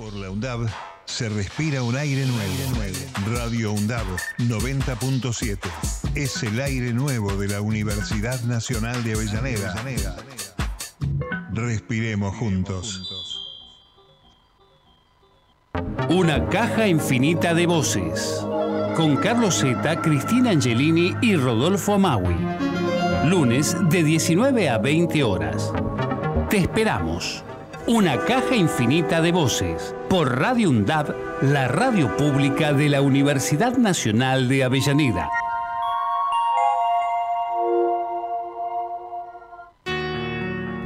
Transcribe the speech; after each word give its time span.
Por 0.00 0.14
la 0.14 0.30
UNDAB 0.30 0.66
se 1.04 1.28
respira 1.28 1.82
un 1.82 1.94
aire 1.94 2.24
nuevo. 2.24 2.54
Radio 3.36 3.72
UNDAB 3.72 4.06
90.7 4.38 5.58
es 6.14 6.42
el 6.42 6.58
aire 6.58 6.94
nuevo 6.94 7.36
de 7.36 7.48
la 7.48 7.60
Universidad 7.60 8.42
Nacional 8.44 9.04
de 9.04 9.12
Avellaneda. 9.12 9.76
Respiremos 11.52 12.34
juntos. 12.34 12.98
Una 16.08 16.48
caja 16.48 16.88
infinita 16.88 17.52
de 17.52 17.66
voces. 17.66 18.42
Con 18.96 19.18
Carlos 19.18 19.60
Zeta, 19.60 20.00
Cristina 20.00 20.48
Angelini 20.48 21.14
y 21.20 21.36
Rodolfo 21.36 21.92
Amaui. 21.92 22.38
Lunes 23.26 23.76
de 23.90 24.02
19 24.02 24.70
a 24.70 24.78
20 24.78 25.22
horas. 25.24 25.70
Te 26.48 26.56
esperamos. 26.56 27.44
Una 27.86 28.18
caja 28.18 28.56
infinita 28.56 29.22
de 29.22 29.32
voces. 29.32 29.94
Por 30.10 30.38
Radio 30.38 30.68
UNDAB, 30.68 31.14
la 31.42 31.66
radio 31.66 32.14
pública 32.14 32.74
de 32.74 32.90
la 32.90 33.00
Universidad 33.00 33.78
Nacional 33.78 34.48
de 34.48 34.64
Avellaneda. 34.64 35.30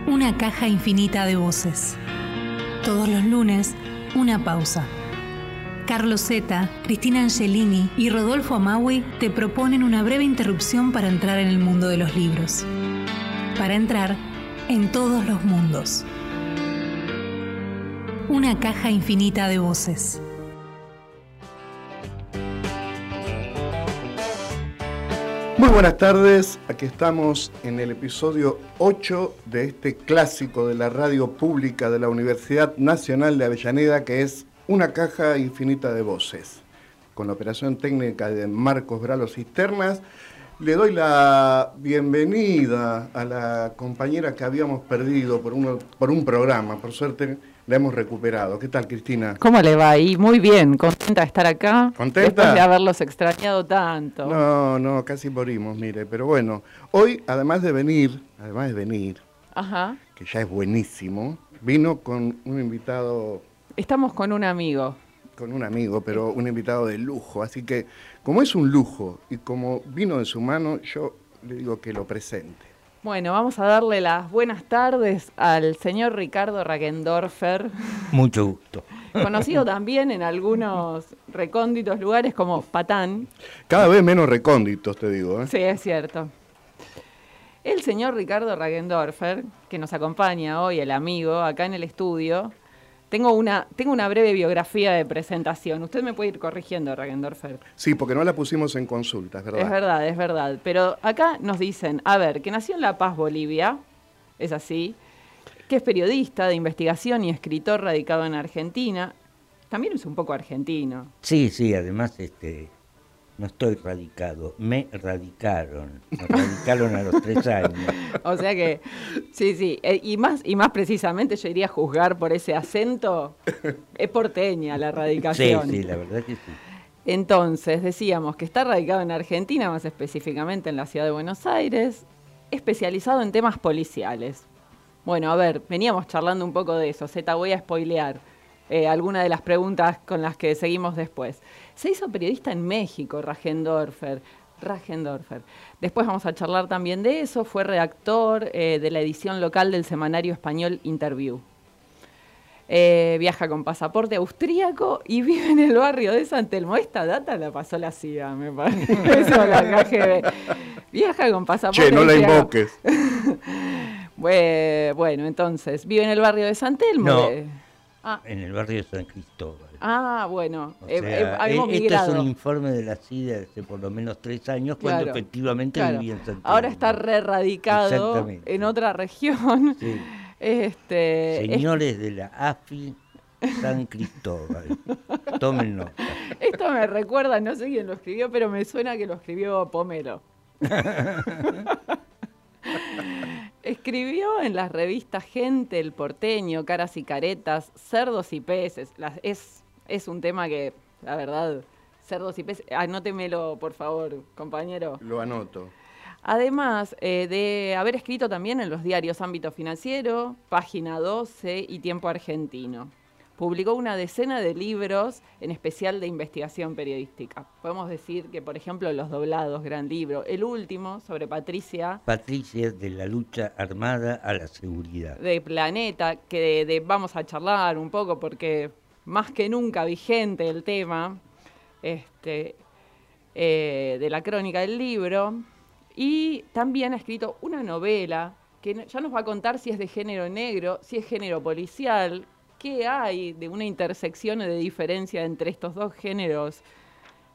Una 0.07 0.39
caja 0.39 0.69
infinita 0.69 1.27
de 1.27 1.35
voces. 1.35 1.97
Todos 2.85 3.09
los 3.09 3.25
lunes, 3.25 3.75
una 4.15 4.45
pausa. 4.45 4.87
Carlos 5.89 6.25
Zeta, 6.25 6.71
Cristina 6.85 7.23
Angelini 7.23 7.91
y 7.97 8.09
Rodolfo 8.09 8.55
Amaui 8.55 9.05
te 9.19 9.31
proponen 9.31 9.83
una 9.83 10.05
breve 10.05 10.23
interrupción 10.23 10.93
para 10.93 11.09
entrar 11.09 11.41
en 11.41 11.49
el 11.49 11.59
mundo 11.59 11.89
de 11.89 11.97
los 11.97 12.15
libros. 12.15 12.65
Para 13.59 13.75
entrar 13.75 14.17
en 14.69 14.93
todos 14.93 15.27
los 15.27 15.45
mundos. 15.45 16.05
Una 18.35 18.59
caja 18.59 18.91
infinita 18.91 19.47
de 19.47 19.61
voces. 19.61 20.21
Muy 25.57 25.69
buenas 25.69 25.97
tardes, 25.99 26.59
aquí 26.67 26.87
estamos 26.87 27.53
en 27.63 27.79
el 27.79 27.93
episodio 27.93 28.59
8 28.79 29.37
de 29.47 29.67
este 29.67 29.95
clásico 29.95 30.67
de 30.67 30.75
la 30.75 30.91
radio 30.91 31.31
pública 31.31 31.91
de 31.91 32.01
la 32.01 32.09
Universidad 32.09 32.77
Nacional 32.77 33.39
de 33.39 33.45
Avellaneda 33.45 34.05
que 34.05 34.23
es 34.23 34.47
Una 34.67 34.93
caja 34.93 35.39
infinita 35.39 35.95
de 35.95 36.03
voces. 36.03 36.61
Con 37.15 37.29
la 37.29 37.35
operación 37.35 37.77
técnica 37.77 38.31
de 38.31 38.49
Marcos 38.49 39.01
Bralo 39.01 39.29
Cisternas, 39.29 40.03
le 40.59 40.75
doy 40.75 40.93
la 40.93 41.73
bienvenida 41.79 43.11
a 43.15 43.25
la 43.25 43.75
compañera 43.77 44.35
que 44.35 44.43
habíamos 44.43 44.81
perdido 44.81 45.41
por, 45.41 45.55
por 45.79 46.11
un 46.11 46.25
programa, 46.25 46.81
por 46.81 46.91
suerte 46.91 47.39
la 47.67 47.77
hemos 47.77 47.95
recuperado. 47.95 48.59
¿Qué 48.59 48.69
tal, 48.69 48.87
Cristina? 48.87 49.37
¿Cómo 49.39 49.61
le 49.63 49.75
va 49.77 49.91
ahí? 49.91 50.17
Muy 50.17 50.39
bien, 50.41 50.77
contenta 50.77 51.23
de 51.23 51.27
estar 51.27 51.47
acá. 51.47 51.93
¿Contenta? 51.97 52.21
Después 52.21 52.55
de 52.55 52.61
haberlos 52.61 53.01
extrañado 53.01 53.65
tanto. 53.65 54.27
No, 54.27 54.79
no, 54.79 55.05
casi 55.05 55.31
morimos, 55.31 55.77
mire. 55.77 56.05
Pero 56.07 56.27
bueno, 56.27 56.63
hoy, 56.91 57.23
además 57.27 57.63
de 57.63 57.73
venir, 57.73 58.23
además 58.39 58.69
de 58.69 58.75
venir, 58.75 59.21
Ajá. 59.55 59.97
que 60.15 60.25
ya 60.27 60.41
es 60.43 60.49
buenísimo, 60.49 61.39
vino 61.63 61.99
con 62.01 62.39
un 62.45 62.61
invitado, 62.61 63.43
Estamos 63.77 64.13
con 64.13 64.33
un 64.33 64.45
amigo. 64.45 64.95
con 65.37 65.53
un 65.53 65.65
amigo, 65.65 66.01
pero 66.03 66.29
un 66.33 66.47
invitado 66.47 66.87
de 66.87 66.99
lujo. 66.99 67.43
Así 67.43 67.63
que, 67.65 67.87
como 68.23 68.43
es 68.43 68.55
un 68.55 68.71
lujo 68.71 69.21
y 69.31 69.39
como 69.39 69.81
vino 69.87 70.19
de 70.19 70.25
su 70.27 70.41
mano, 70.41 70.81
yo 70.83 71.17
le 71.49 71.57
digo 71.57 71.81
que 71.81 71.93
lo 71.93 72.07
presente. 72.07 72.74
Bueno, 73.05 73.33
vamos 73.33 73.59
a 73.59 73.67
darle 73.67 74.01
las 74.01 74.31
buenas 74.31 74.65
tardes 74.65 75.31
al 75.37 75.77
señor 75.77 76.17
Ricardo 76.17 76.65
Ragendorfer, 76.65 77.71
Mucho 78.13 78.47
gusto. 78.47 78.83
conocido 79.13 79.63
también 79.67 80.11
en 80.11 80.23
algunos 80.23 81.15
recónditos 81.29 82.01
lugares 82.01 82.33
como 82.33 82.63
Patán. 82.63 83.29
Cada 83.69 83.89
vez 83.89 84.03
menos 84.03 84.27
recónditos, 84.27 84.97
te 84.97 85.11
digo. 85.11 85.43
¿eh? 85.43 85.47
Sí, 85.47 85.59
es 85.59 85.83
cierto. 85.83 86.31
El 87.63 87.83
señor 87.83 88.15
Ricardo 88.15 88.57
Ragendorfer, 88.57 89.45
que 89.69 89.79
nos 89.79 89.93
acompaña 89.93 90.63
hoy, 90.63 90.81
el 90.81 90.91
amigo, 90.91 91.41
acá 91.41 91.67
en 91.67 91.75
el 91.75 91.83
estudio. 91.85 92.53
Tengo 93.15 93.33
una, 93.33 93.69
tengo 93.77 93.93
una 93.93 94.09
breve 94.09 94.33
biografía 94.33 94.91
de 94.91 95.05
presentación. 95.05 95.81
Usted 95.85 96.03
me 96.03 96.15
puede 96.15 96.31
ir 96.31 96.41
corrigiendo, 96.41 96.97
Ragendorfer. 96.97 97.61
Sí, 97.77 97.95
porque 97.95 98.13
no 98.13 98.25
la 98.25 98.35
pusimos 98.35 98.75
en 98.75 98.87
consulta, 98.87 99.39
es 99.39 99.45
verdad. 99.45 99.61
Es 99.61 99.71
verdad, 99.71 100.09
es 100.09 100.17
verdad. 100.17 100.59
Pero 100.65 100.97
acá 101.01 101.39
nos 101.39 101.61
dicen, 101.61 102.03
a 102.05 102.19
ver, 102.19 102.43
que 102.43 102.51
nació 102.51 102.75
en 102.75 102.81
La 102.81 102.99
Paz, 102.99 103.17
Bolivia, 103.17 103.79
es 104.41 104.51
así, 104.51 104.97
que 105.69 105.77
es 105.77 105.83
periodista 105.85 106.49
de 106.49 106.57
investigación 106.57 107.23
y 107.23 107.31
escritor 107.31 107.83
radicado 107.83 108.27
en 108.27 108.35
Argentina. 108.35 109.15
También 109.69 109.93
es 109.93 110.05
un 110.07 110.17
poco 110.17 110.33
argentino. 110.33 111.07
Sí, 111.21 111.51
sí, 111.51 111.73
además 111.73 112.19
este, 112.19 112.69
no 113.37 113.47
estoy 113.47 113.75
radicado, 113.75 114.55
me 114.59 114.87
radicaron. 114.93 116.01
Me 116.11 116.27
radicaron 116.27 116.95
a 116.95 117.03
los 117.03 117.21
tres 117.23 117.47
años. 117.47 117.73
O 118.25 118.37
sea 118.37 118.55
que, 118.55 118.81
sí, 119.33 119.55
sí. 119.57 119.79
eh, 119.83 120.01
y, 120.03 120.17
más, 120.17 120.41
y 120.45 120.57
más 120.57 120.71
precisamente 120.71 121.37
yo 121.37 121.49
iría 121.49 121.67
a 121.67 121.69
juzgar 121.69 122.17
por 122.19 122.33
ese 122.33 122.55
acento. 122.55 123.37
Es 123.97 124.09
porteña 124.09 124.79
la 124.79 124.91
Sí, 124.91 124.97
radicación. 124.97 125.69
sí, 125.69 125.83
la 125.83 125.97
verdad 125.97 126.23
que 126.23 126.35
sí. 126.37 126.41
Entonces, 127.07 127.83
decíamos 127.83 128.37
que 128.37 128.45
está 128.47 128.65
radicado 128.65 129.03
en 129.03 129.11
Argentina, 129.11 129.69
más 129.69 129.85
específicamente 129.85 130.71
en 130.71 130.77
la 130.77 130.87
ciudad 130.87 131.05
de 131.05 131.11
Buenos 131.13 131.45
Aires, 131.47 132.07
especializado 132.51 133.21
en 133.21 133.31
temas 133.33 133.59
policiales. 133.59 134.47
Bueno, 135.05 135.31
a 135.31 135.37
ver, 135.37 135.61
veníamos 135.69 136.07
charlando 136.07 136.45
un 136.47 136.53
poco 136.55 136.75
de 136.77 136.89
eso. 136.89 137.07
Z, 137.07 137.35
voy 137.35 137.53
a 137.53 137.59
spoilear 137.59 138.21
eh, 138.71 138.89
alguna 138.89 139.23
de 139.23 139.29
las 139.29 139.43
preguntas 139.43 139.99
con 140.07 140.23
las 140.23 140.39
que 140.39 140.55
seguimos 140.55 140.97
después. 140.97 141.43
Se 141.75 141.91
hizo 141.91 142.09
periodista 142.09 142.53
en 142.53 142.67
México, 142.67 143.21
Ragendorfer. 143.23 144.23
Ragendorfer. 144.61 145.43
Después 145.81 146.07
vamos 146.07 146.25
a 146.27 146.35
charlar 146.35 146.69
también 146.69 147.03
de 147.03 147.21
eso. 147.21 147.45
Fue 147.45 147.65
redactor 147.65 148.49
eh, 148.53 148.79
de 148.81 148.91
la 148.91 149.01
edición 149.01 149.41
local 149.41 149.71
del 149.73 149.85
semanario 149.85 150.33
español 150.33 150.81
Interview. 150.85 151.41
Eh, 152.67 153.17
viaja 153.21 153.47
con 153.47 153.63
pasaporte 153.63 154.17
austríaco 154.17 155.03
y 155.05 155.21
vive 155.21 155.51
en 155.51 155.59
el 155.59 155.77
barrio 155.77 156.13
de 156.13 156.25
San 156.25 156.49
Telmo. 156.49 156.77
Esta 156.77 157.05
data 157.05 157.37
la 157.37 157.51
pasó 157.53 157.77
la 157.77 157.91
CIA, 157.93 158.31
me 158.35 158.51
parece. 158.53 158.93
Eso, 159.21 159.45
la 159.45 159.85
KGB. 159.85 160.33
Viaja 160.93 161.31
con 161.31 161.45
pasaporte 161.45 161.91
Che, 161.91 161.93
no 161.95 162.05
la 162.05 162.15
invoques. 162.15 162.79
Bue- 164.17 164.93
Bueno, 164.95 165.27
entonces, 165.27 165.87
vive 165.87 166.05
en 166.05 166.11
el 166.11 166.21
barrio 166.21 166.47
de 166.47 166.55
San 166.55 166.77
Telmo. 166.79 167.07
No. 167.07 167.29
de- 167.29 167.47
Ah, 168.07 168.21
En 168.25 168.39
el 168.41 168.53
barrio 168.53 168.77
de 168.77 168.83
San 168.85 169.05
Cristóbal. 169.07 169.64
Ah, 169.85 170.27
bueno, 170.31 170.75
O 170.81 170.89
eh, 170.89 171.01
sea, 171.01 171.47
eh, 171.49 171.57
e- 171.57 171.67
migrado. 171.67 172.13
es 172.15 172.19
un 172.21 172.27
informe 172.27 172.71
de 172.73 172.83
la 172.83 172.97
CIA 172.97 173.39
de 173.39 173.45
hace 173.45 173.63
por 173.63 173.79
lo 173.81 173.91
menos 173.91 174.19
tres 174.21 174.49
años, 174.49 174.79
cuando 174.81 175.11
efectivamente 175.11 175.79
claro. 175.81 175.99
vivía 175.99 176.15
en 176.15 176.19
Santiago. 176.25 176.41
Ahora 176.43 176.69
está 176.69 176.93
re 176.93 177.21
radicado 177.21 177.89
Exactamente. 177.89 178.55
en 178.55 178.63
otra 178.65 178.93
región. 178.93 179.77
Sí. 179.79 180.01
Este, 180.41 181.45
es- 181.45 181.51
Señores 181.53 181.99
de 181.99 182.11
la 182.11 182.27
AFI 182.37 182.95
San 183.61 183.87
Cristóbal. 183.87 184.65
Tomen 185.41 185.77
nota. 185.77 185.93
esto 186.41 186.71
me 186.71 186.87
recuerda, 186.87 187.41
no 187.41 187.55
sé 187.55 187.67
quién 187.67 187.87
lo 187.87 187.93
escribió, 187.95 188.31
pero 188.31 188.49
me 188.49 188.65
suena 188.65 188.97
que 188.97 189.07
lo 189.07 189.15
escribió 189.15 189.71
Pomelo. 189.71 190.23
Escribió 193.63 194.41
en 194.43 194.55
las 194.55 194.71
revistas 194.71 195.25
Gente, 195.25 195.81
El 195.81 195.93
Porteño, 195.93 196.65
Caras 196.67 196.97
y 196.97 197.05
Caretas, 197.05 197.73
Cerdos 197.77 198.33
y 198.33 198.41
Peces. 198.41 198.93
Las- 198.99 199.19
es, 199.23 199.64
es 199.89 200.09
un 200.09 200.21
tema 200.21 200.49
que, 200.49 200.73
la 201.03 201.17
verdad, 201.17 201.63
cerdos 202.03 202.39
y 202.39 202.43
peces, 202.45 202.67
anótemelo, 202.73 203.57
por 203.61 203.73
favor, 203.73 204.23
compañero. 204.35 204.99
Lo 205.01 205.21
anoto. 205.21 205.69
Además 206.23 206.97
eh, 207.01 207.27
de 207.29 207.77
haber 207.77 207.97
escrito 207.97 208.29
también 208.29 208.61
en 208.61 208.71
los 208.71 208.83
diarios 208.83 209.21
Ámbito 209.21 209.53
Financiero, 209.53 210.37
Página 210.49 210.99
12 210.99 211.67
y 211.69 211.79
Tiempo 211.81 212.09
Argentino. 212.09 212.89
Publicó 213.37 213.75
una 213.75 213.97
decena 213.97 214.41
de 214.41 214.55
libros, 214.55 215.21
en 215.41 215.51
especial 215.51 215.99
de 216.01 216.07
investigación 216.07 216.77
periodística. 216.77 217.45
Podemos 217.63 217.89
decir 217.91 218.27
que, 218.31 218.41
por 218.41 218.57
ejemplo, 218.57 218.91
Los 218.93 219.11
Doblados, 219.11 219.63
gran 219.65 219.89
libro. 219.89 220.25
El 220.25 220.45
último, 220.45 221.01
sobre 221.01 221.27
Patricia, 221.27 222.01
Patricia 222.05 222.71
de 222.71 222.91
la 222.91 223.07
lucha 223.07 223.53
armada 223.59 224.15
a 224.23 224.35
la 224.35 224.47
seguridad. 224.47 225.19
de 225.19 225.41
Planeta, 225.41 226.15
que 226.17 226.41
de- 226.41 226.65
de- 226.65 226.81
vamos 226.81 227.17
a 227.17 227.25
charlar 227.27 227.77
un 227.77 227.91
poco 227.91 228.21
porque 228.21 228.71
más 229.05 229.31
que 229.31 229.49
nunca 229.49 229.85
vigente 229.85 230.49
el 230.49 230.63
tema 230.63 231.19
este, 231.83 232.57
eh, 233.35 233.97
de 234.01 234.11
la 234.11 234.23
crónica 234.23 234.61
del 234.61 234.79
libro. 234.79 235.35
Y 235.97 236.45
también 236.53 236.93
ha 236.93 236.97
escrito 236.97 237.37
una 237.41 237.63
novela 237.63 238.35
que 238.61 238.87
ya 238.87 239.01
nos 239.01 239.15
va 239.15 239.21
a 239.21 239.25
contar 239.25 239.59
si 239.59 239.71
es 239.71 239.79
de 239.79 239.87
género 239.87 240.29
negro, 240.29 240.79
si 240.83 240.97
es 240.97 241.07
género 241.07 241.43
policial, 241.43 242.27
qué 242.59 242.87
hay 242.87 243.35
de 243.35 243.49
una 243.49 243.65
intersección 243.65 244.41
o 244.41 244.45
de 244.45 244.57
diferencia 244.57 245.25
entre 245.25 245.51
estos 245.51 245.75
dos 245.75 245.93
géneros 245.93 246.63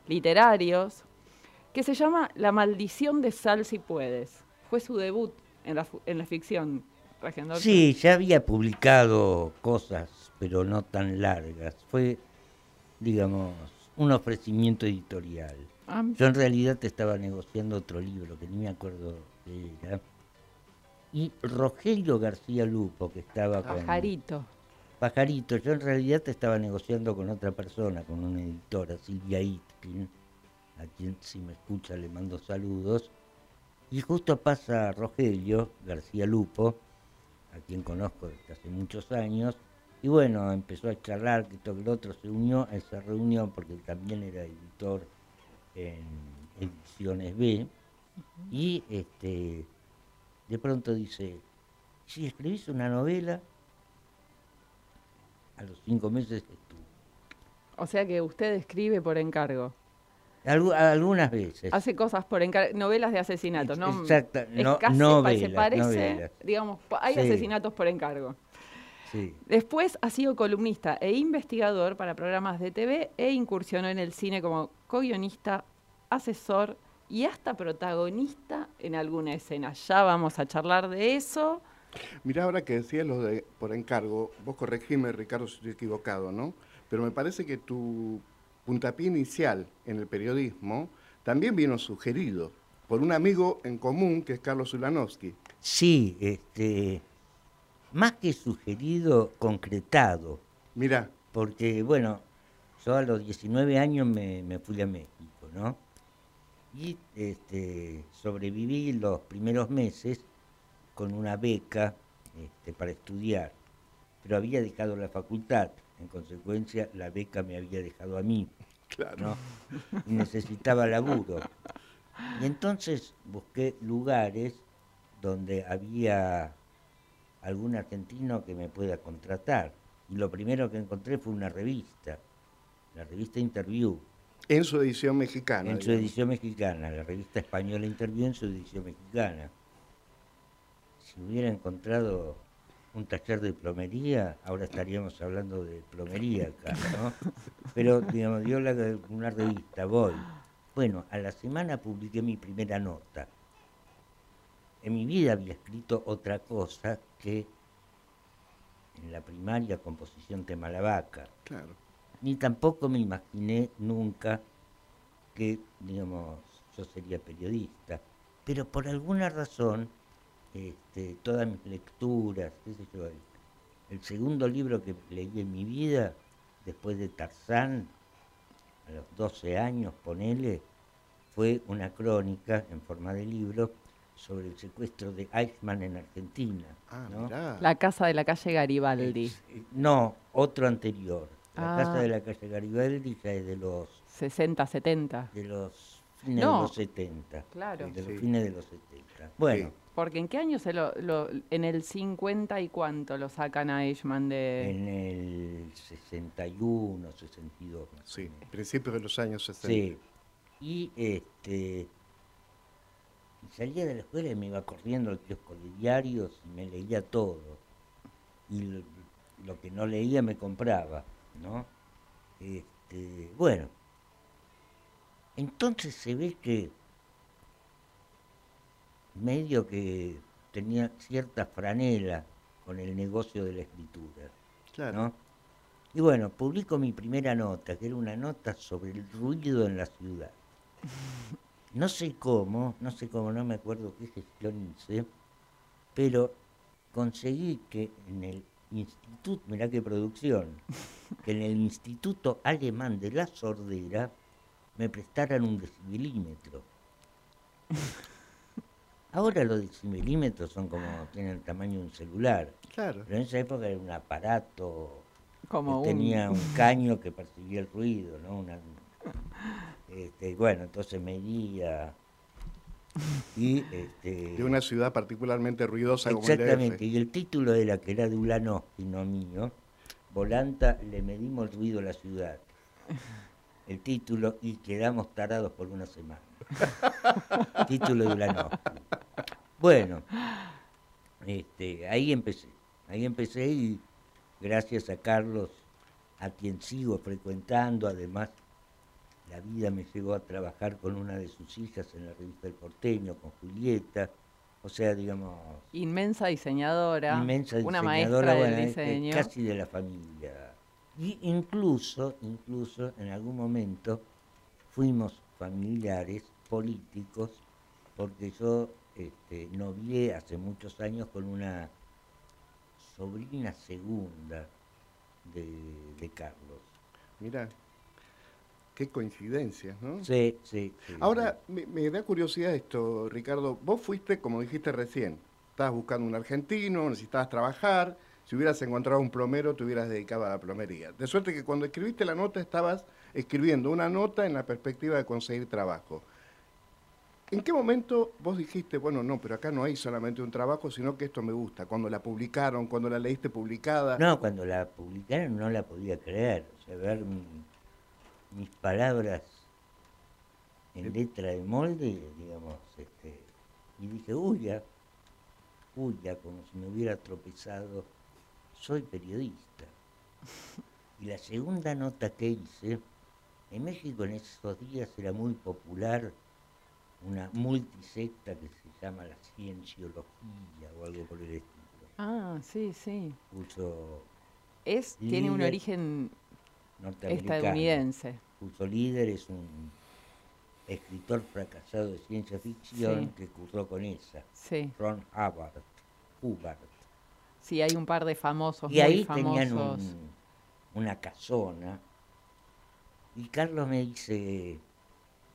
literarios, 0.08 1.04
que 1.72 1.84
se 1.84 1.94
llama 1.94 2.32
La 2.34 2.52
maldición 2.52 3.22
de 3.22 3.32
Sal 3.32 3.64
si 3.64 3.78
puedes. 3.78 4.44
Fue 4.70 4.80
su 4.80 4.98
debut 4.98 5.32
en 5.64 5.76
la, 5.76 5.88
en 6.08 6.18
la 6.18 6.26
ficción. 6.26 6.84
Sí, 7.56 7.94
ya 7.94 8.14
había 8.14 8.46
publicado 8.46 9.52
cosas 9.62 10.19
pero 10.40 10.64
no 10.64 10.84
tan 10.84 11.22
largas. 11.22 11.76
Fue, 11.90 12.18
digamos, 13.00 13.54
un 13.98 14.12
ofrecimiento 14.12 14.86
editorial. 14.86 15.56
Ah, 15.88 16.04
Yo 16.16 16.28
en 16.28 16.36
realidad 16.36 16.78
te 16.78 16.88
estaba 16.88 17.18
negociando 17.18 17.78
otro 17.78 18.00
libro, 18.00 18.40
que 18.40 18.48
ni 18.48 18.64
me 18.64 18.70
acuerdo 18.70 19.18
qué 19.44 19.72
era. 19.84 20.00
Y 21.12 21.32
Rogelio 21.42 22.20
García 22.20 22.66
Lupo, 22.66 23.12
que 23.12 23.20
estaba 23.20 23.64
con... 23.64 23.78
Pajarito. 23.78 24.46
Pajarito, 25.00 25.58
yo 25.58 25.74
en 25.74 25.82
realidad 25.82 26.22
te 26.22 26.32
estaba 26.32 26.60
negociando 26.60 27.16
con 27.16 27.30
otra 27.30 27.52
persona, 27.52 28.04
con 28.04 28.24
una 28.24 28.42
editora, 28.42 28.98
Silvia 28.98 29.42
Itkin, 29.42 30.10
a 30.78 30.86
quien 30.98 31.18
si 31.20 31.40
me 31.40 31.54
escucha 31.54 31.96
le 31.96 32.10
mando 32.10 32.38
saludos. 32.38 33.10
Y 33.92 34.02
justo 34.02 34.38
pasa 34.38 34.92
Rogelio 34.92 35.72
García 35.86 36.26
Lupo, 36.26 36.76
a 37.54 37.60
quien 37.66 37.82
conozco 37.82 38.28
desde 38.28 38.54
hace 38.54 38.70
muchos 38.70 39.12
años, 39.12 39.58
y 40.02 40.08
bueno, 40.08 40.52
empezó 40.52 40.90
a 40.90 41.02
charlar, 41.02 41.48
que 41.48 41.58
que 41.58 41.70
el 41.82 41.88
otro, 41.88 42.14
se 42.14 42.30
unió 42.30 42.68
a 42.70 42.76
esa 42.76 43.00
reunión 43.02 43.52
porque 43.52 43.74
él 43.74 43.84
también 43.84 44.24
era 44.24 44.44
editor 44.44 45.02
en 45.76 46.06
Ediciones 46.60 47.38
B, 47.38 47.68
y 48.52 48.84
este, 48.90 49.66
de 50.48 50.58
pronto 50.60 50.94
dice, 50.94 51.40
si 52.06 52.26
escribís 52.26 52.68
una 52.68 52.90
novela, 52.90 53.40
a 55.58 55.64
los 55.64 55.82
cinco 55.86 56.10
meses 56.10 56.44
estuvo. 56.44 56.80
O 57.78 57.86
sea 57.86 58.06
que 58.06 58.22
usted 58.22 58.54
escribe 58.56 59.02
por 59.02 59.18
encargo. 59.18 59.74
Algu- 60.46 60.74
algunas 60.74 61.30
veces. 61.32 61.74
Hace 61.74 61.96
cosas 61.96 62.26
por 62.26 62.42
encargo, 62.42 62.78
novelas 62.78 63.12
de 63.12 63.20
asesinatos, 63.20 63.78
¿no? 63.78 64.02
Exacta, 64.02 64.44
Es 64.44 64.64
no- 64.64 64.80
novelas, 64.94 65.40
se 65.40 65.50
parece, 65.50 66.32
digamos, 66.44 66.80
hay 67.02 67.14
Sí. 67.14 67.20
asesinatos 67.22 67.74
por 67.74 67.88
encargo. 67.88 68.36
Sí. 69.12 69.34
Después 69.46 69.98
ha 70.02 70.10
sido 70.10 70.36
columnista 70.36 70.98
e 71.02 71.14
investigador 71.14 71.98
para 71.98 72.16
programas 72.16 72.60
de 72.60 72.72
TV 72.72 73.12
e 73.18 73.32
incursionó 73.32 73.88
en 73.88 74.00
el 74.00 74.14
cine 74.14 74.42
como 74.42 74.72
co-guionista, 74.88 75.66
asesor 76.10 76.78
y 77.10 77.26
hasta 77.26 77.56
protagonista 77.56 78.70
en 78.80 78.96
alguna 78.96 79.34
escena. 79.34 79.74
Ya 79.74 80.04
vamos 80.04 80.38
a 80.40 80.46
charlar 80.46 80.90
de 80.90 81.16
eso. 81.16 81.62
Mirá, 82.24 82.44
ahora 82.44 82.64
que 82.64 82.74
decías 82.74 83.06
lo 83.06 83.22
de 83.22 83.44
por 83.58 83.74
encargo, 83.74 84.32
vos 84.46 84.56
corregime, 84.56 85.12
Ricardo, 85.12 85.48
si 85.48 85.56
estoy 85.56 85.72
equivocado, 85.72 86.32
¿no? 86.32 86.54
Pero 86.90 87.04
me 87.04 87.12
parece 87.12 87.46
que 87.46 87.58
tu 87.58 88.22
puntapié 88.66 89.08
inicial 89.08 89.68
en 89.86 89.98
el 89.98 90.08
periodismo 90.08 90.90
también 91.24 91.56
vino 91.56 91.78
sugerido 91.78 92.52
por 92.88 93.02
un 93.02 93.12
amigo 93.12 93.62
en 93.64 93.78
común 93.78 94.22
que 94.22 94.34
es 94.34 94.40
Carlos 94.40 94.74
Ulanowski. 94.74 95.34
Sí, 95.60 96.18
este, 96.20 97.02
más 97.94 98.14
que 98.14 98.34
sugerido, 98.34 99.32
concretado. 99.40 100.40
Mirá, 100.76 101.10
Porque, 101.32 101.84
bueno, 101.84 102.22
yo 102.86 102.96
a 102.96 103.02
los 103.02 103.24
19 103.24 103.78
años 103.78 104.08
me, 104.08 104.42
me 104.44 104.60
fui 104.60 104.82
a 104.82 104.88
México, 104.88 105.48
¿no? 105.54 105.78
Y 106.74 106.98
este, 107.16 108.04
sobreviví 108.12 108.94
los 108.94 109.22
primeros 109.22 109.70
meses 109.70 110.20
con 110.94 111.14
una 111.14 111.36
beca 111.36 111.96
este, 112.38 112.74
para 112.74 112.92
estudiar. 112.92 113.52
Pero 114.24 114.38
había 114.38 114.62
dejado 114.62 114.96
la 114.96 115.10
facultad, 115.10 115.72
en 116.00 116.08
consecuencia 116.08 116.90
la 116.94 117.10
beca 117.10 117.42
me 117.44 117.58
había 117.58 117.82
dejado 117.82 118.18
a 118.18 118.22
mí, 118.22 118.48
claro. 118.88 119.18
¿no? 119.18 119.38
Y 120.06 120.12
necesitaba 120.12 120.86
laburo. 120.88 121.40
Y 122.42 122.46
entonces 122.46 123.14
busqué 123.26 123.76
lugares 123.82 124.54
donde 125.22 125.66
había 125.66 126.54
algún 127.42 127.76
argentino 127.76 128.44
que 128.44 128.54
me 128.54 128.70
pueda 128.70 128.98
contratar. 128.98 129.74
Y 130.10 130.16
lo 130.16 130.30
primero 130.30 130.70
que 130.72 130.78
encontré 130.78 131.18
fue 131.18 131.34
una 131.34 131.50
revista, 131.50 132.18
la 132.96 133.04
revista 133.04 133.40
Interview, 133.40 134.00
En 134.48 134.64
su 134.64 134.82
edición 134.82 135.18
mexicana. 135.18 135.70
en 135.70 135.82
su 135.82 135.92
edición 135.92 136.30
mexicana, 136.30 136.90
la 136.90 137.04
revista 137.04 137.40
española 137.40 137.86
Interview 137.86 138.26
en 138.26 138.34
su 138.34 138.46
edición 138.48 138.86
mexicana. 138.86 139.50
Si 141.00 141.22
hubiera 141.22 141.48
encontrado 141.48 142.36
un 142.94 143.06
taller 143.06 143.40
de 143.40 143.54
plomería, 143.54 144.38
ahora 144.44 144.66
estaríamos 144.66 145.22
hablando 145.22 145.64
de 145.64 145.82
plomería 145.92 146.48
acá, 146.48 146.74
¿no? 146.98 147.14
Pero, 147.76 148.02
digamos, 148.02 148.44
dio 148.44 148.60
la, 148.60 148.98
una 149.10 149.30
revista, 149.30 149.86
voy. 149.86 150.14
Bueno, 150.76 151.06
a 151.12 151.18
la 151.18 151.32
semana 151.32 151.78
publiqué 151.78 152.22
mi 152.22 152.36
primera 152.38 152.80
nota. 152.80 153.28
En 154.82 154.94
mi 154.94 155.06
vida 155.06 155.34
había 155.34 155.54
escrito 155.54 156.04
otra 156.06 156.40
cosa 156.40 157.00
que 157.20 157.46
en 159.04 159.12
la 159.12 159.22
primaria 159.22 159.78
composición 159.78 160.46
tema 160.46 160.70
la 160.70 160.82
vaca 160.82 161.28
Claro. 161.44 161.76
ni 162.22 162.36
tampoco 162.36 162.90
me 162.90 163.00
imaginé 163.00 163.70
nunca 163.78 164.42
que, 165.34 165.60
digamos, 165.80 166.40
yo 166.78 166.84
sería 166.86 167.20
periodista. 167.20 168.00
Pero 168.46 168.66
por 168.66 168.88
alguna 168.88 169.30
razón, 169.30 169.90
este, 170.54 171.16
todas 171.24 171.48
mis 171.48 171.66
lecturas, 171.66 172.52
qué 172.66 172.74
sé 172.74 172.84
yo, 172.94 173.06
el, 173.06 173.14
el 173.90 174.02
segundo 174.02 174.48
libro 174.48 174.82
que 174.82 174.96
leí 175.10 175.32
en 175.40 175.52
mi 175.52 175.64
vida, 175.64 176.14
después 176.66 176.98
de 176.98 177.10
Tarzán, 177.10 177.88
a 178.88 178.92
los 178.92 179.06
12 179.18 179.58
años, 179.58 179.94
ponele, 180.04 180.62
fue 181.36 181.62
una 181.68 181.90
crónica 181.92 182.66
en 182.70 182.82
forma 182.82 183.14
de 183.14 183.26
libro 183.26 183.72
sobre 184.20 184.48
el 184.48 184.58
secuestro 184.58 185.12
de 185.14 185.30
Eichmann 185.32 185.82
en 185.82 185.98
Argentina. 185.98 186.66
Ah, 186.92 187.08
¿no? 187.10 187.22
mirá. 187.24 187.58
La 187.62 187.76
casa 187.76 188.06
de 188.08 188.14
la 188.14 188.26
calle 188.26 188.52
Garibaldi, 188.54 189.32
Eh, 189.50 189.64
No, 189.72 190.16
otro 190.34 190.68
anterior. 190.68 191.30
La 191.56 191.74
Ah. 191.76 191.78
casa 191.78 192.00
de 192.02 192.08
la 192.10 192.22
calle 192.22 192.48
Garibaldi 192.48 193.18
ya 193.24 193.32
es 193.32 193.46
de 193.46 193.56
los 193.56 193.88
60, 194.08 194.66
70. 194.66 195.30
de 195.34 195.44
los 195.46 196.02
fines 196.18 196.44
No. 196.44 196.56
de 196.58 196.62
los 196.64 196.74
70. 196.76 197.44
Claro. 197.52 197.88
De 197.90 198.02
los 198.02 198.12
Sí. 198.12 198.18
fines 198.18 198.44
de 198.44 198.52
los 198.52 198.66
70. 198.66 199.32
Bueno, 199.38 199.72
Porque 199.96 200.20
¿en 200.20 200.28
qué 200.30 200.38
año 200.38 200.60
se 200.60 200.72
lo, 200.72 200.94
lo- 200.96 201.30
en 201.50 201.64
el 201.66 201.84
50 201.84 202.62
y 202.62 202.70
cuánto 202.70 203.18
lo 203.18 203.28
sacan 203.28 203.70
a 203.70 203.86
Eichmann 203.86 204.30
de 204.30 204.70
en 204.70 204.88
el 204.88 205.72
61, 205.74 207.12
62. 207.12 207.88
más 207.94 208.02
o 208.04 208.08
Sí, 208.08 208.30
principios 208.52 208.94
de 208.96 209.02
los 209.02 209.20
años 209.20 209.44
60. 209.46 209.68
Sí. 209.68 209.98
Y 210.62 210.92
este 210.96 211.88
y 213.42 213.56
salía 213.56 213.86
de 213.86 213.96
la 213.96 214.00
escuela 214.02 214.30
y 214.30 214.36
me 214.36 214.48
iba 214.48 214.66
corriendo 214.66 215.12
al 215.12 215.20
kiosco 215.20 215.56
de 215.56 215.70
diarios 215.78 216.42
y 216.46 216.50
me 216.50 216.66
leía 216.66 217.02
todo. 217.02 217.58
Y 218.50 218.62
lo, 218.62 218.84
lo 219.46 219.60
que 219.60 219.72
no 219.72 219.86
leía 219.86 220.22
me 220.22 220.38
compraba, 220.38 221.04
¿no? 221.42 221.66
Este, 222.40 223.32
bueno. 223.38 223.68
Entonces 225.36 225.96
se 225.96 226.16
ve 226.16 226.36
que 226.42 226.70
medio 229.16 229.68
que 229.68 230.18
tenía 230.52 230.92
cierta 230.98 231.46
franela 231.46 232.26
con 232.66 232.80
el 232.80 232.96
negocio 232.96 233.44
de 233.44 233.54
la 233.54 233.62
escritura. 233.62 234.30
Claro. 234.74 234.98
¿no? 234.98 235.14
Y 235.94 236.02
bueno, 236.02 236.30
publico 236.30 236.78
mi 236.78 236.92
primera 236.92 237.36
nota, 237.36 237.78
que 237.78 237.88
era 237.88 237.96
una 237.96 238.16
nota 238.16 238.56
sobre 238.56 238.92
el 238.92 239.10
ruido 239.12 239.66
en 239.66 239.78
la 239.78 239.86
ciudad. 239.86 240.32
No 241.74 241.88
sé 241.88 242.16
cómo, 242.18 242.76
no 242.80 242.92
sé 242.92 243.10
cómo, 243.10 243.32
no 243.32 243.46
me 243.46 243.56
acuerdo 243.56 243.94
qué 243.98 244.08
gestión 244.08 244.74
hice, 244.76 245.06
pero 245.94 246.34
conseguí 246.92 247.60
que 247.70 247.92
en 248.08 248.24
el 248.24 248.44
instituto, 248.72 249.44
mirá 249.48 249.70
qué 249.70 249.82
producción, 249.82 250.48
que 251.26 251.32
en 251.32 251.42
el 251.44 251.58
Instituto 251.58 252.40
Alemán 252.44 253.00
de 253.00 253.12
la 253.12 253.28
Sordera 253.28 254.12
me 254.78 254.90
prestaran 254.90 255.44
un 255.44 255.60
decibelímetro. 255.60 256.62
Ahora 259.12 259.44
los 259.44 259.62
decibelímetros 259.62 260.52
son 260.52 260.68
como, 260.68 260.86
tienen 261.12 261.32
el 261.34 261.42
tamaño 261.42 261.80
de 261.80 261.86
un 261.86 261.92
celular, 261.92 262.54
Claro. 262.74 263.04
pero 263.06 263.18
en 263.18 263.24
esa 263.24 263.40
época 263.40 263.68
era 263.68 263.78
un 263.80 263.90
aparato 263.90 265.02
como 265.48 265.82
que 265.82 265.90
un... 265.90 265.96
tenía 265.98 266.30
un 266.30 266.40
caño 266.56 267.00
que 267.00 267.12
percibía 267.12 267.60
el 267.62 267.68
ruido, 267.72 268.20
¿no? 268.20 268.38
Una, 268.40 268.60
este, 270.06 270.36
bueno, 270.36 270.64
entonces 270.64 271.02
medía 271.02 271.94
y 273.38 273.60
este, 273.72 274.36
De 274.36 274.44
una 274.44 274.62
ciudad 274.62 274.92
particularmente 274.94 275.68
ruidosa 275.68 276.10
como 276.12 276.22
exactamente, 276.28 276.86
y 276.86 276.98
el 276.98 277.10
título 277.10 277.54
era 277.54 277.78
que 277.78 277.92
era 277.92 278.10
de 278.10 278.16
Ulanowski, 278.16 278.84
no 278.84 279.06
mío, 279.06 279.52
Volanta, 280.14 280.78
le 280.90 281.02
medimos 281.02 281.50
el 281.50 281.56
ruido 281.56 281.80
a 281.80 281.84
la 281.84 281.94
ciudad. 281.94 282.40
El 283.68 283.80
título, 283.80 284.38
y 284.42 284.56
quedamos 284.56 285.14
tarados 285.14 285.52
por 285.52 285.68
una 285.68 285.86
semana. 285.86 286.20
título 287.68 288.06
de 288.06 288.14
Ulanowski. 288.14 288.58
Bueno, 289.60 290.02
este, 291.28 291.88
ahí 291.88 292.12
empecé, 292.12 292.48
ahí 292.88 293.06
empecé 293.06 293.48
y 293.48 293.80
gracias 294.42 294.90
a 294.90 294.98
Carlos, 294.98 295.52
a 296.20 296.32
quien 296.32 296.62
sigo 296.62 296.98
frecuentando, 296.98 297.88
además 297.88 298.30
la 299.30 299.40
vida 299.42 299.70
me 299.72 299.84
llevó 299.84 300.14
a 300.14 300.20
trabajar 300.20 300.78
con 300.78 300.96
una 300.96 301.18
de 301.18 301.28
sus 301.28 301.58
hijas 301.58 301.94
en 301.96 302.06
la 302.08 302.14
revista 302.14 302.48
El 302.48 302.54
Porteño, 302.54 303.16
con 303.16 303.32
Julieta, 303.42 304.10
O 304.62 304.68
sea, 304.68 304.94
digamos... 304.94 305.38
Inmensa 305.72 306.28
diseñadora. 306.28 307.18
Inmensa 307.18 307.58
una 307.64 307.82
maestra 307.82 308.34
del 308.34 308.38
bueno, 308.40 308.58
es- 308.58 308.70
es 308.72 308.76
diseño. 308.76 309.14
casi 309.14 309.44
de 309.44 309.56
la 309.56 309.66
familia. 309.66 310.54
Y 310.98 311.18
incluso, 311.22 312.16
incluso 312.22 312.92
en 312.98 313.08
algún 313.10 313.38
momento 313.38 314.02
fuimos 314.72 315.22
familiares 315.38 316.24
políticos 316.50 317.30
porque 317.96 318.32
yo 318.32 318.68
este, 318.96 319.48
novié 319.58 320.14
hace 320.14 320.38
muchos 320.38 320.82
años 320.82 321.08
con 321.14 321.24
una 321.24 321.70
sobrina 322.98 323.54
segunda 323.54 324.46
de, 325.34 325.46
de 326.00 326.10
Carlos. 326.10 326.60
Mira, 327.22 327.48
qué 328.80 328.88
coincidencias, 328.88 329.76
¿no? 329.82 330.02
Sí, 330.06 330.38
sí. 330.42 330.74
sí, 330.88 330.94
Ahora, 331.02 331.38
me, 331.50 331.66
me 331.66 331.90
da 331.90 332.02
curiosidad 332.04 332.56
esto, 332.56 333.10
Ricardo. 333.10 333.60
Vos 333.62 333.82
fuiste, 333.82 334.22
como 334.22 334.40
dijiste 334.40 334.72
recién, 334.72 335.20
estabas 335.50 335.74
buscando 335.74 336.08
un 336.08 336.16
argentino, 336.16 336.90
necesitabas 336.90 337.28
trabajar. 337.30 337.98
Si 338.24 338.38
hubieras 338.38 338.62
encontrado 338.62 339.02
un 339.02 339.10
plomero, 339.10 339.54
te 339.54 339.66
hubieras 339.66 339.90
dedicado 339.90 340.24
a 340.26 340.30
la 340.30 340.40
plomería. 340.40 340.94
De 340.94 341.08
suerte 341.08 341.34
que 341.34 341.44
cuando 341.44 341.66
escribiste 341.66 342.06
la 342.06 342.16
nota, 342.16 342.40
estabas 342.40 342.86
escribiendo 343.14 343.70
una 343.70 343.90
nota 343.90 344.26
en 344.26 344.34
la 344.34 344.46
perspectiva 344.46 344.96
de 344.96 345.04
conseguir 345.04 345.48
trabajo. 345.48 346.02
¿En 347.32 347.42
qué 347.42 347.52
momento 347.52 348.14
vos 348.20 348.38
dijiste, 348.38 348.78
bueno, 348.78 349.04
no, 349.04 349.20
pero 349.20 349.36
acá 349.36 349.52
no 349.52 349.66
hay 349.66 349.76
solamente 349.76 350.22
un 350.22 350.32
trabajo, 350.32 350.72
sino 350.72 350.98
que 350.98 351.06
esto 351.06 351.22
me 351.22 351.34
gusta? 351.34 351.66
Cuando 351.66 351.90
la 351.90 352.02
publicaron, 352.02 352.68
cuando 352.68 352.90
la 352.90 352.98
leíste 352.98 353.30
publicada. 353.30 353.98
No, 354.00 354.22
cuando 354.22 354.46
la 354.46 354.66
publicaron 354.70 355.36
no 355.36 355.50
la 355.50 355.64
podía 355.64 356.00
creer. 356.00 356.46
O 356.60 356.66
sea, 356.66 356.78
ver 356.78 357.00
mi- 357.04 357.28
mis 358.32 358.50
palabras 358.50 359.22
en 360.76 360.94
letra 360.94 361.30
de 361.30 361.44
molde, 361.44 362.14
digamos, 362.18 362.58
este, 362.78 363.14
y 363.80 363.88
dije, 363.88 364.14
uy, 364.14 364.40
ya, 364.40 364.64
uy, 365.76 365.98
ya, 366.04 366.16
como 366.16 366.44
si 366.52 366.58
me 366.58 366.68
hubiera 366.68 366.96
tropezado, 366.98 367.84
soy 368.54 368.82
periodista. 368.82 369.66
Y 371.02 371.06
la 371.06 371.18
segunda 371.18 371.74
nota 371.76 372.10
que 372.10 372.28
hice, 372.28 372.80
en 373.52 373.64
México 373.64 374.04
en 374.04 374.12
esos 374.12 374.60
días 374.70 374.90
era 374.98 375.12
muy 375.12 375.34
popular 375.34 376.12
una 377.02 377.30
multisecta 377.34 378.36
que 378.36 378.50
se 378.50 378.70
llama 378.82 379.06
la 379.06 379.16
cienciología 379.36 380.70
o 380.78 380.86
algo 380.86 381.06
por 381.06 381.18
el 381.20 381.36
estilo. 381.36 381.88
Ah, 381.98 382.38
sí, 382.42 382.74
sí. 382.74 383.14
Puso 383.32 384.02
Es, 384.66 384.98
tiene 384.98 385.32
un 385.32 385.42
origen 385.42 386.12
norteamericano. 386.82 387.36
estadounidense. 387.36 388.20
Puso 388.40 388.66
líder, 388.66 389.10
es 389.10 389.28
un 389.30 389.72
escritor 390.68 391.22
fracasado 391.34 391.88
de 391.92 391.98
ciencia 392.00 392.40
ficción 392.40 393.00
Sí. 393.08 393.14
que 393.18 393.28
cursó 393.28 393.68
con 393.68 393.84
esa, 393.84 394.24
Sí. 394.34 394.72
Ron 394.78 395.04
Hubbard. 395.14 395.62
Hubbard. 396.22 396.58
Sí, 397.42 397.62
hay 397.62 397.76
un 397.76 397.86
par 397.86 398.06
de 398.06 398.16
famosos, 398.16 398.70
Y 398.72 398.76
muy 398.76 398.82
ahí 398.82 399.04
famosos. 399.06 399.26
tenían 399.34 399.58
un- 399.58 400.10
una 400.76 401.00
casona. 401.00 401.80
Y 403.16 403.28
Carlos 403.30 403.68
me 403.68 403.80
dice, 403.82 404.60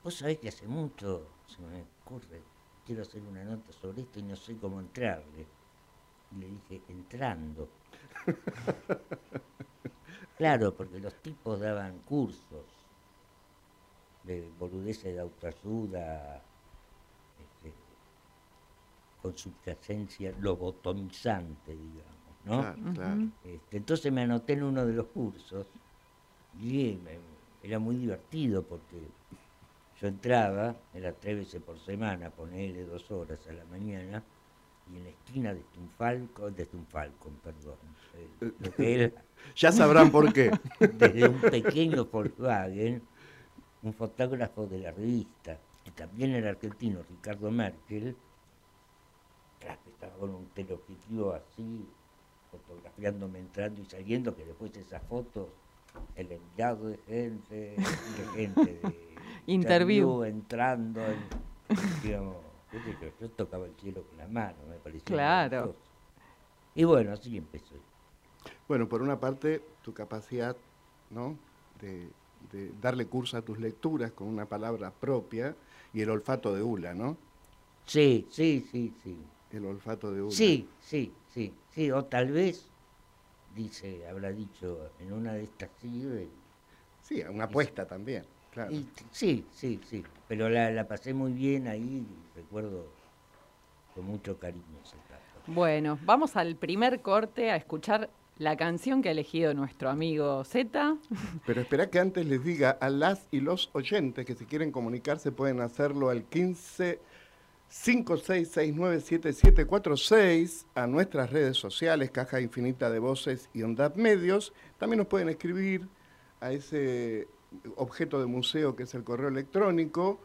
vos 0.03 0.15
sabés 0.15 0.39
que 0.39 0.49
hace 0.49 0.67
mucho 0.69 1.27
se 1.47 1.61
me 1.63 1.85
ocurre, 2.05 2.41
quiero 2.87 3.03
hacer 3.03 3.21
una 3.23 3.43
nota 3.45 3.73
sobre 3.73 4.03
esto 4.03 4.21
y 4.21 4.23
no 4.23 4.37
sé 4.37 4.57
cómo 4.57 4.79
entrarle. 4.81 5.47
Y 6.33 6.37
le 6.41 6.47
dije, 6.49 6.83
entrando. 6.89 7.69
claro, 10.37 10.77
porque 10.77 11.01
los 11.01 11.21
tipos 11.23 11.61
daban 11.61 12.01
cursos 12.01 12.89
de 14.23 14.51
boludeces 14.51 15.15
de 15.15 15.21
autoayuda, 15.21 16.45
este, 17.37 17.71
con 19.17 19.37
subyacencia 19.37 20.33
lobotomizante, 20.33 21.75
digamos, 21.77 22.37
¿no? 22.45 22.59
Claro, 22.61 22.93
claro. 22.93 23.33
Este, 23.43 23.77
entonces 23.77 24.13
me 24.13 24.23
anoté 24.23 24.53
en 24.55 24.63
uno 24.65 24.85
de 24.87 24.93
los 24.93 25.07
cursos 25.09 25.73
y 26.53 26.91
eh, 26.91 26.99
me- 26.99 27.21
era 27.61 27.79
muy 27.79 27.97
divertido 27.97 28.67
porque 28.67 29.15
yo 29.95 30.09
entraba, 30.09 30.83
era 30.93 31.19
tres 31.19 31.37
veces 31.37 31.63
por 31.63 31.79
semana, 31.79 32.35
ponele 32.35 32.85
dos 32.85 33.11
horas 33.11 33.47
a 33.49 33.53
la 33.53 33.65
mañana, 33.65 34.27
y 34.93 34.97
en 34.97 35.05
la 35.05 35.11
esquina 35.11 35.55
de 35.55 35.61
Tunfalco, 35.75 36.51
de 36.51 36.67
Tunfalcon, 36.67 37.35
perdón, 37.43 37.77
eh, 38.17 38.53
lo 38.61 38.71
que 38.75 38.95
era 39.05 39.23
Ya 39.57 39.73
sabrán 39.73 40.11
por 40.11 40.33
qué. 40.33 40.51
desde 40.81 41.29
un 41.29 41.41
pequeño 41.41 42.05
Volkswagen, 42.07 43.03
un 43.83 43.95
fotógrafo 43.95 44.67
de 44.67 44.79
la 44.81 44.91
revista, 44.93 45.59
que 45.85 45.91
también 45.91 46.33
era 46.33 46.51
argentino, 46.51 47.01
Ricardo 47.09 47.51
Merkel, 47.51 48.17
estaba 49.61 50.13
con 50.17 50.31
un 50.31 50.47
teleobjetivo 50.49 51.33
así, 51.33 51.87
fotografiándome 52.51 53.39
entrando 53.41 53.81
y 53.81 53.87
saliendo, 53.87 54.37
que 54.37 54.45
después 54.45 54.77
esas 54.77 55.03
fotos, 55.05 55.49
el 56.17 56.31
enviado 56.33 56.89
de 56.89 56.99
gente, 57.07 57.55
de 57.77 58.27
gente 58.35 58.65
de 58.83 59.05
Interview. 59.47 60.25
entrando, 60.25 61.01
en- 61.07 61.99
digamos, 62.03 62.37
yo, 62.79 63.11
yo 63.21 63.31
tocaba 63.31 63.67
el 63.67 63.75
cielo 63.75 64.03
con 64.03 64.19
la 64.19 64.29
mano, 64.29 64.57
me 64.69 64.77
parecía. 64.77 65.05
Claro. 65.05 65.57
maravilloso. 65.57 65.79
Y 66.75 66.85
bueno, 66.85 67.13
así 67.13 67.37
empezó. 67.37 67.75
Bueno, 68.69 68.89
por 68.89 69.03
una 69.03 69.19
parte, 69.21 69.63
tu 69.83 69.93
capacidad, 69.95 70.57
¿no? 71.11 71.37
De, 71.81 72.09
de 72.53 72.73
darle 72.81 73.07
curso 73.07 73.37
a 73.37 73.43
tus 73.43 73.59
lecturas 73.59 74.13
con 74.13 74.29
una 74.29 74.47
palabra 74.47 74.91
propia 74.91 75.55
y 75.93 76.01
el 76.01 76.11
olfato 76.11 76.55
de 76.55 76.63
Ula, 76.63 76.95
¿no? 76.95 77.17
Sí, 77.87 78.27
sí, 78.31 78.67
sí, 78.71 78.93
sí. 79.03 79.17
El 79.53 79.67
olfato 79.67 80.13
de 80.13 80.23
Ula. 80.23 80.33
Sí, 80.33 80.69
sí, 80.81 81.13
sí, 81.33 81.55
sí, 81.71 81.91
o 81.93 82.05
tal 82.05 82.33
vez, 82.33 82.67
dice, 83.55 84.07
habrá 84.09 84.33
dicho 84.33 84.91
en 84.99 85.13
una 85.13 85.35
de 85.35 85.45
estas 85.45 85.71
sí, 85.81 86.29
Sí, 87.03 87.23
una 87.23 87.45
apuesta 87.45 87.87
también, 87.87 88.25
claro. 88.55 88.73
y 88.73 88.81
t- 88.85 89.05
sí, 89.11 89.45
sí, 89.53 89.79
sí, 89.89 90.03
pero 90.27 90.49
la, 90.49 90.71
la 90.71 90.89
pasé 90.89 91.13
muy 91.13 91.33
bien 91.33 91.69
ahí, 91.69 92.07
recuerdo 92.35 92.87
con 93.95 94.07
mucho 94.07 94.39
cariño 94.39 94.65
etapa. 94.83 95.21
Bueno, 95.47 95.99
vamos 96.05 96.37
al 96.37 96.57
primer 96.57 97.03
corte 97.03 97.51
a 97.51 97.57
escuchar 97.57 98.09
la 98.39 98.57
canción 98.57 99.03
que 99.03 99.11
ha 99.11 99.13
elegido 99.13 99.53
nuestro 99.55 99.91
amigo 99.91 100.43
Z. 100.45 100.97
Pero 101.47 101.61
espera 101.61 101.89
que 101.91 102.01
antes 102.01 102.25
les 102.27 102.43
diga 102.43 102.71
a 102.71 102.89
las 102.91 103.29
y 103.31 103.39
los 103.41 103.69
oyentes 103.75 104.25
que 104.25 104.35
si 104.35 104.47
quieren 104.47 104.73
comunicarse 104.73 105.31
pueden 105.31 105.61
hacerlo 105.61 106.09
al 106.11 106.25
15 106.25 106.99
56697746 107.71 110.67
a 110.75 110.87
nuestras 110.87 111.31
redes 111.31 111.57
sociales, 111.57 112.11
Caja 112.11 112.41
Infinita 112.41 112.91
de 112.91 112.99
Voces 112.99 113.49
y 113.53 113.63
Ondad 113.63 113.95
Medios. 113.97 114.53
También 114.79 114.99
nos 114.99 115.07
pueden 115.09 115.29
escribir 115.29 115.87
a 116.41 116.53
ese 116.53 117.27
objeto 117.77 118.21
de 118.21 118.27
museo 118.27 118.77
que 118.77 118.85
es 118.85 118.95
el 118.95 119.05
correo 119.05 119.29
electrónico 119.29 120.21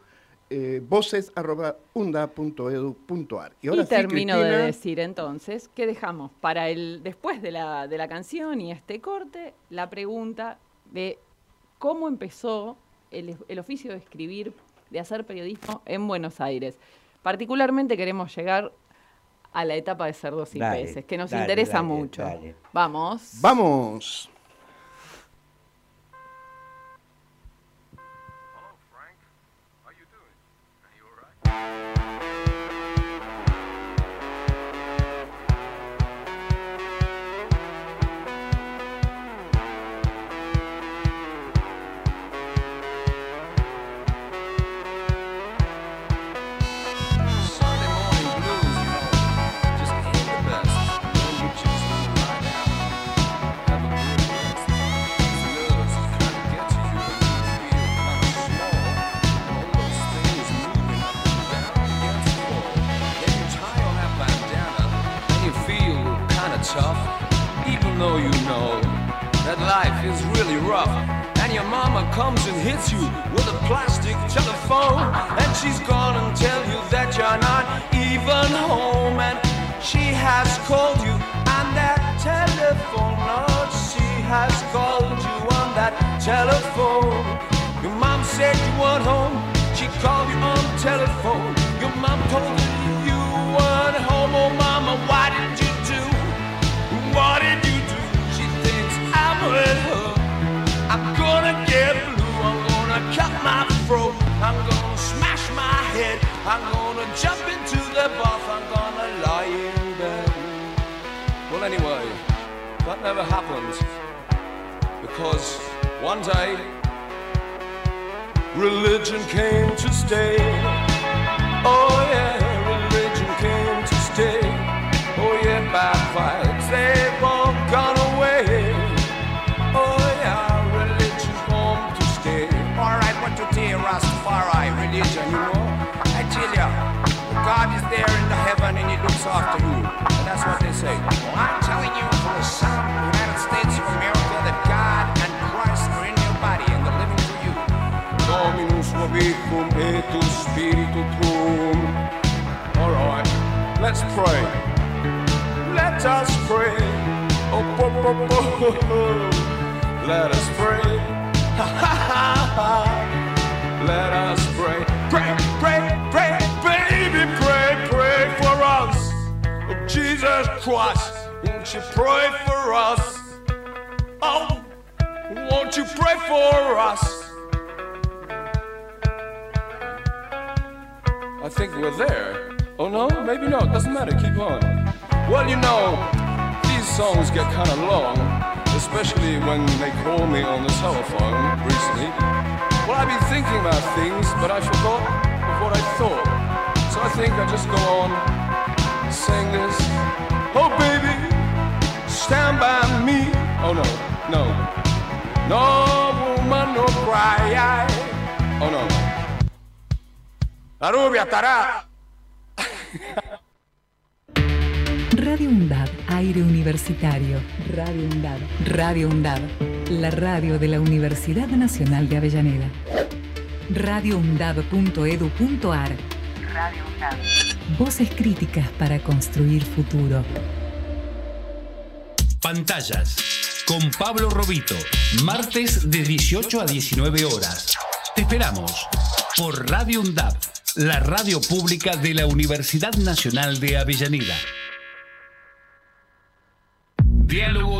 eh, 0.52 0.82
voces@unda.edu.ar. 0.84 3.52
Y, 3.62 3.68
ahora 3.68 3.84
sí, 3.84 3.88
termino 3.88 4.36
de 4.36 4.42
Cristina, 4.42 4.66
decir 4.66 4.98
entonces 4.98 5.68
que 5.68 5.86
dejamos 5.86 6.32
para 6.40 6.68
el 6.68 7.04
después 7.04 7.40
de 7.40 7.52
la, 7.52 7.86
de 7.86 7.96
la 7.96 8.08
canción 8.08 8.60
y 8.60 8.72
este 8.72 9.00
corte 9.00 9.54
la 9.70 9.88
pregunta 9.90 10.58
de 10.90 11.20
cómo 11.78 12.08
empezó 12.08 12.76
el, 13.12 13.36
el 13.46 13.58
oficio 13.60 13.92
de 13.92 13.98
escribir, 13.98 14.52
de 14.90 14.98
hacer 14.98 15.24
periodismo 15.24 15.82
en 15.86 16.08
Buenos 16.08 16.40
Aires. 16.40 16.76
Particularmente 17.22 17.96
queremos 17.96 18.34
llegar 18.34 18.72
a 19.52 19.64
la 19.64 19.74
etapa 19.74 20.06
de 20.06 20.12
cerdos 20.12 20.54
y 20.54 20.58
Dale, 20.58 20.82
peces, 20.82 21.04
que 21.04 21.16
nos 21.16 21.30
dale, 21.30 21.44
interesa 21.44 21.74
dale, 21.74 21.88
mucho. 21.88 22.22
dale. 22.22 22.54
Vamos. 22.72 23.32
Vamos. 23.40 24.29
Life 69.70 70.04
is 70.04 70.20
really 70.34 70.56
rough. 70.56 70.94
And 71.42 71.50
and 71.50 71.56
your 71.56 71.68
mama 71.68 72.08
comes 72.14 72.46
and 72.46 72.56
hits 72.58 72.92
you 72.92 73.02
with 73.34 73.46
a 73.48 73.58
plastic 73.66 74.14
telephone. 74.30 75.02
And 75.42 75.50
she's 75.56 75.80
gonna 75.80 76.26
tell 76.36 76.62
you 76.70 76.78
that 76.94 77.08
you're 77.18 77.40
not 77.50 77.64
even 77.90 78.46
home. 78.54 79.18
And 79.18 79.36
she 79.82 80.14
has 80.26 80.46
called 80.70 80.98
you 81.02 81.10
on 81.58 81.66
that 81.74 81.98
telephone. 82.22 83.18
No, 83.26 83.42
she 83.90 84.06
has 84.30 84.54
called 84.70 85.18
you 85.26 85.36
on 85.58 85.74
that 85.74 85.94
telephone. 86.22 87.18
Your 87.82 87.96
mom 87.98 88.22
said 88.22 88.54
you 88.54 88.72
weren't 88.78 89.02
home. 89.02 89.34
She 89.74 89.86
called 89.98 90.28
you 90.30 90.38
on 90.54 90.62
telephone. 90.78 91.50
Your 91.82 91.94
mom 91.98 92.20
told 92.30 92.58
you 92.86 92.94
you 93.10 93.20
weren't 93.58 93.98
home. 94.06 94.32
Oh, 94.38 94.59
cut 103.14 103.32
my 103.42 103.64
throat. 103.86 104.14
I'm 104.40 104.56
gonna 104.70 104.96
smash 104.96 105.44
my 105.50 105.78
head. 105.94 106.18
I'm 106.46 106.62
gonna 106.72 107.06
jump 107.16 107.42
into 107.54 107.78
the 107.96 108.06
bath. 108.18 108.46
I'm 108.56 108.66
gonna 108.74 109.08
lie 109.26 109.46
in 109.46 109.98
bed. 109.98 110.30
Well, 111.50 111.64
anyway, 111.64 112.04
that 112.86 113.02
never 113.02 113.24
happened. 113.24 113.74
Because 115.02 115.58
one 116.00 116.22
day, 116.22 116.56
religion 118.54 119.22
came 119.24 119.74
to 119.76 119.92
stay. 119.92 120.36
Oh, 121.64 122.08
yeah, 122.12 122.39
heaven 138.50 138.82
and 138.82 138.90
he 138.90 138.98
looks 139.06 139.22
after 139.26 139.62
you. 139.62 139.78
And 139.78 140.24
that's 140.26 140.42
what 140.42 140.58
they 140.58 140.74
say. 140.74 140.94
I'm 141.38 141.60
telling 141.62 141.92
you 141.94 142.06
from 142.18 142.34
the 142.34 142.42
South, 142.42 142.82
United 143.14 143.38
States 143.46 143.74
of 143.78 143.86
America, 143.94 144.36
that 144.46 144.58
God 144.66 145.06
and 145.22 145.32
Christ 145.54 145.86
are 145.94 146.06
in 146.10 146.16
your 146.18 146.36
body 146.42 146.66
and 146.74 146.82
they're 146.82 146.98
living 146.98 147.22
for 147.30 147.38
you. 147.46 147.54
Dominus 148.26 148.90
vobiscum 148.98 149.66
et 149.78 150.10
spiritu 150.42 151.02
tuum. 151.14 151.78
All 152.82 152.90
right, 152.90 153.28
let's 153.78 154.02
pray. 154.18 154.42
Let 155.78 156.02
us 156.02 156.30
pray. 156.50 156.74
Oh, 157.54 157.62
po, 157.78 157.86
po, 158.02 158.10
po. 158.90 159.02
Let 160.06 160.34
us 160.34 160.46
pray. 160.58 160.90
Ha, 161.60 161.66
ha, 161.66 161.94
ha, 162.10 162.24
ha. 162.56 163.84
Let 163.84 164.12
us. 164.14 164.40
Pray, 164.56 164.84
pray, 165.10 165.36
pray, 165.60 165.99
baby, 167.00 167.24
pray, 167.40 167.88
pray 167.88 168.34
for 168.38 168.56
us. 168.62 169.10
Oh, 169.68 169.86
Jesus 169.88 170.46
Christ, 170.62 171.14
won't 171.44 171.72
you 171.72 171.80
pray 171.92 172.28
for 172.44 172.74
us? 172.74 173.18
Oh, 174.20 174.62
won't 175.50 175.76
you 175.76 175.84
pray 175.84 176.16
for 176.28 176.78
us? 176.78 177.02
I 181.42 181.48
think 181.48 181.74
we're 181.76 181.96
there. 181.96 182.58
Oh 182.78 182.88
no, 182.88 183.08
maybe 183.22 183.48
not. 183.48 183.72
Doesn't 183.72 183.92
matter. 183.92 184.12
Keep 184.12 184.36
on. 184.38 184.60
Well, 185.30 185.48
you 185.48 185.56
know, 185.56 185.96
these 186.64 186.86
songs 186.96 187.30
get 187.30 187.50
kind 187.52 187.70
of 187.70 187.78
long, 187.78 188.18
especially 188.76 189.38
when 189.48 189.64
they 189.80 189.90
call 190.04 190.26
me 190.26 190.42
on 190.42 190.64
the 190.64 190.72
telephone 190.84 191.64
recently. 191.64 192.10
Well, 192.86 192.96
I've 193.00 193.08
been 193.08 193.26
thinking 193.32 193.58
about 193.64 193.82
things, 193.96 194.26
but 194.40 194.50
I 194.50 194.60
forgot 194.60 195.00
what 195.62 195.76
I 195.76 195.80
thought. 195.96 196.29
I 197.02 197.08
think 197.16 197.32
I 197.32 197.46
just 197.50 197.66
go 197.68 197.76
on 197.76 198.10
saying 199.10 199.50
this. 199.52 199.76
Oh, 200.54 200.68
baby, 200.78 201.14
stand 202.06 202.60
by 202.60 202.82
me. 203.04 203.30
Oh 203.62 203.72
no, 203.72 203.82
no, 204.30 204.44
no 205.48 205.64
woman, 206.36 206.74
no 206.74 206.84
cry. 207.04 207.86
Oh 208.60 208.70
no. 208.70 208.86
La 210.78 210.92
rubia 210.92 211.22
estará. 211.22 211.88
Radio 215.12 215.48
UNDAD, 215.48 215.88
aire 216.08 216.42
universitario. 216.42 217.40
Radio 217.74 218.04
UNDAD, 218.12 218.38
Radio 218.66 219.08
UNDAD, 219.08 219.40
la 219.88 220.10
radio 220.10 220.58
de 220.58 220.68
la 220.68 220.80
Universidad 220.80 221.48
Nacional 221.48 222.08
de 222.10 222.16
Avellaneda. 222.18 222.68
radioundad.edu.ar 223.70 226.19
Radio. 226.60 226.84
Voces 227.78 228.10
críticas 228.10 228.68
para 228.78 228.98
construir 228.98 229.64
futuro. 229.64 230.22
Pantallas. 232.42 233.16
Con 233.66 233.90
Pablo 233.92 234.28
Robito. 234.28 234.74
Martes 235.24 235.90
de 235.90 236.02
18 236.02 236.60
a 236.60 236.66
19 236.66 237.24
horas. 237.24 237.78
Te 238.14 238.22
esperamos 238.22 238.86
por 239.38 239.70
Radio 239.70 240.02
UNDAB, 240.02 240.36
la 240.76 241.00
radio 241.00 241.40
pública 241.40 241.96
de 241.96 242.12
la 242.12 242.26
Universidad 242.26 242.92
Nacional 242.92 243.58
de 243.58 243.78
Avellaneda. 243.78 244.36
Diálogo 246.98 247.79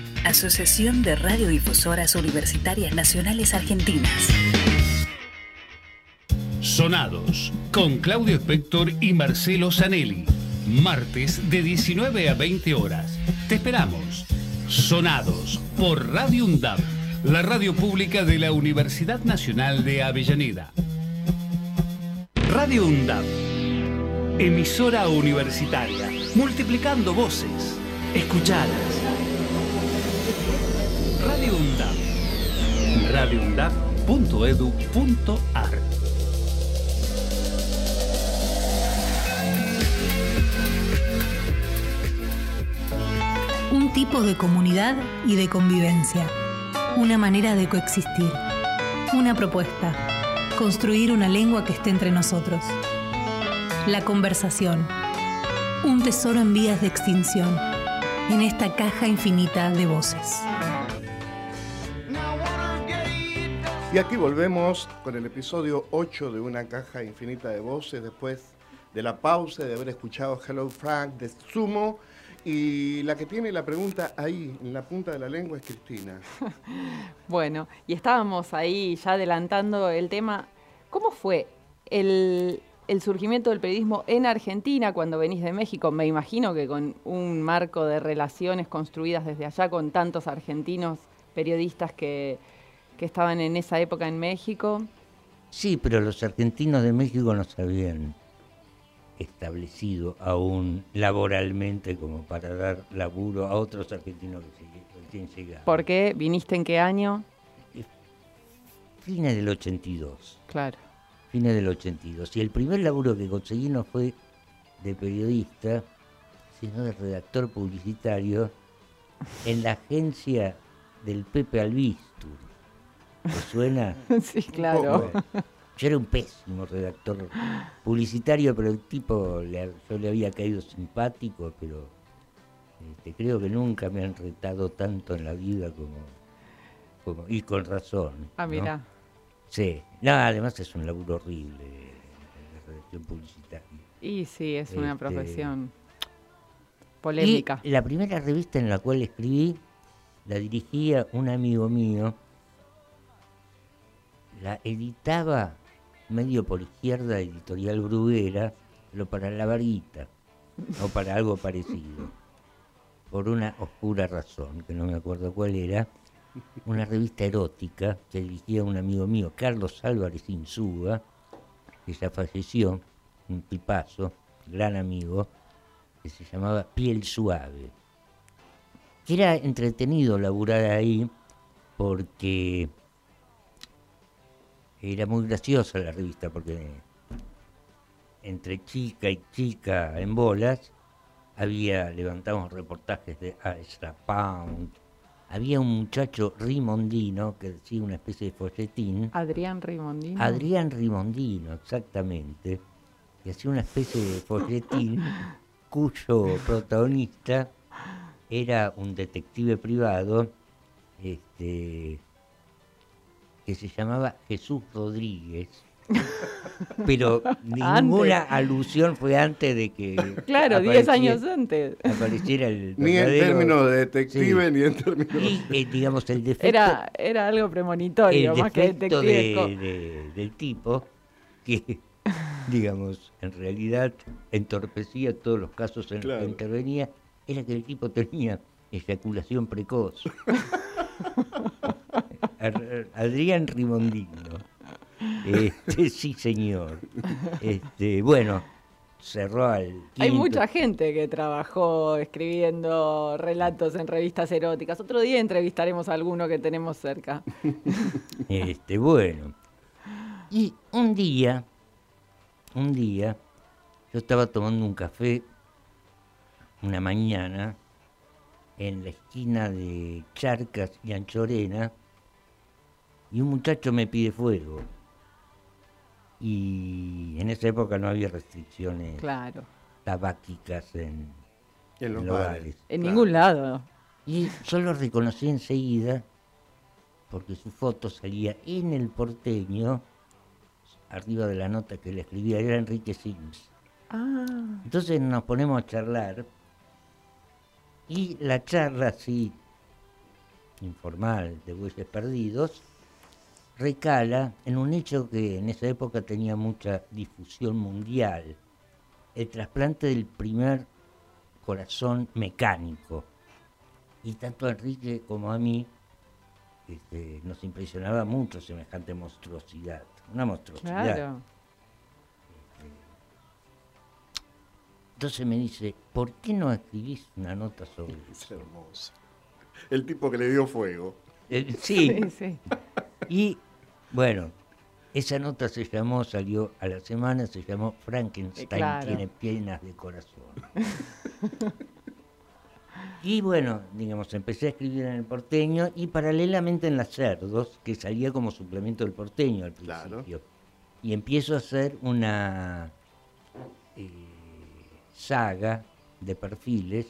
Asociación 0.25 1.01
de 1.01 1.15
Radiodifusoras 1.15 2.15
Universitarias 2.15 2.93
Nacionales 2.93 3.55
Argentinas. 3.55 4.27
Sonados, 6.61 7.51
con 7.71 7.97
Claudio 7.97 8.35
Spector 8.35 8.93
y 9.01 9.13
Marcelo 9.13 9.71
Zanelli. 9.71 10.25
Martes 10.67 11.49
de 11.49 11.63
19 11.63 12.29
a 12.29 12.35
20 12.35 12.73
horas. 12.75 13.17
Te 13.49 13.55
esperamos. 13.55 14.25
Sonados 14.67 15.59
por 15.75 16.13
Radio 16.13 16.45
UNDAP, 16.45 16.79
la 17.23 17.41
radio 17.41 17.75
pública 17.75 18.23
de 18.23 18.37
la 18.37 18.51
Universidad 18.51 19.21
Nacional 19.23 19.83
de 19.83 20.03
Avellaneda. 20.03 20.71
Radio 22.51 22.85
UNDAP, 22.85 23.25
emisora 24.39 25.07
universitaria, 25.09 26.09
multiplicando 26.35 27.13
voces. 27.13 27.75
Escuchadas. 28.13 29.00
Radio 31.25 31.55
UNDAP. 31.55 31.95
radioundap.edu.ar 33.11 35.79
Un 43.71 43.93
tipo 43.93 44.21
de 44.21 44.35
comunidad 44.35 44.97
y 45.27 45.35
de 45.35 45.47
convivencia. 45.47 46.27
Una 46.97 47.19
manera 47.19 47.53
de 47.53 47.69
coexistir. 47.69 48.31
Una 49.13 49.35
propuesta. 49.35 49.93
Construir 50.57 51.11
una 51.11 51.29
lengua 51.29 51.63
que 51.63 51.73
esté 51.73 51.91
entre 51.91 52.09
nosotros. 52.11 52.65
La 53.85 54.01
conversación. 54.01 54.87
Un 55.83 56.01
tesoro 56.01 56.41
en 56.41 56.51
vías 56.53 56.81
de 56.81 56.87
extinción. 56.87 57.55
En 58.31 58.41
esta 58.41 58.75
caja 58.75 59.07
infinita 59.07 59.69
de 59.69 59.85
voces. 59.85 60.41
Y 63.93 63.97
aquí 63.97 64.15
volvemos 64.15 64.87
con 65.03 65.17
el 65.17 65.25
episodio 65.25 65.83
8 65.91 66.31
de 66.31 66.39
Una 66.39 66.65
caja 66.65 67.03
infinita 67.03 67.49
de 67.49 67.59
voces, 67.59 68.01
después 68.01 68.53
de 68.93 69.03
la 69.03 69.17
pausa 69.17 69.65
de 69.65 69.73
haber 69.73 69.89
escuchado 69.89 70.39
Hello 70.47 70.69
Frank 70.69 71.15
de 71.15 71.27
Sumo. 71.51 71.99
Y 72.45 73.03
la 73.03 73.17
que 73.17 73.25
tiene 73.25 73.51
la 73.51 73.65
pregunta 73.65 74.13
ahí, 74.15 74.57
en 74.63 74.71
la 74.71 74.83
punta 74.83 75.11
de 75.11 75.19
la 75.19 75.27
lengua, 75.27 75.57
es 75.57 75.65
Cristina. 75.65 76.21
Bueno, 77.27 77.67
y 77.85 77.91
estábamos 77.91 78.53
ahí 78.53 78.95
ya 78.95 79.11
adelantando 79.11 79.89
el 79.89 80.07
tema. 80.07 80.47
¿Cómo 80.89 81.11
fue 81.11 81.47
el, 81.87 82.61
el 82.87 83.01
surgimiento 83.01 83.49
del 83.49 83.59
periodismo 83.59 84.05
en 84.07 84.25
Argentina 84.25 84.93
cuando 84.93 85.17
venís 85.17 85.43
de 85.43 85.51
México? 85.51 85.91
Me 85.91 86.07
imagino 86.07 86.53
que 86.53 86.65
con 86.65 86.95
un 87.03 87.41
marco 87.41 87.83
de 87.83 87.99
relaciones 87.99 88.69
construidas 88.69 89.25
desde 89.25 89.45
allá 89.45 89.69
con 89.69 89.91
tantos 89.91 90.27
argentinos 90.27 90.97
periodistas 91.33 91.91
que, 91.91 92.39
que 92.97 93.05
estaban 93.05 93.39
en 93.39 93.57
esa 93.57 93.79
época 93.79 94.07
en 94.07 94.19
México. 94.19 94.83
Sí, 95.49 95.77
pero 95.77 95.99
los 95.99 96.21
argentinos 96.23 96.83
de 96.83 96.93
México 96.93 97.33
no 97.33 97.43
se 97.43 97.61
habían 97.61 98.15
establecido 99.19 100.15
aún 100.19 100.83
laboralmente 100.93 101.95
como 101.95 102.23
para 102.23 102.55
dar 102.55 102.85
laburo 102.91 103.47
a 103.47 103.53
otros 103.53 103.91
argentinos 103.91 104.43
que 104.57 104.99
recién 105.01 105.27
llegaban. 105.29 105.65
¿Por 105.65 105.85
qué? 105.85 106.13
¿Viniste 106.15 106.55
en 106.55 106.63
qué 106.63 106.79
año? 106.79 107.23
Fines 109.01 109.35
del 109.35 109.49
82. 109.49 110.39
Claro. 110.47 110.77
Fines 111.31 111.55
del 111.55 111.67
82. 111.67 112.37
Y 112.37 112.41
el 112.41 112.49
primer 112.51 112.79
laburo 112.81 113.17
que 113.17 113.27
conseguí 113.27 113.67
no 113.67 113.83
fue 113.83 114.13
de 114.83 114.95
periodista, 114.95 115.83
sino 116.59 116.83
de 116.83 116.91
redactor 116.91 117.49
publicitario 117.49 118.51
en 119.45 119.63
la 119.63 119.73
agencia 119.73 120.55
del 121.05 121.25
Pepe 121.25 121.61
Albistur. 121.61 122.50
¿Te 123.23 123.31
suena? 123.33 123.95
Sí, 124.21 124.41
claro. 124.43 125.11
Yo 125.77 125.87
era 125.87 125.97
un 125.97 126.05
pésimo 126.05 126.65
redactor 126.65 127.29
publicitario, 127.83 128.53
pero 128.55 128.69
el 128.69 128.79
tipo, 128.79 129.41
le- 129.41 129.73
yo 129.89 129.97
le 129.97 130.09
había 130.09 130.29
caído 130.31 130.61
simpático, 130.61 131.53
pero 131.59 131.87
este, 132.97 133.13
creo 133.13 133.39
que 133.39 133.49
nunca 133.49 133.89
me 133.89 134.03
han 134.03 134.15
retado 134.15 134.69
tanto 134.69 135.15
en 135.15 135.25
la 135.25 135.33
vida 135.33 135.71
como, 135.71 135.97
como 137.03 137.25
y 137.27 137.41
con 137.41 137.65
razón. 137.65 138.29
Ah, 138.37 138.45
¿no? 138.45 138.51
mira. 138.51 138.85
Sí, 139.49 139.81
no, 140.01 140.11
además 140.11 140.59
es 140.59 140.73
un 140.75 140.85
laburo 140.85 141.15
horrible, 141.15 141.65
la 142.53 142.71
redacción 142.73 143.03
publicitaria. 143.03 143.79
Y 144.01 144.25
sí, 144.25 144.55
es 144.55 144.71
una 144.73 144.91
Este, 144.91 144.99
profesión 144.99 145.71
polémica. 147.01 147.59
Y 147.63 147.69
la 147.69 147.81
primera 147.83 148.19
revista 148.19 148.59
en 148.59 148.69
la 148.69 148.79
cual 148.79 149.01
escribí 149.01 149.57
la 150.27 150.35
dirigía 150.37 151.07
un 151.13 151.27
amigo 151.29 151.67
mío, 151.69 152.13
la 154.41 154.59
editaba 154.63 155.55
medio 156.09 156.43
por 156.43 156.61
izquierda 156.61 157.19
editorial 157.19 157.81
Bruguera, 157.81 158.53
pero 158.91 159.05
para 159.05 159.29
la 159.29 159.45
varguita, 159.45 160.07
o 160.83 160.87
para 160.89 161.15
algo 161.15 161.37
parecido, 161.37 162.09
por 163.09 163.29
una 163.29 163.55
oscura 163.59 164.07
razón, 164.07 164.63
que 164.67 164.73
no 164.73 164.85
me 164.85 164.95
acuerdo 164.95 165.33
cuál 165.33 165.55
era, 165.55 165.87
una 166.65 166.85
revista 166.85 167.23
erótica 167.23 167.97
que 168.09 168.21
dirigía 168.21 168.63
un 168.63 168.77
amigo 168.77 169.07
mío, 169.07 169.31
Carlos 169.35 169.83
Álvarez 169.83 170.29
Insúa, 170.29 171.01
que 171.85 171.93
ya 171.93 172.09
falleció, 172.09 172.81
un 173.29 173.41
tipazo, 173.43 174.11
gran 174.47 174.75
amigo, 174.75 175.27
que 176.01 176.09
se 176.09 176.23
llamaba 176.25 176.63
Piel 176.63 177.03
Suave. 177.03 177.69
Que 179.05 179.13
era 179.15 179.35
entretenido 179.35 180.17
laburar 180.17 180.65
ahí 180.71 181.09
porque 181.77 182.69
era 184.81 185.05
muy 185.05 185.27
graciosa 185.27 185.79
la 185.79 185.91
revista, 185.91 186.29
porque 186.29 186.67
entre 188.23 188.63
chica 188.63 189.09
y 189.09 189.21
chica 189.31 189.99
en 189.99 190.15
bolas 190.15 190.71
había, 191.35 191.89
levantamos 191.91 192.51
reportajes 192.51 193.19
de 193.19 193.35
Ezra 193.59 193.95
Pound, 194.05 194.69
había 195.29 195.59
un 195.59 195.79
muchacho 195.79 196.33
rimondino 196.37 197.37
que 197.39 197.51
decía 197.51 197.81
una 197.81 197.95
especie 197.95 198.27
de 198.27 198.33
folletín, 198.33 199.09
Adrián 199.13 199.61
Rimondino. 199.61 200.21
Adrián 200.21 200.69
Rimondino, 200.71 201.53
exactamente, 201.53 202.59
que 203.23 203.31
hacía 203.31 203.51
una 203.51 203.61
especie 203.61 204.01
de 204.01 204.19
folletín 204.19 205.01
cuyo 205.69 206.37
protagonista 206.45 207.49
era 208.29 208.73
un 208.75 208.93
detective 208.93 209.57
privado 209.57 210.29
este, 211.01 211.99
que 213.51 213.55
se 213.55 213.67
llamaba 213.67 214.15
Jesús 214.29 214.61
Rodríguez. 214.73 215.49
Pero 216.85 217.21
ninguna 217.43 218.21
alusión 218.21 218.95
fue 218.95 219.17
antes 219.17 219.53
de 219.55 219.69
que 219.71 219.95
Claro, 220.25 220.61
10 220.61 220.87
apareciera- 220.87 220.93
años 220.93 221.23
antes. 221.23 221.75
apareciera 221.83 222.47
el 222.47 222.75
Ni 222.77 222.95
en 222.95 223.05
términos 223.07 223.69
de 223.69 223.75
detective, 223.77 224.45
Sí. 224.45 224.51
ni 224.53 224.63
en 224.63 224.73
términos... 224.75 225.15
Y, 225.21 225.41
eh, 225.57 225.67
digamos, 225.69 226.09
el 226.09 226.23
defecto 226.23 226.47
Era, 226.47 226.89
era 226.97 227.27
algo 227.27 227.49
premonitorio, 227.49 228.31
el 228.33 228.39
más 228.39 228.53
que 228.53 228.73
detectivesco. 228.73 229.47
de- 229.47 229.57
de- 229.57 230.11
del 230.15 230.31
tipo 230.31 230.85
que, 231.43 231.79
digamos, 232.47 233.11
en 233.21 233.33
realidad 233.33 233.91
entorpecía 234.31 235.13
todos 235.17 235.39
los 235.41 235.51
casos 235.51 235.91
en 235.91 235.97
los 235.97 236.05
Claro. 236.05 236.21
que 236.21 236.27
intervenía, 236.29 236.89
era 237.27 237.43
que 237.43 237.51
el 237.53 237.65
tipo 237.65 237.89
tenía 237.91 238.39
eyaculación 238.71 239.45
precoz. 239.47 240.03
Adrián 242.93 243.47
Rimondino. 243.47 244.39
Este, 245.25 245.89
sí, 245.89 246.13
señor. 246.13 246.79
Este, 247.41 248.01
bueno, 248.01 248.43
cerró 248.99 249.47
al 249.47 249.83
Hay 249.99 250.11
mucha 250.11 250.47
gente 250.47 250.93
que 250.93 251.07
trabajó 251.07 251.97
escribiendo 251.97 253.17
relatos 253.17 253.75
en 253.75 253.87
revistas 253.87 254.31
eróticas. 254.31 254.79
Otro 254.79 254.99
día 255.01 255.19
entrevistaremos 255.19 255.89
a 255.89 255.93
alguno 255.93 256.27
que 256.27 256.39
tenemos 256.39 256.77
cerca. 256.77 257.23
Este, 258.29 258.77
bueno. 258.77 259.33
Y 260.29 260.53
un 260.71 260.95
día, 260.95 261.43
un 262.55 262.73
día, 262.73 263.17
yo 263.91 263.99
estaba 263.99 264.27
tomando 264.27 264.65
un 264.65 264.73
café 264.73 265.21
una 266.61 266.79
mañana 266.79 267.55
en 268.57 268.83
la 268.83 268.91
esquina 268.91 269.49
de 269.49 270.03
Charcas 270.13 270.71
y 270.83 270.93
Anchorena 270.93 271.71
y 273.11 273.21
un 273.21 273.29
muchacho 273.29 273.71
me 273.73 273.87
pide 273.87 274.11
fuego. 274.11 274.61
Y 276.19 277.17
en 277.19 277.29
esa 277.29 277.47
época 277.47 277.77
no 277.77 277.87
había 277.87 278.07
restricciones 278.09 278.99
Claro. 278.99 279.43
tabáquicas 279.83 280.75
en, 280.75 281.11
En 281.79 281.93
los 281.93 282.03
en 282.03 282.09
bares. 282.09 282.57
En 282.69 282.81
ningún 282.81 283.11
lado. 283.11 283.61
y 284.05 284.29
yo 284.45 284.59
lo 284.59 284.73
reconocí 284.73 285.29
enseguida 285.29 286.03
porque 287.09 287.35
su 287.35 287.51
foto 287.51 287.89
salía 287.89 288.37
en 288.45 288.71
el 288.73 288.87
porteño, 288.89 289.81
arriba 290.89 291.27
de 291.27 291.35
la 291.35 291.49
nota 291.49 291.77
que 291.77 291.91
le 291.91 292.01
escribía, 292.01 292.39
era 292.39 292.55
Enrique 292.55 292.93
Sims. 292.93 293.49
Ah, 293.89 294.25
Entonces 294.63 295.01
nos 295.01 295.23
ponemos 295.23 295.61
a 295.61 295.65
charlar 295.65 296.25
y 297.89 298.15
la 298.21 298.43
charla 298.45 298.87
así, 298.89 299.33
informal, 300.61 301.41
de 301.45 301.53
bueyes 301.53 301.85
perdidos, 301.87 302.61
recala 303.61 304.33
en 304.45 304.57
un 304.57 304.73
hecho 304.73 305.09
que 305.09 305.37
en 305.37 305.49
esa 305.49 305.67
época 305.67 306.01
tenía 306.01 306.35
mucha 306.35 306.83
difusión 306.91 307.57
mundial, 307.57 308.35
el 309.15 309.29
trasplante 309.29 309.87
del 309.87 310.05
primer 310.05 310.65
corazón 311.45 312.09
mecánico. 312.15 313.03
Y 314.03 314.13
tanto 314.15 314.47
a 314.47 314.49
Enrique 314.51 315.03
como 315.07 315.31
a 315.31 315.37
mí 315.37 315.65
este, 316.67 317.21
nos 317.23 317.43
impresionaba 317.43 318.03
mucho 318.03 318.41
semejante 318.41 318.93
monstruosidad, 318.93 319.83
una 320.13 320.25
monstruosidad. 320.25 320.95
claro. 320.95 321.21
Entonces 324.95 325.25
me 325.25 325.35
dice, 325.37 325.73
¿por 325.93 326.13
qué 326.13 326.33
no 326.33 326.51
escribís 326.51 327.07
una 327.15 327.35
nota 327.35 327.65
sobre 327.65 327.93
Es 328.11 328.23
eso? 328.23 328.35
hermoso. 328.35 328.93
El 329.69 329.85
tipo 329.85 330.09
que 330.11 330.17
le 330.17 330.29
dio 330.29 330.45
fuego. 330.47 330.95
Eh, 331.29 331.55
sí. 331.59 331.87
Sí, 331.89 332.09
sí. 332.09 332.39
Y 333.09 333.37
bueno, 333.93 334.31
esa 334.93 335.19
nota 335.19 335.47
se 335.47 335.65
llamó, 335.65 336.03
salió 336.03 336.51
a 336.59 336.67
la 336.67 336.79
semana, 336.79 337.25
se 337.27 337.43
llamó 337.43 337.75
Frankenstein 337.85 338.45
Eh, 338.45 338.47
claro. 338.47 338.87
tiene 338.87 339.07
piernas 339.07 339.61
de 339.61 339.71
corazón. 339.71 340.23
y 343.03 343.21
bueno, 343.21 343.61
digamos, 343.73 344.13
empecé 344.13 344.47
a 344.47 344.49
escribir 344.49 344.85
en 344.85 344.93
el 344.95 345.03
porteño 345.05 345.71
y 345.75 345.87
paralelamente 345.87 346.67
en 346.67 346.77
las 346.77 346.89
cerdos, 346.89 347.59
que 347.63 347.75
salía 347.75 348.11
como 348.11 348.31
suplemento 348.31 348.83
del 348.83 348.93
porteño 348.93 349.45
al 349.45 349.53
principio. 349.53 350.03
Claro. 350.03 350.21
Y 350.83 350.93
empiezo 350.93 351.35
a 351.35 351.37
hacer 351.37 351.77
una 351.81 352.71
eh, 353.77 353.89
saga 354.93 355.63
de 356.01 356.15
perfiles 356.15 356.87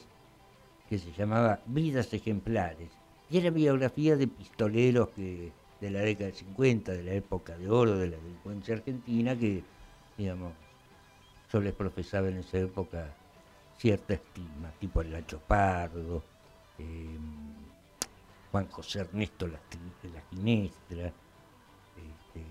que 0.88 0.98
se 0.98 1.12
llamaba 1.12 1.60
Vidas 1.66 2.12
Ejemplares. 2.12 2.90
Y 3.30 3.38
era 3.38 3.50
biografía 3.50 4.16
de 4.16 4.26
pistoleros 4.26 5.08
que 5.10 5.52
de 5.82 5.90
la 5.90 6.00
década 6.00 6.26
del 6.26 6.36
50, 6.36 6.92
de 6.92 7.02
la 7.02 7.12
época 7.14 7.58
de 7.58 7.68
oro 7.68 7.98
de 7.98 8.06
la 8.08 8.16
delincuencia 8.16 8.74
argentina, 8.76 9.36
que, 9.36 9.64
digamos, 10.16 10.52
yo 11.52 11.60
les 11.60 11.74
profesaba 11.74 12.28
en 12.28 12.38
esa 12.38 12.58
época 12.58 13.12
cierta 13.78 14.14
estima, 14.14 14.70
tipo 14.78 15.00
el 15.00 15.10
Lacho 15.10 15.40
Pardo, 15.40 16.22
eh, 16.78 17.18
Juan 18.52 18.68
José 18.68 19.00
Ernesto 19.00 19.48
La, 19.48 19.58
la 20.14 20.22
Ginestra, 20.30 21.06
este, 21.96 22.44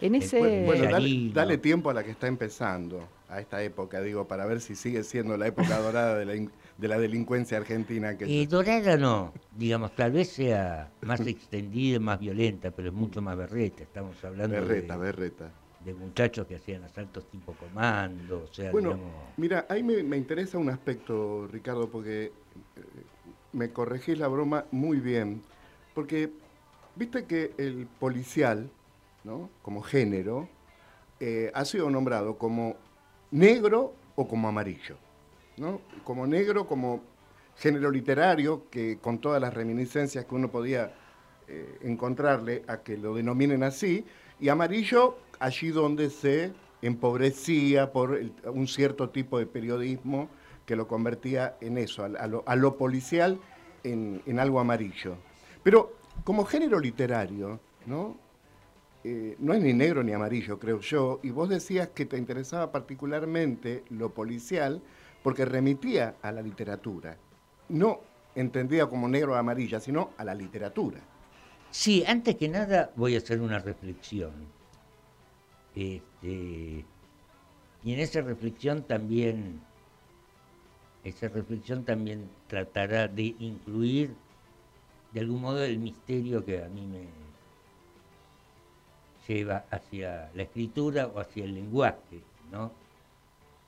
En 0.00 0.14
ese- 0.14 0.38
Bueno, 0.64 0.84
dale, 0.84 1.08
dale 1.34 1.58
tiempo 1.58 1.90
a 1.90 1.94
la 1.94 2.04
que 2.04 2.12
está 2.12 2.28
empezando, 2.28 3.08
a 3.28 3.40
esta 3.40 3.60
época, 3.62 4.00
digo, 4.00 4.28
para 4.28 4.46
ver 4.46 4.60
si 4.60 4.76
sigue 4.76 5.02
siendo 5.02 5.36
la 5.36 5.48
época 5.48 5.78
dorada 5.80 6.16
de 6.16 6.24
la, 6.26 6.36
in- 6.36 6.50
de 6.80 6.88
la 6.88 6.98
delincuencia 6.98 7.58
argentina. 7.58 8.16
Que 8.16 8.42
Eh, 8.42 8.46
dorada 8.46 8.96
no, 8.96 9.32
digamos, 9.56 9.94
tal 9.94 10.12
vez 10.12 10.30
sea 10.30 10.90
más 11.02 11.20
extendida, 11.20 12.00
más 12.00 12.18
violenta, 12.18 12.70
pero 12.70 12.88
es 12.88 12.94
mucho 12.94 13.20
más 13.20 13.36
berreta. 13.36 13.82
Estamos 13.82 14.22
hablando 14.24 14.54
Berreta, 14.56 14.94
de, 14.94 15.00
berreta. 15.00 15.50
de 15.84 15.94
muchachos 15.94 16.46
que 16.46 16.56
hacían 16.56 16.82
asaltos 16.84 17.26
tipo 17.30 17.52
comando, 17.52 18.44
o 18.50 18.54
sea, 18.54 18.70
Bueno, 18.72 18.94
digamos, 18.94 19.12
mira, 19.36 19.66
ahí 19.68 19.82
me, 19.82 20.02
me 20.02 20.16
interesa 20.16 20.56
un 20.58 20.70
aspecto, 20.70 21.46
Ricardo, 21.48 21.88
porque 21.90 22.24
eh, 22.24 22.32
me 23.52 23.70
corregís 23.72 24.18
la 24.18 24.28
broma 24.28 24.64
muy 24.70 25.00
bien, 25.00 25.42
porque 25.94 26.30
viste 26.96 27.24
que 27.26 27.52
el 27.58 27.86
policial, 27.98 28.70
¿no? 29.24 29.50
como 29.60 29.82
género, 29.82 30.48
eh, 31.20 31.50
ha 31.54 31.64
sido 31.66 31.90
nombrado 31.90 32.38
como 32.38 32.76
negro 33.30 33.92
o 34.16 34.26
como 34.26 34.48
amarillo. 34.48 34.96
¿No? 35.56 35.80
Como 36.04 36.26
negro, 36.26 36.66
como 36.66 37.02
género 37.56 37.90
literario, 37.90 38.68
que 38.70 38.98
con 38.98 39.18
todas 39.18 39.40
las 39.40 39.52
reminiscencias 39.52 40.24
que 40.24 40.34
uno 40.34 40.50
podía 40.50 40.92
eh, 41.48 41.78
encontrarle 41.82 42.62
a 42.66 42.78
que 42.78 42.96
lo 42.96 43.14
denominen 43.14 43.62
así, 43.62 44.04
y 44.38 44.48
amarillo 44.48 45.18
allí 45.38 45.68
donde 45.68 46.10
se 46.10 46.52
empobrecía 46.82 47.92
por 47.92 48.18
un 48.46 48.66
cierto 48.66 49.10
tipo 49.10 49.38
de 49.38 49.46
periodismo 49.46 50.28
que 50.64 50.76
lo 50.76 50.88
convertía 50.88 51.56
en 51.60 51.78
eso, 51.78 52.04
a, 52.04 52.56
lo, 52.56 52.76
policial 52.76 53.38
en, 53.82 54.22
en 54.26 54.38
algo 54.38 54.60
amarillo. 54.60 55.16
Pero 55.62 55.92
como 56.24 56.44
género 56.44 56.78
literario, 56.78 57.60
¿no? 57.86 58.16
Eh, 59.02 59.36
no 59.38 59.54
es 59.54 59.62
ni 59.62 59.72
negro 59.72 60.02
ni 60.02 60.12
amarillo, 60.12 60.58
creo 60.58 60.80
yo, 60.80 61.20
y 61.22 61.30
vos 61.30 61.48
decías 61.48 61.88
que 61.88 62.04
te 62.04 62.18
interesaba 62.18 62.70
particularmente 62.70 63.82
lo 63.88 64.12
policial 64.12 64.82
porque 65.22 65.44
remitía 65.44 66.16
a 66.22 66.32
la 66.32 66.42
literatura, 66.42 67.16
no 67.68 68.00
entendida 68.34 68.88
como 68.88 69.08
negro 69.08 69.32
o 69.32 69.36
amarilla, 69.36 69.80
sino 69.80 70.10
a 70.16 70.24
la 70.24 70.34
literatura. 70.34 71.00
Sí, 71.70 72.04
antes 72.06 72.36
que 72.36 72.48
nada 72.48 72.90
voy 72.96 73.14
a 73.14 73.18
hacer 73.18 73.40
una 73.40 73.58
reflexión. 73.58 74.32
Este, 75.74 76.84
y 77.82 77.92
en 77.92 78.00
esa 78.00 78.20
reflexión 78.22 78.82
también, 78.82 79.60
esa 81.04 81.28
reflexión 81.28 81.84
también 81.84 82.28
tratará 82.48 83.08
de 83.08 83.34
incluir 83.38 84.14
de 85.12 85.20
algún 85.20 85.40
modo 85.40 85.62
el 85.64 85.78
misterio 85.78 86.44
que 86.44 86.62
a 86.62 86.68
mí 86.68 86.86
me 86.86 87.06
lleva 89.26 89.64
hacia 89.70 90.30
la 90.34 90.42
escritura 90.42 91.06
o 91.06 91.20
hacia 91.20 91.44
el 91.44 91.54
lenguaje, 91.54 92.20
¿no? 92.50 92.72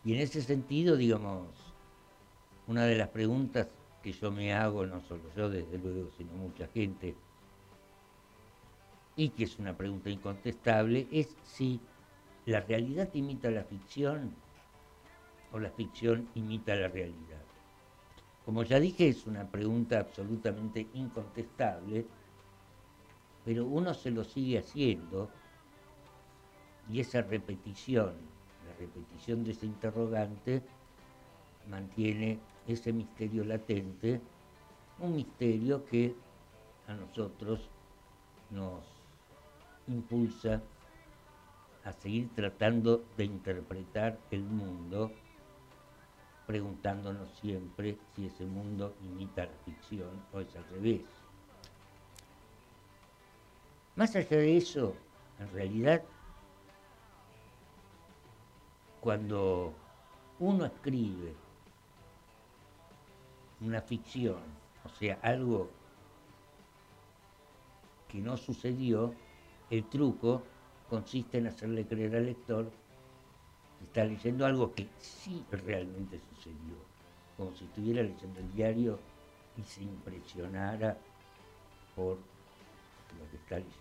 Y 0.04 0.14
en 0.14 0.20
ese 0.20 0.42
sentido, 0.42 0.96
digamos, 0.96 1.46
una 2.66 2.84
de 2.84 2.96
las 2.96 3.08
preguntas 3.08 3.68
que 4.02 4.12
yo 4.12 4.32
me 4.32 4.52
hago, 4.52 4.84
no 4.86 5.00
solo 5.00 5.22
yo, 5.36 5.48
desde 5.48 5.78
luego, 5.78 6.10
sino 6.16 6.32
mucha 6.32 6.66
gente, 6.68 7.14
y 9.14 9.28
que 9.28 9.44
es 9.44 9.58
una 9.58 9.76
pregunta 9.76 10.10
incontestable, 10.10 11.06
es 11.10 11.36
si 11.44 11.80
la 12.46 12.60
realidad 12.60 13.08
imita 13.14 13.50
la 13.50 13.62
ficción 13.62 14.34
o 15.52 15.58
la 15.58 15.70
ficción 15.70 16.28
imita 16.34 16.74
la 16.74 16.88
realidad. 16.88 17.42
Como 18.44 18.64
ya 18.64 18.80
dije, 18.80 19.08
es 19.08 19.26
una 19.26 19.46
pregunta 19.46 20.00
absolutamente 20.00 20.88
incontestable, 20.94 22.06
pero 23.44 23.66
uno 23.66 23.94
se 23.94 24.10
lo 24.10 24.24
sigue 24.24 24.58
haciendo 24.58 25.30
y 26.90 27.00
esa 27.00 27.22
repetición, 27.22 28.14
repetición 28.82 29.44
de 29.44 29.52
ese 29.52 29.66
interrogante, 29.66 30.62
mantiene 31.68 32.38
ese 32.66 32.92
misterio 32.92 33.44
latente, 33.44 34.20
un 35.00 35.16
misterio 35.16 35.84
que 35.86 36.14
a 36.86 36.94
nosotros 36.94 37.68
nos 38.50 38.84
impulsa 39.88 40.60
a 41.84 41.92
seguir 41.92 42.28
tratando 42.34 43.04
de 43.16 43.24
interpretar 43.24 44.18
el 44.30 44.42
mundo, 44.42 45.10
preguntándonos 46.46 47.28
siempre 47.40 47.98
si 48.14 48.26
ese 48.26 48.44
mundo 48.44 48.94
imita 49.02 49.46
la 49.46 49.58
ficción 49.64 50.10
o 50.32 50.40
es 50.40 50.54
al 50.54 50.64
revés. 50.68 51.02
Más 53.96 54.14
allá 54.16 54.36
de 54.36 54.56
eso, 54.56 54.94
en 55.38 55.50
realidad, 55.52 56.02
cuando 59.02 59.74
uno 60.38 60.64
escribe 60.64 61.34
una 63.60 63.82
ficción, 63.82 64.38
o 64.84 64.88
sea, 64.90 65.18
algo 65.22 65.68
que 68.08 68.18
no 68.18 68.36
sucedió, 68.36 69.12
el 69.70 69.88
truco 69.88 70.44
consiste 70.88 71.38
en 71.38 71.48
hacerle 71.48 71.84
creer 71.84 72.14
al 72.14 72.26
lector 72.26 72.70
que 73.80 73.84
está 73.86 74.04
leyendo 74.04 74.46
algo 74.46 74.72
que 74.72 74.86
sí 75.00 75.44
realmente 75.50 76.20
sucedió, 76.20 76.76
como 77.36 77.52
si 77.56 77.64
estuviera 77.64 78.04
leyendo 78.04 78.38
el 78.38 78.52
diario 78.52 79.00
y 79.56 79.64
se 79.64 79.82
impresionara 79.82 80.96
por 81.96 82.18
lo 83.18 83.30
que 83.32 83.36
está 83.36 83.56
leyendo. 83.56 83.80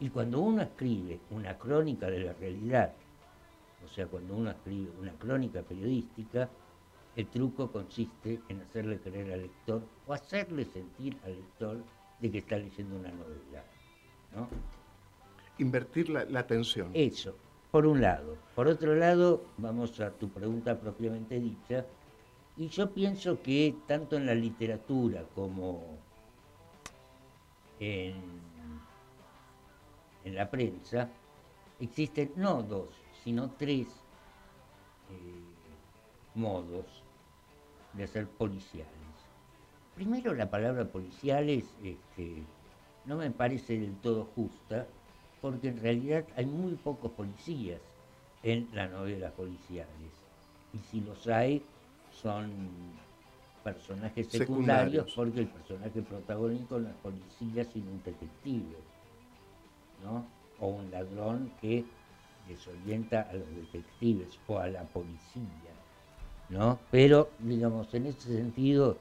Y 0.00 0.10
cuando 0.10 0.38
uno 0.40 0.60
escribe 0.60 1.18
una 1.30 1.56
crónica 1.56 2.10
de 2.10 2.20
la 2.20 2.34
realidad, 2.34 2.92
o 3.84 3.88
sea, 3.88 4.06
cuando 4.06 4.34
uno 4.34 4.50
escribe 4.50 4.90
una 5.00 5.12
crónica 5.12 5.62
periodística, 5.62 6.48
el 7.16 7.26
truco 7.26 7.70
consiste 7.70 8.40
en 8.48 8.60
hacerle 8.60 8.98
creer 9.00 9.32
al 9.32 9.42
lector 9.42 9.82
o 10.06 10.12
hacerle 10.12 10.64
sentir 10.64 11.16
al 11.24 11.36
lector 11.36 11.78
de 12.20 12.30
que 12.30 12.38
está 12.38 12.58
leyendo 12.58 12.96
una 12.96 13.10
novela. 13.10 13.64
¿no? 14.34 14.48
Invertir 15.58 16.10
la, 16.10 16.24
la 16.24 16.40
atención. 16.40 16.90
Eso, 16.94 17.34
por 17.70 17.86
un 17.86 18.00
lado. 18.00 18.36
Por 18.54 18.68
otro 18.68 18.94
lado, 18.94 19.44
vamos 19.56 20.00
a 20.00 20.10
tu 20.10 20.28
pregunta 20.28 20.78
propiamente 20.78 21.40
dicha, 21.40 21.84
y 22.56 22.68
yo 22.68 22.90
pienso 22.90 23.40
que 23.40 23.74
tanto 23.86 24.16
en 24.16 24.26
la 24.26 24.34
literatura 24.34 25.24
como 25.34 25.96
en, 27.78 28.16
en 30.24 30.34
la 30.34 30.50
prensa 30.50 31.08
existen 31.78 32.32
no 32.34 32.62
dos, 32.62 32.88
sino 33.24 33.50
tres 33.50 33.88
eh, 35.10 36.34
modos 36.34 36.86
de 37.92 38.06
ser 38.06 38.26
policiales. 38.28 38.88
Primero, 39.94 40.34
la 40.34 40.48
palabra 40.50 40.84
policiales 40.84 41.64
este, 41.82 42.42
no 43.04 43.16
me 43.16 43.30
parece 43.30 43.78
del 43.78 43.96
todo 43.96 44.28
justa, 44.34 44.86
porque 45.40 45.68
en 45.68 45.80
realidad 45.80 46.24
hay 46.36 46.46
muy 46.46 46.74
pocos 46.74 47.10
policías 47.12 47.80
en 48.42 48.68
las 48.72 48.90
novelas 48.90 49.32
policiales. 49.32 50.12
Y 50.72 50.78
si 50.78 51.00
los 51.00 51.26
hay, 51.26 51.62
son 52.12 52.50
personajes 53.64 54.28
secundarios, 54.28 55.10
Secundarios. 55.10 55.14
porque 55.14 55.40
el 55.40 55.48
personaje 55.48 56.02
protagónico 56.02 56.78
no 56.78 56.88
es 56.88 56.94
policía, 56.96 57.64
sino 57.64 57.90
un 57.90 58.02
detective, 58.04 58.76
¿no? 60.04 60.24
O 60.60 60.68
un 60.68 60.90
ladrón 60.90 61.52
que 61.60 61.84
desorienta 62.48 63.22
a 63.22 63.34
los 63.34 63.48
detectives 63.54 64.38
o 64.46 64.58
a 64.58 64.68
la 64.68 64.82
policía, 64.84 65.72
¿no? 66.48 66.78
Pero, 66.90 67.30
digamos, 67.38 67.92
en 67.94 68.06
ese 68.06 68.36
sentido, 68.36 68.96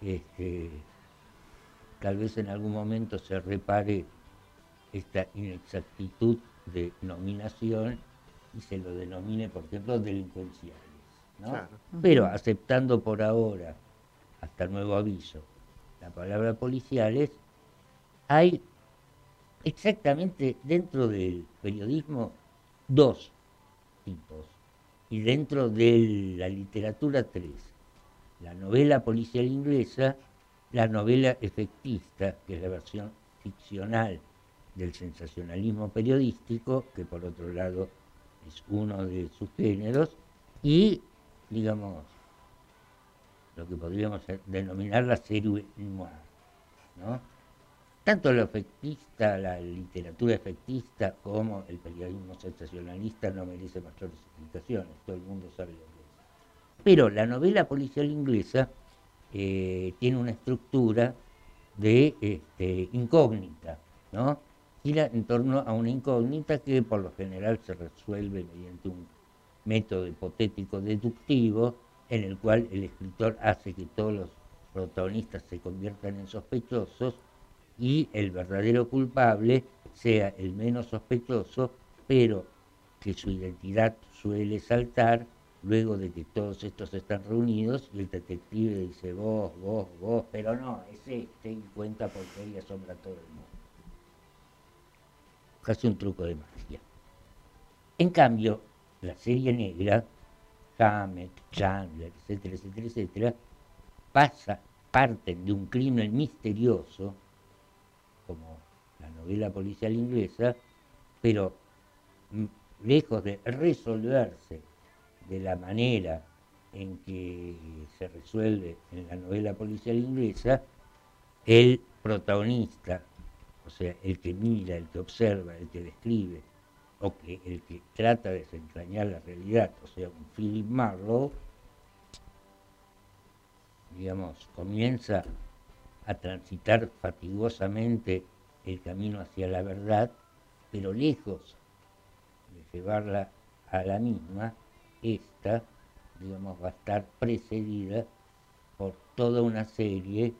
este, 0.00 0.70
tal 2.00 2.16
vez 2.16 2.36
en 2.38 2.48
algún 2.48 2.72
momento 2.72 3.18
se 3.18 3.40
repare 3.40 4.04
esta 4.92 5.26
inexactitud 5.34 6.38
de 6.66 6.92
nominación 7.02 7.98
y 8.56 8.60
se 8.60 8.78
lo 8.78 8.94
denomine, 8.94 9.48
por 9.48 9.64
ejemplo, 9.64 9.98
delincuenciales. 9.98 10.80
¿no? 11.38 11.50
Claro. 11.50 11.68
Pero 12.02 12.26
aceptando 12.26 13.00
por 13.00 13.22
ahora, 13.22 13.76
hasta 14.40 14.66
nuevo 14.66 14.96
aviso, 14.96 15.42
la 16.00 16.10
palabra 16.10 16.54
policiales, 16.54 17.30
hay 18.28 18.62
exactamente 19.64 20.56
dentro 20.62 21.08
del 21.08 21.44
periodismo 21.62 22.32
dos 22.88 23.30
tipos 24.04 24.46
y 25.10 25.20
dentro 25.20 25.68
de 25.68 26.34
la 26.38 26.48
literatura 26.48 27.22
tres. 27.22 27.72
La 28.40 28.54
novela 28.54 29.02
policial 29.02 29.46
inglesa 29.46 30.16
la 30.72 30.88
novela 30.88 31.36
efectista, 31.40 32.36
que 32.46 32.56
es 32.56 32.62
la 32.62 32.68
versión 32.68 33.10
ficcional 33.42 34.20
del 34.74 34.92
sensacionalismo 34.92 35.88
periodístico, 35.88 36.84
que 36.94 37.04
por 37.04 37.24
otro 37.24 37.52
lado 37.52 37.88
es 38.46 38.62
uno 38.68 39.04
de 39.04 39.28
sus 39.30 39.48
géneros, 39.56 40.16
y, 40.62 41.00
digamos, 41.48 42.04
lo 43.56 43.66
que 43.66 43.76
podríamos 43.76 44.20
denominar 44.46 45.04
la 45.04 45.16
serie 45.16 45.64
noir, 45.76 46.10
¿no? 46.96 47.20
Tanto 48.06 48.32
lo 48.32 48.44
efectista, 48.44 49.36
la 49.36 49.58
literatura 49.58 50.34
efectista, 50.34 51.16
como 51.24 51.64
el 51.66 51.78
periodismo 51.78 52.38
sensacionalista 52.38 53.30
no 53.30 53.44
merece 53.44 53.80
mayores 53.80 54.14
explicaciones, 54.14 54.92
todo 55.04 55.16
el 55.16 55.22
mundo 55.22 55.50
sabe 55.56 55.72
lo 55.72 55.78
que 55.78 55.82
es. 55.82 56.84
Pero 56.84 57.10
la 57.10 57.26
novela 57.26 57.66
policial 57.66 58.08
inglesa 58.08 58.70
eh, 59.32 59.92
tiene 59.98 60.18
una 60.18 60.30
estructura 60.30 61.16
de 61.76 62.14
este, 62.20 62.88
incógnita, 62.92 63.76
¿no? 64.12 64.38
Gira 64.84 65.06
en 65.06 65.24
torno 65.24 65.64
a 65.66 65.72
una 65.72 65.90
incógnita 65.90 66.58
que 66.58 66.82
por 66.82 67.00
lo 67.00 67.12
general 67.16 67.58
se 67.66 67.74
resuelve 67.74 68.44
mediante 68.44 68.88
un 68.88 69.04
método 69.64 70.06
hipotético 70.06 70.80
deductivo 70.80 71.74
en 72.08 72.22
el 72.22 72.38
cual 72.38 72.68
el 72.70 72.84
escritor 72.84 73.36
hace 73.42 73.72
que 73.72 73.86
todos 73.96 74.12
los 74.12 74.30
protagonistas 74.72 75.42
se 75.50 75.58
conviertan 75.58 76.20
en 76.20 76.28
sospechosos 76.28 77.16
y 77.78 78.08
el 78.12 78.30
verdadero 78.30 78.88
culpable 78.88 79.64
sea 79.92 80.28
el 80.38 80.52
menos 80.52 80.86
sospechoso, 80.86 81.70
pero 82.06 82.44
que 83.00 83.14
su 83.14 83.30
identidad 83.30 83.96
suele 84.12 84.58
saltar 84.58 85.26
luego 85.62 85.96
de 85.96 86.10
que 86.10 86.24
todos 86.24 86.62
estos 86.64 86.92
están 86.94 87.24
reunidos 87.24 87.90
y 87.92 88.00
el 88.00 88.10
detective 88.10 88.78
dice 88.78 89.12
vos, 89.12 89.52
vos, 89.60 89.86
vos, 90.00 90.24
pero 90.30 90.56
no, 90.56 90.82
es 90.92 91.00
este 91.08 91.50
y 91.50 91.62
cuenta 91.74 92.08
porque 92.08 92.44
él 92.44 92.58
asombra 92.58 92.92
a 92.92 92.96
todo 92.96 93.14
el 93.14 93.28
mundo. 93.28 93.48
Casi 95.62 95.86
un 95.86 95.98
truco 95.98 96.24
de 96.24 96.36
magia. 96.36 96.80
En 97.98 98.10
cambio, 98.10 98.60
la 99.00 99.16
serie 99.16 99.52
negra, 99.52 100.04
Hammett, 100.78 101.30
Chandler, 101.50 102.12
etcétera, 102.16 102.54
etcétera, 102.54 102.86
etcétera, 102.86 103.34
pasa, 104.12 104.60
parten 104.90 105.44
de 105.44 105.52
un 105.52 105.66
crimen 105.66 106.14
misterioso, 106.16 107.14
como 108.26 108.58
la 109.00 109.10
novela 109.10 109.50
policial 109.50 109.92
inglesa, 109.92 110.54
pero 111.20 111.52
mm, 112.30 112.44
lejos 112.84 113.24
de 113.24 113.40
resolverse 113.44 114.60
de 115.28 115.40
la 115.40 115.56
manera 115.56 116.24
en 116.72 116.98
que 116.98 117.56
se 117.98 118.08
resuelve 118.08 118.76
en 118.92 119.08
la 119.08 119.16
novela 119.16 119.54
policial 119.54 119.96
inglesa, 119.96 120.62
el 121.46 121.80
protagonista, 122.02 123.02
o 123.66 123.70
sea, 123.70 123.94
el 124.02 124.18
que 124.20 124.34
mira, 124.34 124.76
el 124.76 124.86
que 124.88 124.98
observa, 124.98 125.56
el 125.56 125.68
que 125.68 125.82
describe, 125.82 126.42
o 127.00 127.16
que 127.16 127.40
el 127.44 127.62
que 127.62 127.82
trata 127.94 128.30
de 128.30 128.40
desentrañar 128.40 129.06
la 129.06 129.20
realidad, 129.20 129.70
o 129.82 129.86
sea, 129.86 130.08
un 130.08 130.24
Philip 130.34 130.66
Marlowe, 130.66 131.32
digamos, 133.96 134.48
comienza 134.54 135.24
a 136.06 136.14
transitar 136.14 136.88
fatigosamente 137.00 138.24
el 138.64 138.80
camino 138.80 139.20
hacia 139.20 139.48
la 139.48 139.62
verdad, 139.62 140.10
pero 140.70 140.92
lejos 140.92 141.56
de 142.54 142.78
llevarla 142.78 143.30
a 143.70 143.82
la 143.82 143.98
misma, 143.98 144.54
esta, 145.02 145.62
digamos, 146.20 146.62
va 146.62 146.68
a 146.68 146.70
estar 146.70 147.04
precedida 147.18 148.04
por 148.78 148.94
toda 149.14 149.42
una 149.42 149.64
serie 149.64 150.34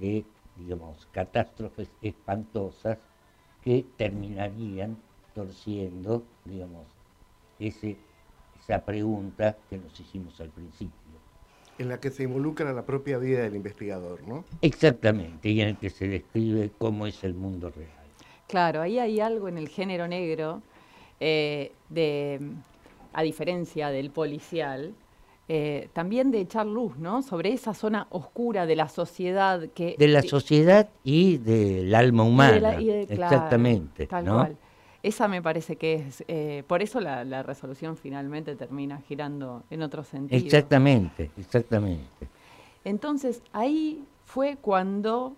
de, 0.00 0.24
digamos, 0.56 1.06
catástrofes 1.12 1.90
espantosas 2.00 2.98
que 3.62 3.84
terminarían 3.96 4.96
torciendo, 5.34 6.24
digamos, 6.44 6.86
esa 7.58 8.84
pregunta 8.84 9.56
que 9.70 9.78
nos 9.78 9.98
hicimos 9.98 10.40
al 10.40 10.50
principio. 10.50 11.01
En 11.82 11.88
la 11.88 11.98
que 11.98 12.10
se 12.10 12.22
involucra 12.22 12.72
la 12.72 12.86
propia 12.86 13.18
vida 13.18 13.40
del 13.40 13.56
investigador, 13.56 14.20
¿no? 14.28 14.44
Exactamente, 14.60 15.48
y 15.48 15.60
en 15.62 15.70
el 15.70 15.76
que 15.76 15.90
se 15.90 16.06
describe 16.06 16.70
cómo 16.78 17.08
es 17.08 17.24
el 17.24 17.34
mundo 17.34 17.70
real. 17.74 17.90
Claro, 18.46 18.82
ahí 18.82 19.00
hay 19.00 19.18
algo 19.18 19.48
en 19.48 19.58
el 19.58 19.68
género 19.68 20.06
negro, 20.06 20.62
eh, 21.18 21.72
de, 21.88 22.38
a 23.12 23.22
diferencia 23.24 23.88
del 23.88 24.10
policial, 24.10 24.94
eh, 25.48 25.88
también 25.92 26.30
de 26.30 26.38
echar 26.42 26.66
luz, 26.66 26.96
¿no? 26.98 27.20
Sobre 27.20 27.52
esa 27.52 27.74
zona 27.74 28.06
oscura 28.10 28.64
de 28.64 28.76
la 28.76 28.88
sociedad 28.88 29.68
que... 29.74 29.96
De 29.98 30.06
la 30.06 30.22
sociedad 30.22 30.88
y 31.02 31.38
del 31.38 31.92
alma 31.96 32.22
humana, 32.22 32.52
y 32.52 32.54
de 32.54 32.60
la- 32.60 32.80
y 32.80 32.86
de- 32.86 33.06
claro, 33.16 33.34
exactamente, 33.34 34.06
tal 34.06 34.24
¿no? 34.24 34.34
cual. 34.36 34.56
Esa 35.02 35.26
me 35.26 35.42
parece 35.42 35.76
que 35.76 35.94
es, 35.94 36.24
eh, 36.28 36.62
por 36.68 36.80
eso 36.80 37.00
la, 37.00 37.24
la 37.24 37.42
resolución 37.42 37.96
finalmente 37.96 38.54
termina 38.54 39.00
girando 39.08 39.64
en 39.70 39.82
otro 39.82 40.04
sentido. 40.04 40.44
Exactamente, 40.44 41.30
exactamente. 41.36 42.28
Entonces 42.84 43.42
ahí 43.52 44.04
fue 44.24 44.56
cuando, 44.60 45.34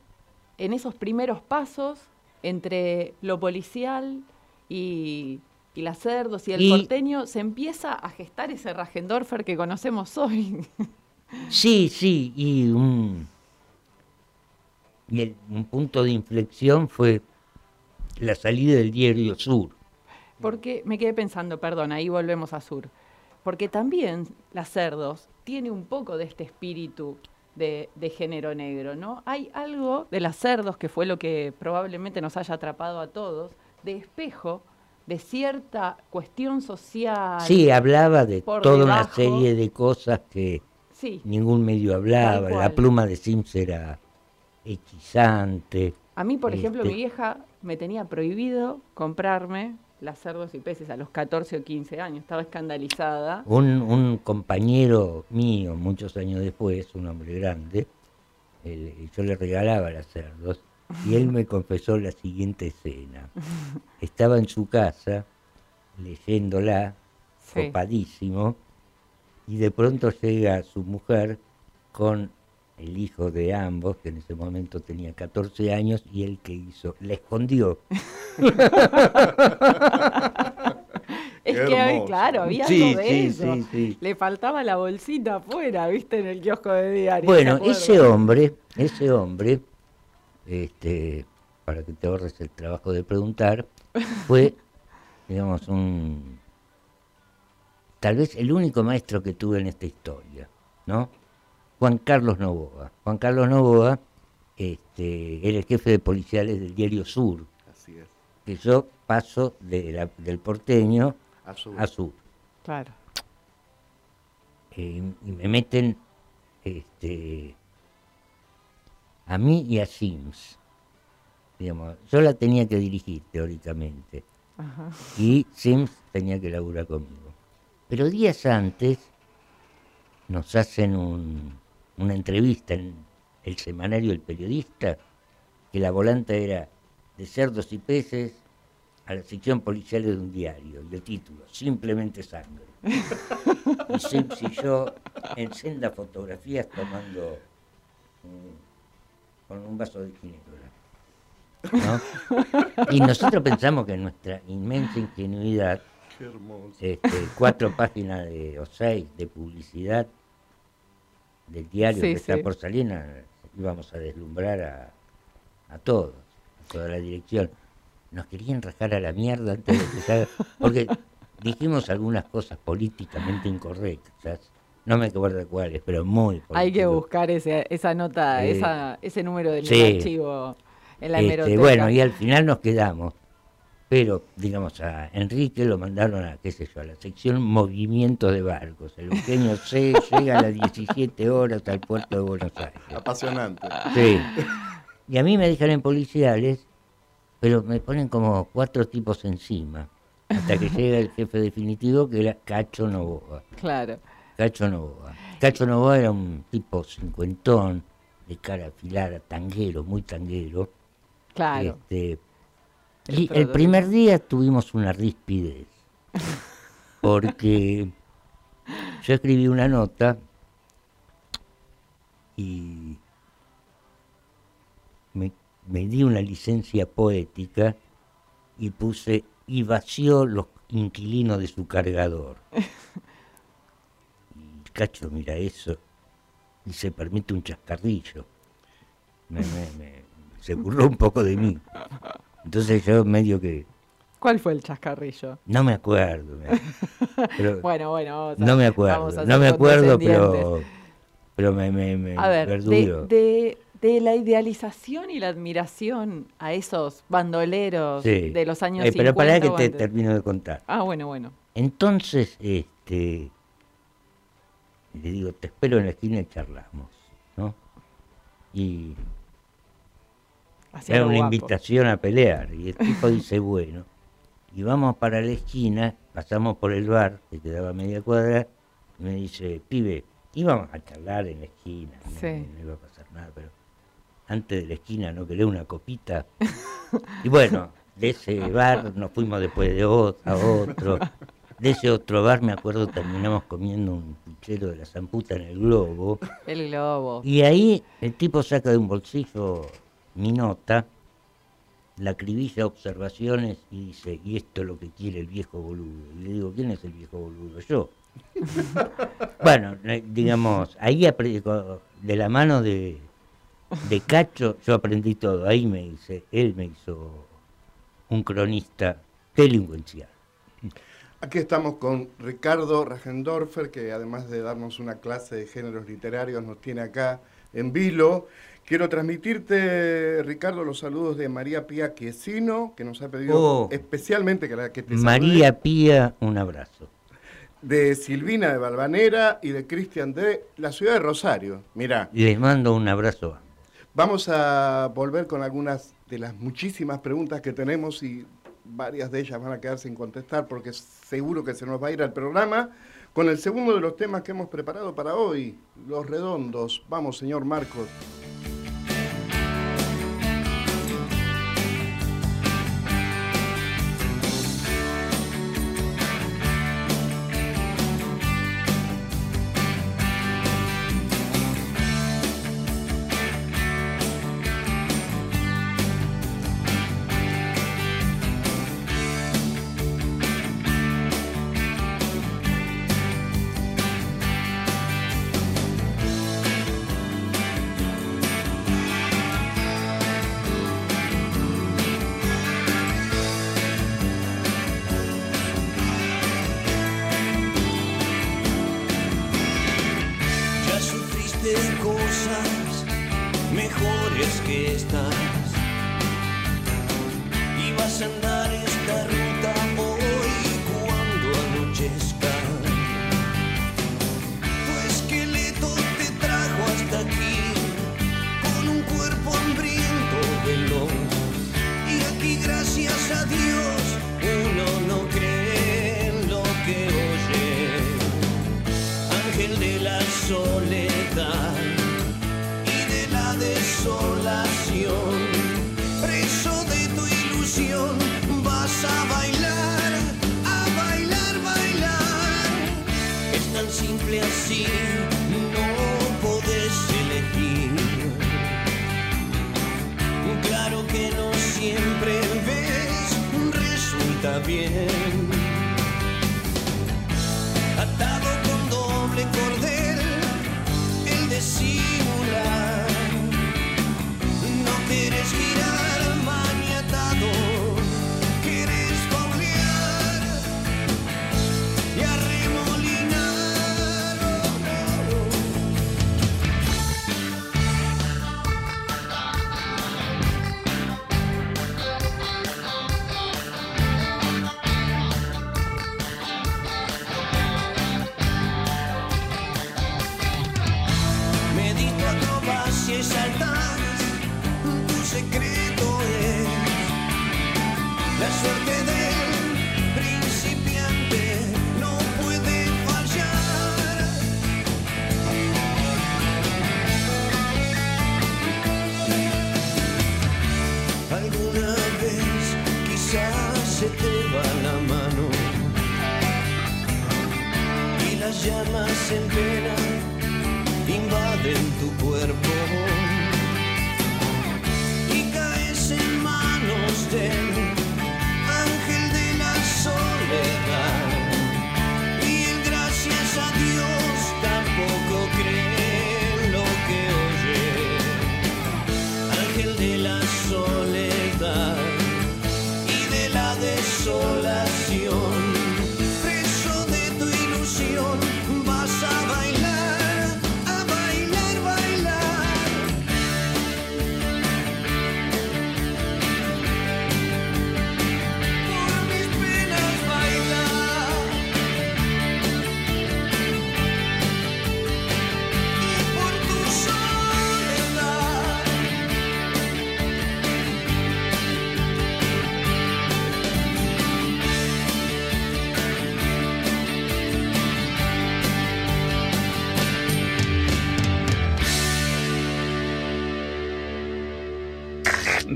en 0.58 0.72
esos 0.74 0.94
primeros 0.94 1.40
pasos 1.40 1.98
entre 2.42 3.14
lo 3.22 3.40
policial 3.40 4.20
y, 4.68 5.40
y 5.74 5.80
las 5.82 5.98
cerdos 5.98 6.46
y 6.48 6.52
el 6.52 6.60
Y- 6.60 6.70
porteño, 6.70 7.26
se 7.26 7.40
empieza 7.40 7.92
a 7.94 8.10
gestar 8.10 8.50
ese 8.50 8.72
Ragendorfer 8.74 9.44
que 9.44 9.56
conocemos 9.56 10.16
hoy. 10.18 10.66
Sí, 11.48 11.88
sí, 11.88 12.32
y 12.36 12.68
un, 12.70 13.26
y 15.08 15.22
el- 15.22 15.34
un 15.50 15.64
punto 15.64 16.04
de 16.04 16.10
inflexión 16.12 16.88
fue 16.88 17.22
la 18.20 18.34
salida 18.34 18.76
del 18.76 18.90
diario 18.90 19.34
Sur. 19.36 19.70
Porque 20.40 20.82
me 20.84 20.98
quedé 20.98 21.14
pensando, 21.14 21.58
perdón, 21.58 21.92
ahí 21.92 22.08
volvemos 22.08 22.52
a 22.52 22.60
Sur. 22.60 22.88
Porque 23.42 23.68
también 23.68 24.26
las 24.52 24.70
cerdos 24.70 25.28
tiene 25.44 25.70
un 25.70 25.84
poco 25.84 26.16
de 26.16 26.24
este 26.24 26.44
espíritu 26.44 27.18
de, 27.54 27.88
de 27.94 28.10
género 28.10 28.54
negro, 28.54 28.96
¿no? 28.96 29.22
Hay 29.26 29.50
algo 29.54 30.06
de 30.10 30.20
las 30.20 30.36
cerdos, 30.36 30.76
que 30.76 30.88
fue 30.88 31.06
lo 31.06 31.18
que 31.18 31.52
probablemente 31.58 32.20
nos 32.20 32.36
haya 32.36 32.54
atrapado 32.54 33.00
a 33.00 33.08
todos, 33.08 33.52
de 33.82 33.96
espejo 33.96 34.62
de 35.06 35.18
cierta 35.18 35.98
cuestión 36.10 36.62
social. 36.62 37.40
Sí, 37.42 37.70
hablaba 37.70 38.24
de 38.24 38.40
toda 38.40 38.82
una 38.84 39.04
serie 39.04 39.54
de 39.54 39.70
cosas 39.70 40.20
que 40.30 40.62
Sí. 40.92 41.20
ningún 41.24 41.64
medio 41.64 41.94
hablaba. 41.94 42.48
La 42.50 42.70
pluma 42.70 43.04
de 43.04 43.16
Sims 43.16 43.54
era 43.54 43.98
hechizante. 44.64 45.94
A 46.14 46.24
mí, 46.24 46.36
por 46.38 46.54
ejemplo, 46.54 46.82
Este, 46.82 46.92
mi 46.92 46.96
vieja 46.96 47.38
me 47.64 47.76
tenía 47.76 48.04
prohibido 48.04 48.80
comprarme 48.94 49.76
las 50.00 50.18
cerdos 50.18 50.54
y 50.54 50.58
peces 50.60 50.90
a 50.90 50.96
los 50.96 51.08
14 51.10 51.56
o 51.58 51.64
15 51.64 52.00
años. 52.00 52.20
Estaba 52.20 52.42
escandalizada. 52.42 53.42
Un, 53.46 53.80
un 53.80 54.18
compañero 54.18 55.24
mío, 55.30 55.74
muchos 55.74 56.16
años 56.16 56.40
después, 56.40 56.94
un 56.94 57.06
hombre 57.06 57.38
grande, 57.40 57.86
él- 58.64 59.10
yo 59.16 59.22
le 59.22 59.36
regalaba 59.36 59.90
las 59.90 60.06
cerdos 60.08 60.60
y 61.06 61.14
él 61.14 61.28
me 61.28 61.46
confesó 61.46 61.96
la 61.98 62.12
siguiente 62.12 62.66
escena. 62.66 63.30
Estaba 64.00 64.38
en 64.38 64.46
su 64.48 64.68
casa 64.68 65.24
leyéndola, 66.02 66.94
Sí. 67.38 67.66
copadísimo, 67.66 68.56
y 69.46 69.58
de 69.58 69.70
pronto 69.70 70.10
llega 70.10 70.62
su 70.62 70.82
mujer 70.82 71.38
con 71.92 72.30
el 72.76 72.96
hijo 72.98 73.30
de 73.30 73.54
ambos, 73.54 73.96
que 73.98 74.08
en 74.10 74.16
ese 74.18 74.34
momento 74.34 74.80
tenía 74.80 75.12
14 75.12 75.72
años, 75.72 76.04
y 76.12 76.24
él 76.24 76.38
que 76.42 76.52
hizo, 76.52 76.96
la 77.00 77.14
escondió. 77.14 77.78
Es 81.44 81.58
Qué 81.58 81.66
que, 81.66 81.78
hay- 81.78 81.90
hermoso. 81.96 82.06
claro, 82.06 82.42
había 82.44 82.66
Sí, 82.66 82.82
algo 82.82 82.98
de 83.00 83.06
sí, 83.08 83.26
eso. 83.26 83.54
sí, 83.54 83.66
sí. 83.70 83.98
Le 84.00 84.14
faltaba 84.14 84.64
la 84.64 84.76
bolsita 84.76 85.36
afuera, 85.36 85.86
¿viste? 85.88 86.20
En 86.20 86.26
el 86.26 86.40
kiosco 86.40 86.72
de 86.72 86.90
diario. 86.90 87.26
Bueno, 87.28 87.58
¿se 87.58 87.70
ese 87.70 88.00
hombre, 88.00 88.54
ese 88.78 89.10
hombre, 89.12 89.60
este, 90.46 91.26
para 91.66 91.82
que 91.82 91.92
te 91.92 92.06
ahorres 92.06 92.40
el 92.40 92.48
trabajo 92.48 92.92
de 92.94 93.04
preguntar, 93.04 93.66
fue, 94.26 94.54
digamos, 95.28 95.68
un, 95.68 96.38
tal 98.00 98.16
vez 98.16 98.34
el 98.36 98.50
único 98.50 98.82
maestro 98.82 99.22
que 99.22 99.34
tuve 99.34 99.60
en 99.60 99.66
esta 99.66 99.84
historia, 99.84 100.48
¿no? 100.86 101.10
Juan 101.84 101.98
Carlos 101.98 102.38
Novoa. 102.38 102.90
Juan 103.04 103.18
Carlos 103.18 103.46
Novoa, 103.46 103.98
este, 104.56 105.46
era 105.46 105.58
el 105.58 105.66
jefe 105.66 105.90
de 105.90 105.98
policiales 105.98 106.58
del 106.58 106.74
diario 106.74 107.04
Sur, 107.04 107.44
Así 107.70 107.94
es. 107.98 108.06
que 108.46 108.56
yo 108.56 108.86
paso 109.06 109.54
de 109.60 109.92
la- 109.92 110.10
del 110.16 110.38
porteño 110.38 111.14
A 111.44 111.52
Sur. 111.52 111.74
a 111.78 111.86
Sur. 111.86 112.10
Claro. 112.64 112.90
Eh, 114.70 115.02
y 115.26 115.30
me 115.30 115.46
meten 115.46 115.98
este, 116.64 117.54
a 119.26 119.36
mí 119.36 119.66
y 119.68 119.78
a 119.80 119.84
Sims. 119.84 120.58
Digamos, 121.58 121.96
yo 122.10 122.22
la 122.22 122.32
tenía 122.32 122.66
que 122.66 122.76
dirigir 122.78 123.20
teóricamente 123.30 124.24
Ajá. 124.56 124.88
y 125.18 125.46
Sims 125.52 125.90
tenía 126.12 126.40
que 126.40 126.48
laburar 126.48 126.86
conmigo. 126.86 127.30
Pero 127.90 128.08
días 128.08 128.46
antes 128.46 128.98
nos 130.28 130.56
hacen 130.56 130.96
un- 130.96 131.62
una 131.98 132.14
entrevista 132.14 132.74
en, 132.74 132.94
el 133.44 133.58
semanario 133.58 134.10
El 134.12 134.20
Periodista, 134.20 134.96
que 135.70 135.78
la 135.78 135.90
volanta 135.90 136.32
era 136.34 136.68
de 137.18 137.26
cerdos 137.26 137.72
y 137.72 137.78
peces 137.78 138.32
a 139.06 139.14
la 139.14 139.22
sección 139.22 139.60
policial 139.60 140.02
de 140.02 140.12
un 140.14 140.32
diario, 140.32 140.82
y 140.90 140.94
el 140.94 141.02
título, 141.02 141.40
Simplemente 141.50 142.22
Sangre. 142.22 142.64
y 142.82 143.98
Sips 143.98 144.42
y 144.42 144.50
yo 144.50 144.94
en 145.36 145.52
senda 145.52 145.90
fotografías 145.90 146.68
tomando 146.70 147.38
un- 148.24 148.56
con 149.46 149.58
un 149.58 149.76
vaso 149.76 150.00
de 150.00 150.10
ginebra. 150.12 150.70
¿no? 151.72 152.90
Y 152.90 153.00
nosotros 153.00 153.42
pensamos 153.42 153.84
que 153.86 153.96
nuestra 153.96 154.40
inmensa 154.48 154.98
ingenuidad, 154.98 155.82
Qué 156.78 156.94
este, 156.94 157.10
cuatro 157.36 157.74
páginas 157.76 158.24
de, 158.26 158.58
o 158.58 158.64
seis 158.66 159.04
de 159.18 159.26
publicidad 159.26 160.06
del 161.46 161.68
diario 161.68 162.02
Sí, 162.02 162.10
que 162.10 162.16
está 162.16 162.34
sí. 162.36 162.42
por 162.42 162.54
salir, 162.54 162.86
na- 162.86 163.24
íbamos 163.56 163.92
a 163.94 163.98
deslumbrar 163.98 164.60
a, 164.62 164.94
a 165.68 165.78
todos, 165.78 166.14
a 166.60 166.72
toda 166.72 166.88
la 166.88 166.96
dirección. 166.98 167.50
Nos 168.10 168.26
querían 168.26 168.62
rajar 168.62 168.94
a 168.94 169.00
la 169.00 169.12
mierda 169.12 169.52
antes 169.52 169.78
de 169.78 169.84
empezar, 169.84 170.28
porque 170.60 170.88
dijimos 171.42 171.90
algunas 171.90 172.24
cosas 172.24 172.58
políticamente 172.58 173.48
incorrectas, 173.48 174.52
no 174.84 174.98
me 174.98 175.06
acuerdo 175.06 175.48
cuáles, 175.48 175.82
pero 175.82 176.04
muy 176.04 176.40
Hay 176.52 176.72
que 176.72 176.84
político. 176.86 176.94
buscar 177.00 177.30
ese, 177.30 177.66
esa 177.70 177.94
nota, 177.94 178.44
Eh, 178.44 178.50
esa, 178.50 178.98
ese 179.02 179.22
número 179.22 179.50
del 179.50 179.64
sí. 179.66 179.96
archivo 179.98 180.56
en 181.00 181.12
la 181.12 181.20
Este, 181.20 181.56
bueno, 181.56 181.90
y 181.90 182.00
al 182.00 182.12
final 182.12 182.46
nos 182.46 182.58
quedamos. 182.58 183.14
Pero, 183.94 184.24
digamos, 184.34 184.80
a 184.80 185.08
Enrique 185.12 185.64
lo 185.64 185.78
mandaron 185.78 186.24
a, 186.24 186.36
qué 186.38 186.50
sé 186.50 186.68
yo, 186.74 186.80
a 186.80 186.84
la 186.84 186.96
sección 186.96 187.40
Movimiento 187.40 188.32
de 188.32 188.42
Barcos. 188.42 188.92
El 188.96 189.12
Eugenio 189.12 189.56
C 189.56 189.94
llega 190.10 190.40
a 190.40 190.42
las 190.42 190.52
17 190.52 191.30
horas 191.30 191.62
al 191.68 191.78
puerto 191.78 192.16
de 192.16 192.22
Buenos 192.22 192.50
Aires. 192.56 192.80
Apasionante. 192.92 193.64
Sí. 193.94 194.18
Y 195.06 195.16
a 195.16 195.22
mí 195.22 195.38
me 195.38 195.48
dejan 195.48 195.70
en 195.70 195.80
policiales, 195.80 196.66
pero 197.38 197.62
me 197.62 197.78
ponen 197.78 198.08
como 198.08 198.48
cuatro 198.52 198.88
tipos 198.88 199.24
encima. 199.24 199.88
Hasta 200.28 200.58
que 200.58 200.70
llega 200.70 200.98
el 200.98 201.12
jefe 201.12 201.38
definitivo, 201.38 202.10
que 202.10 202.22
era 202.22 202.34
Cacho 202.44 202.88
Novoa. 202.88 203.44
Claro. 203.60 204.00
Cacho 204.36 204.68
Novoa. 204.68 205.14
Cacho 205.38 205.66
Novoa 205.66 206.00
era 206.00 206.10
un 206.10 206.44
tipo 206.50 206.82
cincuentón, 206.82 207.84
de 208.26 208.38
cara 208.38 208.66
afilada, 208.66 209.20
tanguero, 209.20 209.84
muy 209.84 210.02
tanguero. 210.02 210.68
Claro. 211.32 211.78
Este, 211.88 212.18
El 213.06 213.28
el 213.32 213.48
primer 213.50 213.88
día 213.88 214.18
tuvimos 214.18 214.72
una 214.74 214.92
rispidez, 214.92 215.66
porque 217.02 217.90
yo 219.02 219.14
escribí 219.14 219.46
una 219.46 219.68
nota 219.68 220.16
y 222.36 222.96
me, 225.12 225.32
me 225.68 225.86
di 225.86 226.02
una 226.02 226.20
licencia 226.22 226.86
poética 226.86 227.76
y 228.58 228.70
puse 228.70 229.24
y 229.46 229.62
vació 229.64 230.24
los 230.24 230.46
inquilinos 230.68 231.38
de 231.38 231.46
su 231.46 231.66
cargador. 231.66 232.38
Y 234.34 234.70
Cacho 234.70 235.10
mira 235.10 235.34
eso 235.34 235.76
y 236.64 236.72
se 236.72 236.90
permite 236.90 237.34
un 237.34 237.42
chascarrillo. 237.42 238.24
Me- 239.28 239.40
me- 239.40 239.70
me- 239.78 240.04
se 240.40 240.54
burló 240.54 240.86
un 240.86 240.96
poco 240.96 241.22
de 241.22 241.36
mí. 241.36 241.58
Entonces 242.44 242.84
yo 242.84 243.04
medio 243.04 243.40
que... 243.40 243.66
¿Cuál 244.18 244.38
fue 244.38 244.52
el 244.52 244.62
chascarrillo? 244.62 245.38
No 245.46 245.62
me 245.64 245.72
acuerdo. 245.74 246.38
pero- 247.36 247.60
Bueno, 247.60 247.90
bueno, 247.90 248.16
vamos 248.16 248.38
a- 248.38 248.44
no 248.44 248.56
me 248.56 248.70
vamos 248.70 248.72
acuerdo. 248.72 249.20
a 249.20 249.24
No 249.24 249.38
me 249.38 249.48
acuerdo, 249.48 249.98
pero, 249.98 250.60
pero 251.36 251.52
me, 251.52 251.70
me, 251.70 251.96
me 251.96 252.16
A 252.16 252.28
ver, 252.28 252.62
de, 252.62 253.06
de, 253.06 253.58
de 253.82 254.00
la 254.00 254.14
idealización 254.14 255.10
y 255.10 255.18
la 255.18 255.28
admiración 255.28 256.28
a 256.38 256.52
esos 256.54 257.04
bandoleros 257.10 258.02
Sí. 258.02 258.30
de 258.30 258.46
los 258.46 258.62
años 258.62 258.86
Eh, 258.86 258.92
50 258.92 259.12
pero 259.12 259.14
para 259.14 259.40
que 259.40 259.48
te 259.50 259.64
antes. 259.64 259.76
termino 259.78 260.14
de 260.14 260.22
contar. 260.22 260.62
Ah, 260.66 260.82
bueno, 260.82 261.06
bueno. 261.06 261.32
Entonces, 261.54 262.36
este, 262.40 263.30
le 264.94 265.10
digo, 265.10 265.32
te 265.32 265.48
espero 265.48 265.78
en 265.78 265.84
la 265.84 265.90
esquina 265.90 266.20
y 266.20 266.26
charlamos, 266.26 266.88
¿no? 267.36 267.54
Y 268.54 268.94
Era 270.88 271.06
una 271.06 271.18
invitación 271.18 271.86
a 271.86 271.96
pelear. 271.96 272.52
Y 272.54 272.68
el 272.68 272.76
tipo 272.76 273.08
dice, 273.08 273.38
bueno, 273.38 273.84
y 274.54 274.62
vamos 274.62 274.96
para 274.96 275.20
la 275.20 275.32
esquina, 275.32 275.94
pasamos 276.12 276.56
por 276.58 276.72
el 276.72 276.88
bar, 276.88 277.20
que 277.30 277.40
quedaba 277.40 277.72
media 277.72 278.02
cuadra, 278.02 278.46
y 278.98 279.02
me 279.02 279.14
dice, 279.16 279.60
pibe, 279.68 280.04
íbamos 280.34 280.68
a 280.72 280.82
charlar 280.84 281.26
en 281.26 281.40
la 281.40 281.46
esquina, 281.46 281.92
no, 282.04 282.10
Sí. 282.20 282.46
no 282.54 282.60
iba 282.60 282.74
a 282.74 282.76
pasar 282.76 283.06
nada, 283.12 283.30
pero 283.34 283.48
antes 284.28 284.62
de 284.62 284.68
la 284.68 284.74
esquina 284.74 285.12
no 285.12 285.26
querés 285.26 285.46
una 285.46 285.64
copita. 285.64 286.26
y 287.24 287.28
bueno, 287.28 287.70
de 287.96 288.10
ese 288.10 288.38
bar 288.48 288.92
nos 288.96 289.10
fuimos 289.10 289.40
después 289.40 289.74
de 289.74 289.84
otro, 289.84 290.20
a 290.24 290.36
otro. 290.36 290.98
De 291.58 291.70
ese 291.70 291.88
otro 291.88 292.22
bar, 292.24 292.42
me 292.42 292.52
acuerdo, 292.52 292.88
terminamos 292.88 293.44
comiendo 293.44 293.94
un 293.94 294.16
puchero 294.24 294.68
de 294.70 294.76
la 294.76 294.86
zamputa 294.86 295.36
en 295.36 295.42
el 295.42 295.58
globo. 295.60 296.18
El 296.48 296.68
globo. 296.68 297.20
Y 297.24 297.42
ahí 297.42 297.82
el 298.00 298.14
tipo 298.14 298.42
saca 298.42 298.70
de 298.70 298.76
un 298.76 298.88
bolsillo 298.88 299.62
mi 300.14 300.32
nota, 300.32 300.86
la 301.96 302.10
acribilla 302.10 302.66
observaciones 302.66 303.58
y 303.70 303.86
dice, 303.86 304.20
y 304.22 304.36
esto 304.36 304.62
es 304.62 304.66
lo 304.66 304.78
que 304.78 304.90
quiere 304.90 305.20
el 305.20 305.26
viejo 305.26 305.60
boludo. 305.60 306.12
Y 306.12 306.24
le 306.24 306.32
digo, 306.32 306.52
¿quién 306.54 306.70
es 306.70 306.84
el 306.84 306.92
viejo 306.92 307.18
boludo? 307.18 307.60
Yo. 307.60 307.90
bueno, 309.42 309.76
eh, 309.84 310.02
digamos, 310.06 310.76
ahí 310.80 311.02
apre- 311.02 311.42
co- 311.42 311.80
de 312.02 312.16
la 312.16 312.28
mano 312.28 312.62
de, 312.62 313.00
de 313.90 314.00
Cacho 314.00 314.58
yo 314.66 314.74
aprendí 314.74 315.14
todo. 315.14 315.46
Ahí 315.46 315.66
me 315.66 315.86
hice, 315.86 316.24
él 316.32 316.54
me 316.54 316.66
hizo 316.66 317.28
un 318.08 318.22
cronista 318.22 319.02
delincuencial. 319.36 320.08
Aquí 321.20 321.38
estamos 321.38 321.76
con 321.76 322.08
Ricardo 322.18 322.84
Rajendorfer, 322.84 323.70
que 323.70 323.92
además 323.92 324.28
de 324.28 324.42
darnos 324.42 324.78
una 324.78 324.96
clase 325.00 325.36
de 325.36 325.46
géneros 325.46 325.88
literarios, 325.88 326.42
nos 326.42 326.60
tiene 326.60 326.82
acá 326.82 327.20
en 327.52 327.72
vilo. 327.72 328.26
Quiero 328.64 328.88
transmitirte, 328.88 330.22
Ricardo, 330.22 330.64
los 330.64 330.78
saludos 330.78 331.18
de 331.18 331.28
María 331.28 331.66
Pía 331.66 331.92
Quiesino, 331.92 332.72
que 332.74 332.82
nos 332.84 333.02
ha 333.02 333.08
pedido 333.10 333.34
Oh. 333.36 333.68
especialmente 333.70 334.48
que, 334.48 334.56
la- 334.56 334.72
que 334.72 334.82
te 334.82 334.88
salude, 334.96 335.04
María 335.04 335.60
Pía, 335.60 336.14
un 336.20 336.38
abrazo. 336.38 336.88
de 337.60 337.94
Silvina 337.94 338.52
de 338.52 338.58
Balvanera 338.58 339.38
y 339.42 339.48
de 339.50 339.66
Cristian 339.66 340.12
de 340.12 340.44
la 340.58 340.70
ciudad 340.70 340.92
de 340.94 340.98
Rosario. 340.98 341.62
Mirá, 341.74 342.10
Les 342.12 342.38
mando 342.38 342.74
un 342.74 342.86
abrazo. 342.88 343.38
vamos 343.94 344.28
a 344.28 344.90
volver 344.94 345.26
con 345.26 345.42
algunas 345.42 345.94
de 346.10 346.18
las 346.18 346.34
muchísimas 346.34 346.98
preguntas 346.98 347.40
que 347.40 347.54
tenemos 347.54 348.02
y 348.02 348.26
varias 348.66 349.10
de 349.10 349.20
ellas 349.20 349.40
van 349.40 349.52
a 349.52 349.60
quedar 349.60 349.78
sin 349.78 349.94
contestar 349.94 350.46
porque 350.46 350.72
seguro 350.74 351.42
que 351.42 351.54
se 351.54 351.64
nos 351.64 351.82
va 351.82 351.88
a 351.88 351.92
ir 351.92 352.02
al 352.02 352.12
programa. 352.12 352.70
Con 353.14 353.28
el 353.30 353.38
segundo 353.38 353.74
de 353.74 353.80
los 353.80 353.96
temas 353.96 354.20
que 354.22 354.32
hemos 354.32 354.48
preparado 354.48 354.94
para 354.94 355.14
hoy, 355.14 355.56
los 355.88 356.04
redondos. 356.06 356.84
Vamos, 356.90 357.16
señor 357.16 357.44
Marcos. 357.46 357.88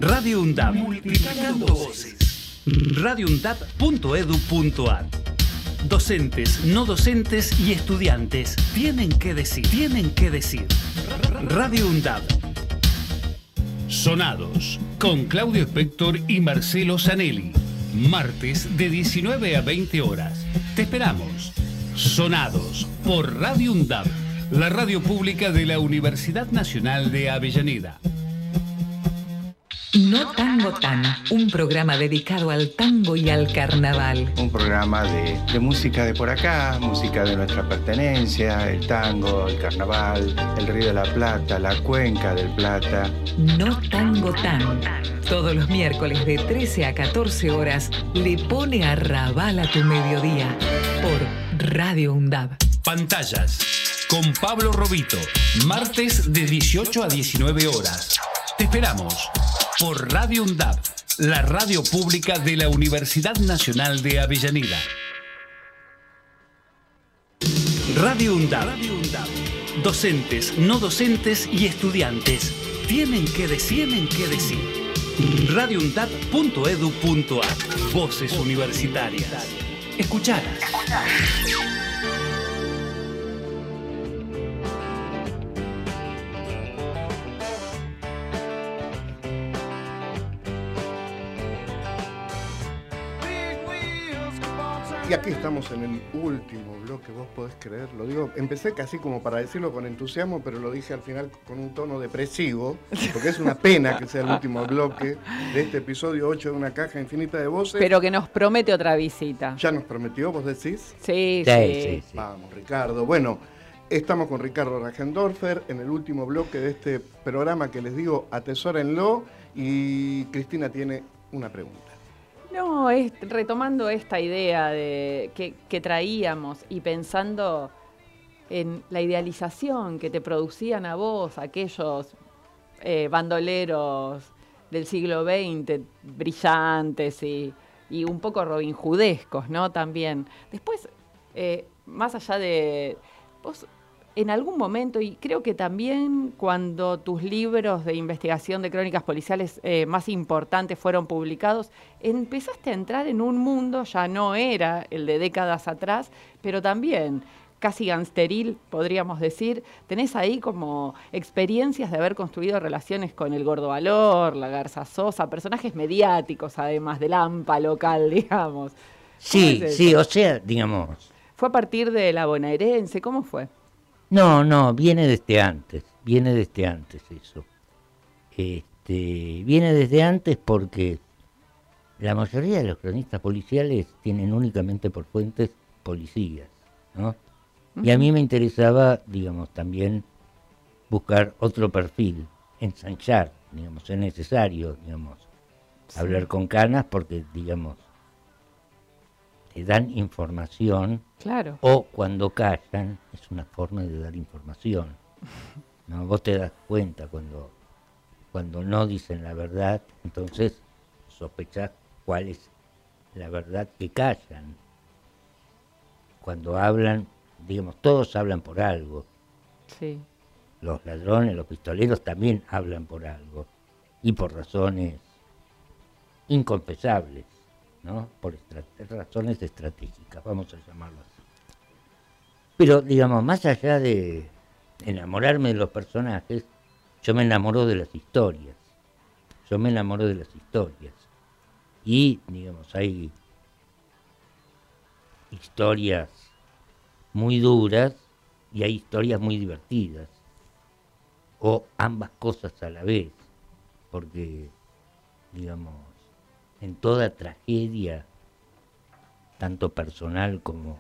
Radio 0.01 0.43
UNDAP. 0.43 0.75
Multiplicando 0.75 1.67
voces. 1.67 2.17
radioundap.edu.ar 2.67 5.07
Docentes, 5.89 6.65
no 6.65 6.85
docentes 6.85 7.59
y 7.59 7.73
estudiantes 7.73 8.55
tienen 8.75 9.09
que 9.11 9.35
decir, 9.35 9.67
tienen 9.67 10.11
que 10.11 10.31
decir. 10.31 10.67
Radio 11.49 11.89
UNDAP. 11.89 12.23
Sonados 13.89 14.79
con 14.99 15.25
Claudio 15.25 15.65
Spector 15.65 16.21
y 16.29 16.41
Marcelo 16.41 16.99
Zanelli. 16.99 17.53
Martes 17.95 18.77
de 18.77 18.91
19 18.91 19.57
a 19.57 19.63
20 19.63 20.03
horas. 20.03 20.45
Te 20.77 20.83
esperamos. 20.83 21.53
Sonados 21.97 22.87
por 23.05 23.41
Radio 23.41 23.73
UNDAP, 23.73 24.07
la 24.53 24.69
radio 24.69 25.03
pública 25.03 25.51
de 25.51 25.67
la 25.67 25.81
Universidad 25.81 26.53
Nacional 26.53 27.11
de 27.11 27.31
Avellaneda. 27.31 27.99
No 30.09 30.33
Tango 30.33 30.73
Tan, 30.73 31.03
un 31.29 31.51
programa 31.51 31.99
dedicado 31.99 32.49
al 32.49 32.71
tango 32.71 33.15
y 33.15 33.29
al 33.29 33.53
carnaval. 33.53 34.33
Un 34.39 34.51
programa 34.51 35.03
de, 35.03 35.39
de 35.53 35.61
música 35.61 36.07
de 36.07 36.15
por 36.15 36.31
acá, 36.31 36.79
música 36.81 37.25
de 37.25 37.37
nuestra 37.37 37.69
pertenencia, 37.69 38.71
el 38.71 38.87
tango, 38.87 39.49
el 39.49 39.59
carnaval, 39.59 40.35
el 40.57 40.67
Río 40.67 40.87
de 40.87 40.93
la 40.95 41.03
Plata, 41.03 41.59
la 41.59 41.79
Cuenca 41.83 42.35
del 42.35 42.49
Plata. 42.55 43.11
No 43.37 43.79
Tango 43.91 44.33
Tan. 44.33 44.81
Todos 45.29 45.55
los 45.55 45.69
miércoles 45.69 46.25
de 46.25 46.39
13 46.39 46.87
a 46.87 46.95
14 46.95 47.51
horas 47.51 47.91
le 48.15 48.39
pone 48.39 48.85
a 48.85 48.95
rabal 48.95 49.59
a 49.59 49.71
tu 49.71 49.81
mediodía 49.85 50.57
por 51.03 51.69
Radio 51.75 52.15
UNDAB. 52.15 52.57
Pantallas 52.83 53.59
con 54.09 54.33
Pablo 54.41 54.73
Robito, 54.73 55.19
martes 55.67 56.33
de 56.33 56.47
18 56.47 57.03
a 57.03 57.09
19 57.09 57.67
horas. 57.67 58.19
Te 58.57 58.65
esperamos 58.65 59.31
por 59.79 60.13
Radio 60.13 60.43
UNDAB, 60.43 60.77
la 61.19 61.43
radio 61.43 61.85
pública 61.85 62.39
de 62.39 62.57
la 62.57 62.69
Universidad 62.69 63.37
Nacional 63.39 64.03
de 64.03 64.19
Avellaneda. 64.21 64.79
Radio 67.97 68.35
UNDAB. 68.35 68.77
Docentes, 69.83 70.59
no 70.59 70.81
docentes 70.81 71.49
y 71.53 71.67
estudiantes 71.67 72.53
tienen 72.89 73.25
que 73.27 73.47
decir, 73.47 73.89
tienen 73.89 74.09
que 74.09 74.27
decir. 74.27 74.59
radioundab.edu.ar 75.55 77.93
Voces 77.93 78.33
universitarias. 78.33 79.47
Escuchalas. 79.99 80.59
Y 95.09 95.15
aquí 95.15 95.31
estamos 95.31 95.71
en 95.71 95.85
el 95.85 96.01
último 96.21 96.77
bloque, 96.83 97.11
vos 97.13 97.27
podés 97.35 97.55
creer. 97.59 97.89
Lo 97.97 98.07
digo, 98.07 98.31
empecé 98.37 98.75
casi 98.75 98.99
como 98.99 99.23
para 99.23 99.39
decirlo 99.39 99.73
con 99.73 99.87
entusiasmo, 99.87 100.43
pero 100.43 100.59
lo 100.59 100.71
dije 100.71 100.93
al 100.93 101.01
final 101.01 101.31
con 101.47 101.59
un 101.59 101.73
tono 101.73 101.99
depresivo, 101.99 102.77
porque 103.15 103.31
es 103.31 103.39
una 103.39 103.55
pena 103.55 103.97
que 103.97 104.07
sea 104.07 104.21
el 104.21 104.29
último 104.29 104.67
bloque 104.67 105.17
de 105.55 105.61
este 105.63 105.79
episodio 105.79 106.29
8 106.29 106.51
de 106.51 106.57
una 106.57 106.75
caja 106.75 107.01
infinita 107.01 107.39
de 107.39 107.47
voces. 107.47 107.81
Pero 107.81 108.03
que 108.03 108.11
nos 108.11 108.29
promete 108.29 108.71
otra 108.75 108.97
visita. 108.97 109.57
¿Ya 109.57 109.73
nos 109.73 109.85
prometió, 109.85 110.31
vos 110.31 110.45
decís? 110.45 110.95
Sí, 111.01 111.43
Sí, 111.43 111.45
sí. 111.47 111.83
sí, 111.83 112.03
sí. 112.11 112.17
Vamos, 112.17 112.53
Ricardo. 112.53 113.07
Bueno, 113.07 113.39
estamos 113.89 114.29
con 114.29 114.41
Ricardo 114.41 114.79
Rajendorfer 114.79 115.63
en 115.69 115.81
el 115.81 115.89
último 115.89 116.27
bloque 116.27 116.59
de 116.59 116.71
este 116.73 117.01
programa 117.01 117.71
que 117.71 117.81
les 117.81 117.97
digo, 117.97 118.29
atesórenlo. 118.31 119.25
Y 119.55 120.25
Cristina 120.27 120.69
tiene 120.69 121.03
una 121.33 121.49
pregunta. 121.51 121.88
No, 122.59 122.91
es, 122.91 123.13
retomando 123.21 123.89
esta 123.89 124.19
idea 124.19 124.71
de 124.71 125.31
que, 125.37 125.81
traíamos 125.81 126.65
y 126.69 126.81
pensando 126.81 127.71
en 128.51 128.83
la 128.91 129.01
idealización 129.01 130.01
que 130.01 130.11
te 130.11 130.21
producían 130.21 130.85
a 130.85 130.97
vos 130.97 131.39
aquellos 131.39 132.17
eh, 132.81 133.07
bandoleros 133.09 134.25
del 134.73 134.87
siglo 134.87 135.23
XX, 135.23 135.83
brillantes 136.03 137.23
y, 137.23 137.55
y 137.91 138.03
un 138.03 138.19
poco 138.19 138.45
robinjudescos, 138.45 139.49
¿no? 139.49 139.71
También. 139.71 140.27
Después, 140.51 140.89
eh, 141.37 141.65
más 141.87 142.17
allá 142.17 142.39
de... 142.39 142.99
en 144.21 144.31
algún 144.31 144.59
momento, 144.59 145.01
y 145.01 145.13
creo 145.15 145.45
que 145.45 145.55
también 145.55 146.35
cuando 146.37 146.99
tus 146.99 147.23
libros 147.23 147.85
de 147.85 147.95
investigación 147.95 148.63
de 148.63 148.71
crónicas 148.73 149.05
policiales 149.05 149.61
eh, 149.63 149.87
más 149.87 150.09
importantes 150.09 150.77
fueron 150.77 151.07
publicados, 151.07 151.71
empezaste 152.01 152.71
a 152.71 152.73
entrar 152.73 153.07
en 153.07 153.21
un 153.21 153.39
mundo, 153.39 153.85
ya 153.85 154.09
no 154.09 154.35
era 154.35 154.85
el 154.91 155.07
de 155.07 155.21
décadas 155.21 155.69
atrás, 155.69 156.11
pero 156.43 156.61
también 156.61 157.23
casi 157.61 157.87
gangsteril, 157.87 158.57
podríamos 158.71 159.21
decir. 159.21 159.63
Tenés 159.87 160.17
ahí 160.17 160.41
como 160.41 160.97
experiencias 161.13 161.93
de 161.93 161.99
haber 161.99 162.17
construido 162.17 162.59
relaciones 162.59 163.13
con 163.13 163.33
el 163.35 163.45
Gordo 163.45 163.69
Valor, 163.69 164.35
la 164.35 164.49
Garza 164.49 164.85
Sosa, 164.85 165.31
personajes 165.31 165.77
mediáticos 165.77 166.59
además 166.59 166.99
del 166.99 167.13
AMPA 167.13 167.61
local, 167.61 168.11
digamos. 168.15 168.73
¿Cómo 168.73 168.83
Sí, 169.19 169.61
es 169.63 169.77
sí, 169.77 169.95
o 169.95 170.03
sea, 170.03 170.41
digamos, 170.41 171.13
¿Fue 171.37 171.49
a 171.51 171.53
partir 171.53 171.93
de 171.93 172.13
la 172.13 172.27
bonaerense? 172.27 173.01
¿Cómo 173.01 173.23
fue? 173.23 173.47
No, 174.11 174.45
no, 174.45 174.73
viene 174.75 175.07
desde 175.07 175.41
antes, 175.41 175.85
viene 176.05 176.35
desde 176.35 176.67
antes 176.67 177.03
eso. 177.11 177.45
Este, 178.37 179.43
viene 179.45 179.75
desde 179.75 180.03
antes 180.03 180.37
porque 180.37 180.99
la 181.99 182.15
mayoría 182.15 182.59
de 182.59 182.65
los 182.65 182.79
cronistas 182.79 183.21
policiales 183.21 183.87
tienen 184.03 184.33
únicamente 184.33 184.91
por 184.91 185.05
fuentes 185.05 185.51
policías, 185.83 186.49
¿no? 186.95 187.15
Y 187.83 187.91
a 187.91 187.99
mí 187.99 188.11
me 188.11 188.19
interesaba, 188.19 189.01
digamos, 189.07 189.51
también 189.51 190.03
buscar 190.89 191.35
otro 191.39 191.69
perfil, 191.69 192.27
ensanchar, 192.61 193.33
digamos, 193.53 193.89
es 193.89 193.99
necesario, 193.99 194.77
digamos, 194.85 195.19
hablar 195.97 196.27
con 196.27 196.49
canas 196.49 196.87
porque, 196.91 197.25
digamos, 197.33 197.77
te 199.53 199.65
dan 199.65 199.91
información 199.91 201.03
Claro. 201.19 201.59
o 201.61 201.85
cuando 201.85 202.31
callan 202.31 202.99
es 203.13 203.31
una 203.31 203.45
forma 203.45 203.83
de 203.83 203.99
dar 204.01 204.15
información. 204.17 204.97
¿no? 205.87 206.07
Vos 206.07 206.23
te 206.23 206.39
das 206.39 206.53
cuenta 206.67 207.09
cuando, 207.09 207.51
cuando 208.33 208.63
no 208.63 208.87
dicen 208.87 209.23
la 209.23 209.35
verdad, 209.35 209.83
entonces 210.05 210.61
sospechás 211.09 211.71
cuál 212.05 212.29
es 212.29 212.49
la 213.15 213.29
verdad 213.29 213.69
que 213.79 213.89
callan. 213.91 214.57
Cuando 216.21 216.59
hablan, 216.59 217.07
digamos, 217.47 217.77
todos 217.81 218.15
hablan 218.17 218.43
por 218.43 218.61
algo. 218.61 219.05
Sí. 219.79 219.99
Los 220.61 220.85
ladrones, 220.85 221.35
los 221.35 221.47
pistoleros 221.47 222.03
también 222.03 222.43
hablan 222.49 222.85
por 222.87 223.07
algo. 223.07 223.47
Y 224.03 224.13
por 224.13 224.33
razones 224.35 225.01
inconfesables, 226.29 227.25
¿no? 227.83 228.09
Por 228.21 228.37
razones 228.91 229.43
estratégicas, 229.43 230.23
vamos 230.25 230.53
a 230.55 230.67
llamarlo 230.67 230.99
así. 231.01 231.23
Pero, 232.57 232.83
digamos, 232.83 233.23
más 233.23 233.47
allá 233.47 233.79
de 233.79 234.29
enamorarme 234.85 235.51
de 235.51 235.55
los 235.55 235.71
personajes, 235.71 236.45
yo 237.03 237.15
me 237.15 237.23
enamoro 237.23 237.67
de 237.67 237.77
las 237.77 237.95
historias. 237.95 238.57
Yo 239.49 239.59
me 239.59 239.71
enamoro 239.71 240.07
de 240.07 240.17
las 240.17 240.35
historias. 240.35 240.93
Y, 241.85 242.21
digamos, 242.27 242.75
hay 242.75 243.11
historias 245.31 246.11
muy 247.13 247.39
duras 247.39 247.95
y 248.53 248.63
hay 248.63 248.75
historias 248.75 249.21
muy 249.21 249.39
divertidas. 249.39 250.09
O 251.41 251.65
ambas 251.79 252.11
cosas 252.19 252.61
a 252.63 252.71
la 252.71 252.83
vez. 252.83 253.13
Porque, 253.91 254.51
digamos, 255.33 255.75
en 256.61 256.75
toda 256.75 257.11
tragedia, 257.11 258.05
tanto 259.39 259.69
personal 259.71 260.43
como 260.43 260.79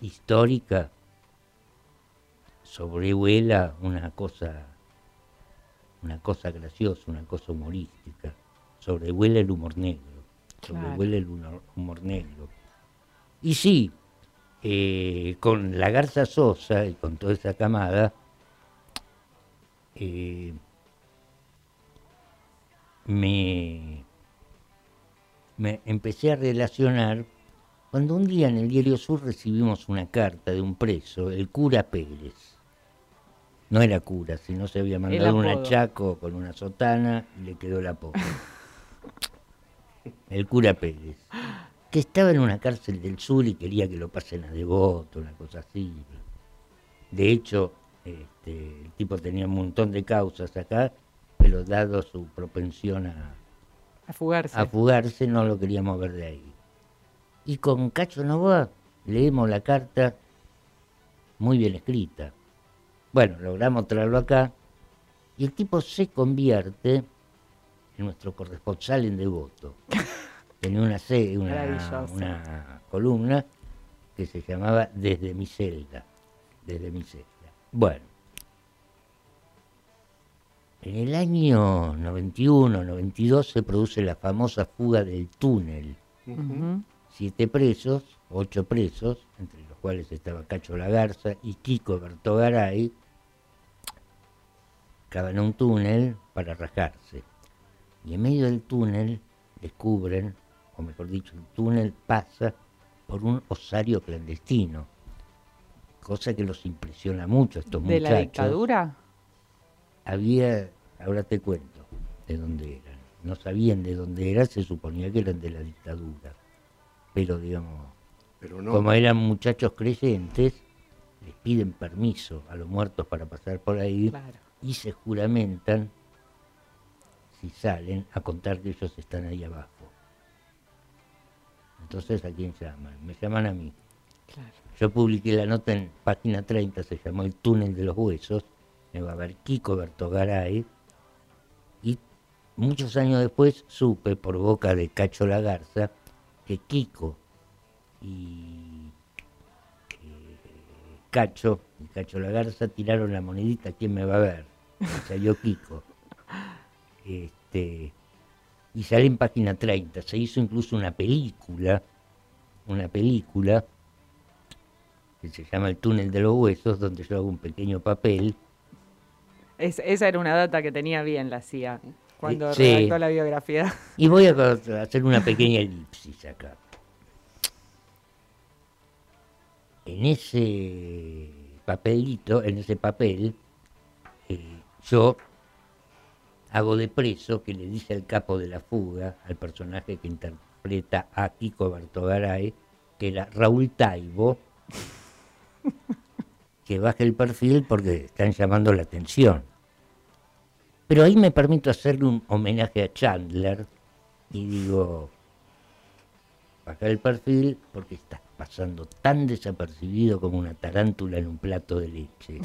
histórica, 0.00 0.90
sobrevuela 2.62 3.74
una 3.80 4.10
cosa, 4.10 4.66
una 6.02 6.20
cosa 6.20 6.50
graciosa, 6.50 7.02
una 7.06 7.24
cosa 7.24 7.52
humorística, 7.52 8.34
sobrevuela 8.78 9.40
el 9.40 9.50
humor 9.50 9.76
negro, 9.78 10.02
Claro. 10.60 10.84
sobrevuela 10.84 11.16
el 11.16 11.26
humor, 11.28 11.62
humor 11.76 12.02
negro. 12.02 12.48
Y 13.40 13.54
sí, 13.54 13.90
eh, 14.62 15.36
con 15.40 15.78
la 15.78 15.88
Garza 15.90 16.26
Sosa 16.26 16.84
y 16.84 16.94
con 16.94 17.16
toda 17.16 17.32
esa 17.32 17.54
camada, 17.54 18.12
eh, 19.94 20.52
me, 23.08 24.04
me 25.56 25.80
empecé 25.86 26.30
a 26.30 26.36
relacionar 26.36 27.24
cuando 27.90 28.14
un 28.14 28.26
día 28.26 28.48
en 28.48 28.58
el 28.58 28.68
Diario 28.68 28.98
Sur 28.98 29.24
recibimos 29.24 29.88
una 29.88 30.10
carta 30.10 30.52
de 30.52 30.60
un 30.60 30.74
preso, 30.74 31.30
el 31.30 31.48
cura 31.48 31.84
Pérez. 31.84 32.34
No 33.70 33.80
era 33.80 34.00
cura, 34.00 34.36
sino 34.36 34.68
se 34.68 34.80
había 34.80 34.98
mandado 34.98 35.36
un 35.36 35.46
achaco 35.46 36.18
con 36.18 36.34
una 36.34 36.52
sotana 36.52 37.24
y 37.40 37.44
le 37.44 37.54
quedó 37.54 37.78
el 37.80 37.86
apodo. 37.86 38.12
el 40.30 40.46
cura 40.46 40.74
Pérez. 40.74 41.16
Que 41.90 42.00
estaba 42.00 42.30
en 42.30 42.40
una 42.40 42.58
cárcel 42.58 43.00
del 43.00 43.18
sur 43.18 43.46
y 43.46 43.54
quería 43.54 43.88
que 43.88 43.96
lo 43.96 44.08
pasen 44.08 44.44
a 44.44 44.52
devoto, 44.52 45.18
una 45.18 45.32
cosa 45.32 45.60
así. 45.60 45.90
De 47.10 47.30
hecho, 47.30 47.72
este, 48.04 48.82
el 48.82 48.92
tipo 48.92 49.16
tenía 49.16 49.46
un 49.46 49.54
montón 49.54 49.92
de 49.92 50.04
causas 50.04 50.54
acá, 50.58 50.92
dado 51.64 52.02
su 52.02 52.26
propensión 52.26 53.06
a, 53.06 53.34
A 54.06 54.12
fugarse. 54.12 54.58
a 54.58 54.66
fugarse, 54.66 55.26
no 55.26 55.44
lo 55.44 55.58
queríamos 55.58 55.98
ver 55.98 56.12
de 56.12 56.26
ahí. 56.26 56.52
Y 57.44 57.58
con 57.58 57.90
Cacho 57.90 58.24
Novoa 58.24 58.68
leemos 59.06 59.48
la 59.48 59.60
carta 59.60 60.14
muy 61.38 61.58
bien 61.58 61.74
escrita. 61.74 62.32
Bueno, 63.12 63.38
logramos 63.40 63.88
traerlo 63.88 64.18
acá 64.18 64.52
y 65.36 65.44
el 65.44 65.52
tipo 65.52 65.80
se 65.80 66.08
convierte 66.08 66.96
en 67.96 68.04
nuestro 68.04 68.34
corresponsal 68.34 69.04
en 69.04 69.16
Devoto. 69.16 69.74
Tenía 70.60 70.80
una, 70.82 70.98
una, 71.38 72.04
una 72.12 72.82
columna 72.90 73.44
que 74.16 74.26
se 74.26 74.42
llamaba 74.42 74.88
Desde 74.92 75.32
mi 75.32 75.46
celda. 75.46 76.04
Desde 76.66 76.90
mi 76.90 77.02
celda. 77.02 77.26
Bueno, 77.70 78.04
en 80.82 80.96
el 80.96 81.14
año 81.14 81.96
91, 81.96 82.84
92 82.84 83.50
se 83.50 83.62
produce 83.62 84.02
la 84.02 84.14
famosa 84.14 84.64
fuga 84.64 85.04
del 85.04 85.28
túnel. 85.28 85.96
Siete 87.10 87.48
presos, 87.48 88.04
ocho 88.30 88.64
presos, 88.64 89.26
entre 89.38 89.60
los 89.62 89.78
cuales 89.78 90.12
estaba 90.12 90.44
Cacho 90.44 90.76
Lagarza 90.76 91.32
y 91.42 91.54
Kiko 91.54 91.98
Bertogaray, 91.98 92.92
cavan 95.08 95.38
un 95.40 95.54
túnel 95.54 96.16
para 96.32 96.54
rajarse. 96.54 97.22
Y 98.04 98.14
en 98.14 98.22
medio 98.22 98.44
del 98.44 98.62
túnel 98.62 99.20
descubren, 99.60 100.36
o 100.76 100.82
mejor 100.82 101.08
dicho, 101.08 101.34
el 101.34 101.42
túnel 101.54 101.92
pasa 102.06 102.54
por 103.06 103.24
un 103.24 103.42
osario 103.48 104.00
clandestino, 104.00 104.86
cosa 106.02 106.34
que 106.34 106.44
los 106.44 106.64
impresiona 106.66 107.26
mucho 107.26 107.58
a 107.58 107.62
estos 107.62 107.82
¿De 107.82 108.00
la 108.00 108.10
muchachos 108.10 108.20
dictadura? 108.20 108.96
Había, 110.08 110.70
ahora 110.98 111.22
te 111.22 111.38
cuento 111.40 111.84
de 112.26 112.36
dónde 112.38 112.78
eran. 112.84 112.98
No 113.22 113.36
sabían 113.36 113.82
de 113.82 113.94
dónde 113.94 114.30
eran, 114.30 114.46
se 114.46 114.62
suponía 114.62 115.10
que 115.12 115.18
eran 115.20 115.38
de 115.40 115.50
la 115.50 115.60
dictadura. 115.60 116.32
Pero 117.12 117.38
digamos, 117.38 117.86
Pero 118.40 118.62
no. 118.62 118.72
como 118.72 118.92
eran 118.92 119.16
muchachos 119.18 119.72
creyentes, 119.76 120.54
les 121.24 121.34
piden 121.42 121.72
permiso 121.72 122.42
a 122.48 122.54
los 122.56 122.66
muertos 122.68 123.06
para 123.06 123.26
pasar 123.26 123.60
por 123.60 123.78
ahí 123.78 124.08
Claro. 124.10 124.38
y 124.62 124.72
se 124.74 124.92
juramentan, 124.92 125.90
si 127.40 127.50
salen, 127.50 128.06
a 128.12 128.20
contar 128.20 128.60
que 128.60 128.70
ellos 128.70 128.96
están 128.98 129.26
ahí 129.26 129.44
abajo. 129.44 129.68
Entonces, 131.82 132.24
¿a 132.24 132.30
quién 132.30 132.54
llaman? 132.60 132.94
Me 133.04 133.14
llaman 133.20 133.46
a 133.46 133.52
mí. 133.52 133.72
Claro. 134.32 134.50
Yo 134.78 134.90
publiqué 134.90 135.32
la 135.34 135.46
nota 135.46 135.72
en 135.72 135.90
página 136.04 136.42
30, 136.42 136.82
se 136.82 136.98
llamó 137.04 137.22
El 137.24 137.34
túnel 137.34 137.74
de 137.74 137.84
los 137.84 137.96
huesos, 137.96 138.44
va 138.94 139.12
a 139.12 139.16
ver 139.16 139.36
Kiko 139.36 139.76
Bertogaray, 139.76 140.64
y 141.82 141.98
muchos 142.56 142.96
años 142.96 143.20
después 143.20 143.64
supe 143.68 144.16
por 144.16 144.36
boca 144.36 144.74
de 144.74 144.88
Cacho 144.88 145.26
Lagarza 145.26 145.90
que 146.46 146.58
Kiko 146.58 147.16
y 148.00 148.90
Cacho 151.10 151.60
y 151.80 151.86
Cacho 151.86 152.18
Lagarza 152.18 152.68
tiraron 152.68 153.12
la 153.12 153.20
monedita, 153.20 153.72
¿quién 153.72 153.94
me 153.94 154.04
va 154.04 154.16
a 154.16 154.20
ver? 154.20 154.44
Y 154.80 154.84
salió 155.06 155.34
Kiko. 155.40 155.82
Este, 157.04 157.92
y 158.74 158.82
sale 158.82 159.06
en 159.06 159.16
página 159.16 159.54
30, 159.54 160.02
se 160.02 160.18
hizo 160.18 160.40
incluso 160.40 160.76
una 160.76 160.90
película, 160.92 161.82
una 162.66 162.88
película 162.88 163.64
que 165.20 165.28
se 165.30 165.44
llama 165.44 165.68
El 165.68 165.78
túnel 165.78 166.10
de 166.10 166.20
los 166.20 166.34
huesos, 166.34 166.78
donde 166.78 167.02
yo 167.02 167.16
hago 167.16 167.28
un 167.28 167.38
pequeño 167.38 167.80
papel. 167.80 168.36
Es- 169.58 169.80
esa 169.84 170.08
era 170.08 170.18
una 170.18 170.34
data 170.34 170.62
que 170.62 170.70
tenía 170.72 171.02
bien 171.02 171.30
la 171.30 171.40
CIA 171.42 171.80
cuando 172.18 172.52
sí. 172.54 172.62
redactó 172.62 172.98
la 172.98 173.08
biografía. 173.08 173.74
Y 173.96 174.08
voy 174.08 174.26
a 174.26 174.30
hacer 174.82 175.04
una 175.04 175.22
pequeña 175.24 175.60
elipsis 175.60 176.24
acá. 176.24 176.56
En 179.86 180.04
ese 180.04 181.30
papelito, 181.64 182.42
en 182.42 182.58
ese 182.58 182.76
papel, 182.76 183.34
eh, 184.28 184.60
yo 184.86 185.16
hago 186.50 186.76
de 186.76 186.88
preso 186.88 187.42
que 187.42 187.54
le 187.54 187.66
dice 187.66 187.94
al 187.94 188.04
capo 188.06 188.38
de 188.38 188.48
la 188.48 188.60
fuga, 188.60 189.16
al 189.26 189.36
personaje 189.36 189.96
que 189.96 190.08
interpreta 190.08 191.08
a 191.14 191.28
Kiko 191.30 191.70
Bertogaray, 191.70 192.52
que 192.98 193.08
era 193.08 193.26
Raúl 193.32 193.70
Taibo, 193.70 194.38
que 196.68 196.78
baje 196.78 197.02
el 197.02 197.14
perfil 197.14 197.64
porque 197.66 198.04
están 198.04 198.32
llamando 198.32 198.74
la 198.74 198.82
atención. 198.82 199.42
Pero 200.86 201.02
ahí 201.02 201.16
me 201.16 201.30
permito 201.30 201.70
hacerle 201.70 202.04
un 202.04 202.22
homenaje 202.28 202.82
a 202.82 202.92
Chandler 202.92 203.64
y 204.30 204.46
digo, 204.46 205.08
bajar 206.66 206.90
el 206.90 206.98
perfil 206.98 207.56
porque 207.72 207.94
estás 207.94 208.20
pasando 208.36 208.84
tan 208.84 209.26
desapercibido 209.26 210.20
como 210.20 210.38
una 210.38 210.52
tarántula 210.52 211.16
en 211.16 211.28
un 211.28 211.38
plato 211.38 211.80
de 211.80 211.88
leche. 211.88 212.36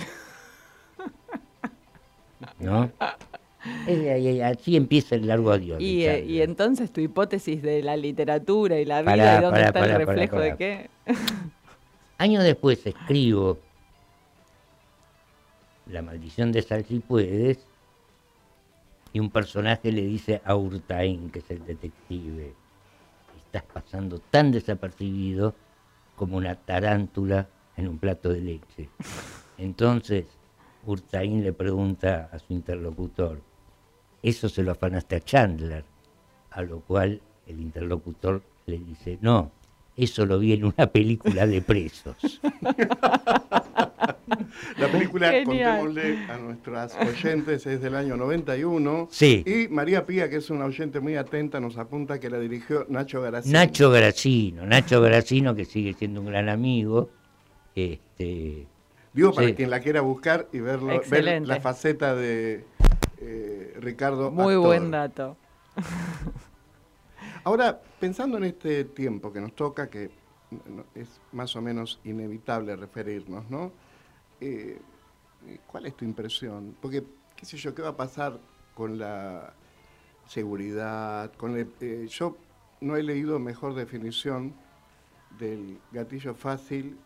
¿No? 2.59 2.89
Así 4.45 4.77
empieza 4.77 5.15
el 5.15 5.27
largo 5.27 5.51
adiós. 5.51 5.81
Y, 5.81 6.05
eh, 6.05 6.23
y 6.25 6.41
entonces 6.41 6.93
tu 6.93 7.01
hipótesis 7.01 7.61
de 7.61 7.83
la 7.83 7.97
literatura 7.97 8.79
y 8.79 8.85
la 8.85 9.01
vida 9.01 9.11
Pará, 9.11 9.37
y 9.37 9.41
dónde 9.41 9.59
pará, 9.59 9.67
está 9.67 9.79
pará, 9.81 9.95
el 9.95 10.07
reflejo 10.07 10.39
de 10.39 10.55
qué. 10.55 10.89
Años 12.17 12.45
después 12.45 12.85
escribo 12.85 13.59
La 15.87 16.01
maldición 16.01 16.51
de 16.51 16.61
Salsipuedes 16.61 17.65
y 19.11 19.19
un 19.19 19.29
personaje 19.29 19.91
le 19.91 20.01
dice 20.01 20.41
a 20.43 20.55
Urtaín, 20.55 21.29
que 21.29 21.39
es 21.39 21.51
el 21.51 21.65
detective, 21.65 22.53
estás 23.37 23.63
pasando 23.63 24.19
tan 24.19 24.51
desapercibido 24.51 25.53
como 26.15 26.37
una 26.37 26.55
tarántula 26.55 27.47
en 27.77 27.87
un 27.87 27.99
plato 27.99 28.29
de 28.29 28.41
leche. 28.41 28.89
Entonces 29.57 30.25
Urtaín 30.85 31.43
le 31.43 31.53
pregunta 31.53 32.29
a 32.31 32.39
su 32.39 32.53
interlocutor, 32.53 33.41
eso 34.21 34.49
se 34.49 34.63
lo 34.63 34.71
afanaste 34.71 35.17
a 35.17 35.19
Chandler, 35.19 35.85
a 36.49 36.61
lo 36.61 36.79
cual 36.81 37.21
el 37.45 37.59
interlocutor 37.59 38.41
le 38.65 38.79
dice, 38.79 39.17
no, 39.21 39.51
eso 39.95 40.25
lo 40.25 40.39
vi 40.39 40.53
en 40.53 40.65
una 40.65 40.87
película 40.87 41.45
de 41.45 41.61
presos. 41.61 42.41
La 44.77 44.87
película, 44.87 45.29
Genial. 45.31 45.79
contémosle 45.79 46.25
a 46.31 46.37
nuestras 46.37 46.95
oyentes, 46.95 47.65
es 47.65 47.81
del 47.81 47.95
año 47.95 48.17
91. 48.17 49.07
Sí. 49.11 49.43
Y 49.45 49.67
María 49.73 50.05
Pía, 50.05 50.29
que 50.29 50.37
es 50.37 50.49
una 50.49 50.65
oyente 50.65 50.99
muy 50.99 51.15
atenta, 51.15 51.59
nos 51.59 51.77
apunta 51.77 52.19
que 52.19 52.29
la 52.29 52.39
dirigió 52.39 52.85
Nacho 52.89 53.21
Garacini. 53.21 53.53
Nacho 53.53 53.89
Gracino, 53.89 54.65
Nacho 54.65 55.01
Gracino 55.01 55.55
que 55.55 55.65
sigue 55.65 55.93
siendo 55.93 56.21
un 56.21 56.27
gran 56.27 56.49
amigo. 56.49 57.09
Este, 57.75 58.67
Digo, 59.13 59.33
para 59.33 59.47
sí. 59.47 59.53
quien 59.53 59.69
la 59.69 59.79
quiera 59.79 60.01
buscar 60.01 60.47
y 60.51 60.59
verlo, 60.59 60.87
ver 60.87 60.97
Excelente. 60.97 61.47
la 61.47 61.59
faceta 61.59 62.15
de 62.15 62.65
eh, 63.19 63.77
Ricardo. 63.79 64.31
Muy 64.31 64.53
actor. 64.53 64.65
buen 64.65 64.91
dato. 64.91 65.37
Ahora, 67.43 67.81
pensando 67.99 68.37
en 68.37 68.45
este 68.45 68.85
tiempo 68.85 69.31
que 69.33 69.41
nos 69.41 69.53
toca, 69.53 69.89
que 69.89 70.09
es 70.95 71.21
más 71.31 71.55
o 71.55 71.61
menos 71.61 71.99
inevitable 72.03 72.75
referirnos, 72.75 73.49
¿no? 73.49 73.71
Eh, 74.43 74.77
¿Cuál 75.67 75.85
es 75.85 75.95
tu 75.95 76.03
impresión? 76.03 76.75
Porque, 76.81 77.03
qué 77.35 77.45
sé 77.45 77.57
yo, 77.57 77.73
¿qué 77.73 77.81
va 77.81 77.89
a 77.89 77.97
pasar 77.97 78.39
con 78.73 78.97
la 78.97 79.53
seguridad? 80.27 81.31
Eh, 81.79 82.07
yo 82.09 82.37
no 82.81 82.97
he 82.97 83.03
leído 83.03 83.39
mejor 83.39 83.73
definición 83.73 84.53
del 85.39 85.79
gatillo 85.91 86.33
fácil 86.33 86.97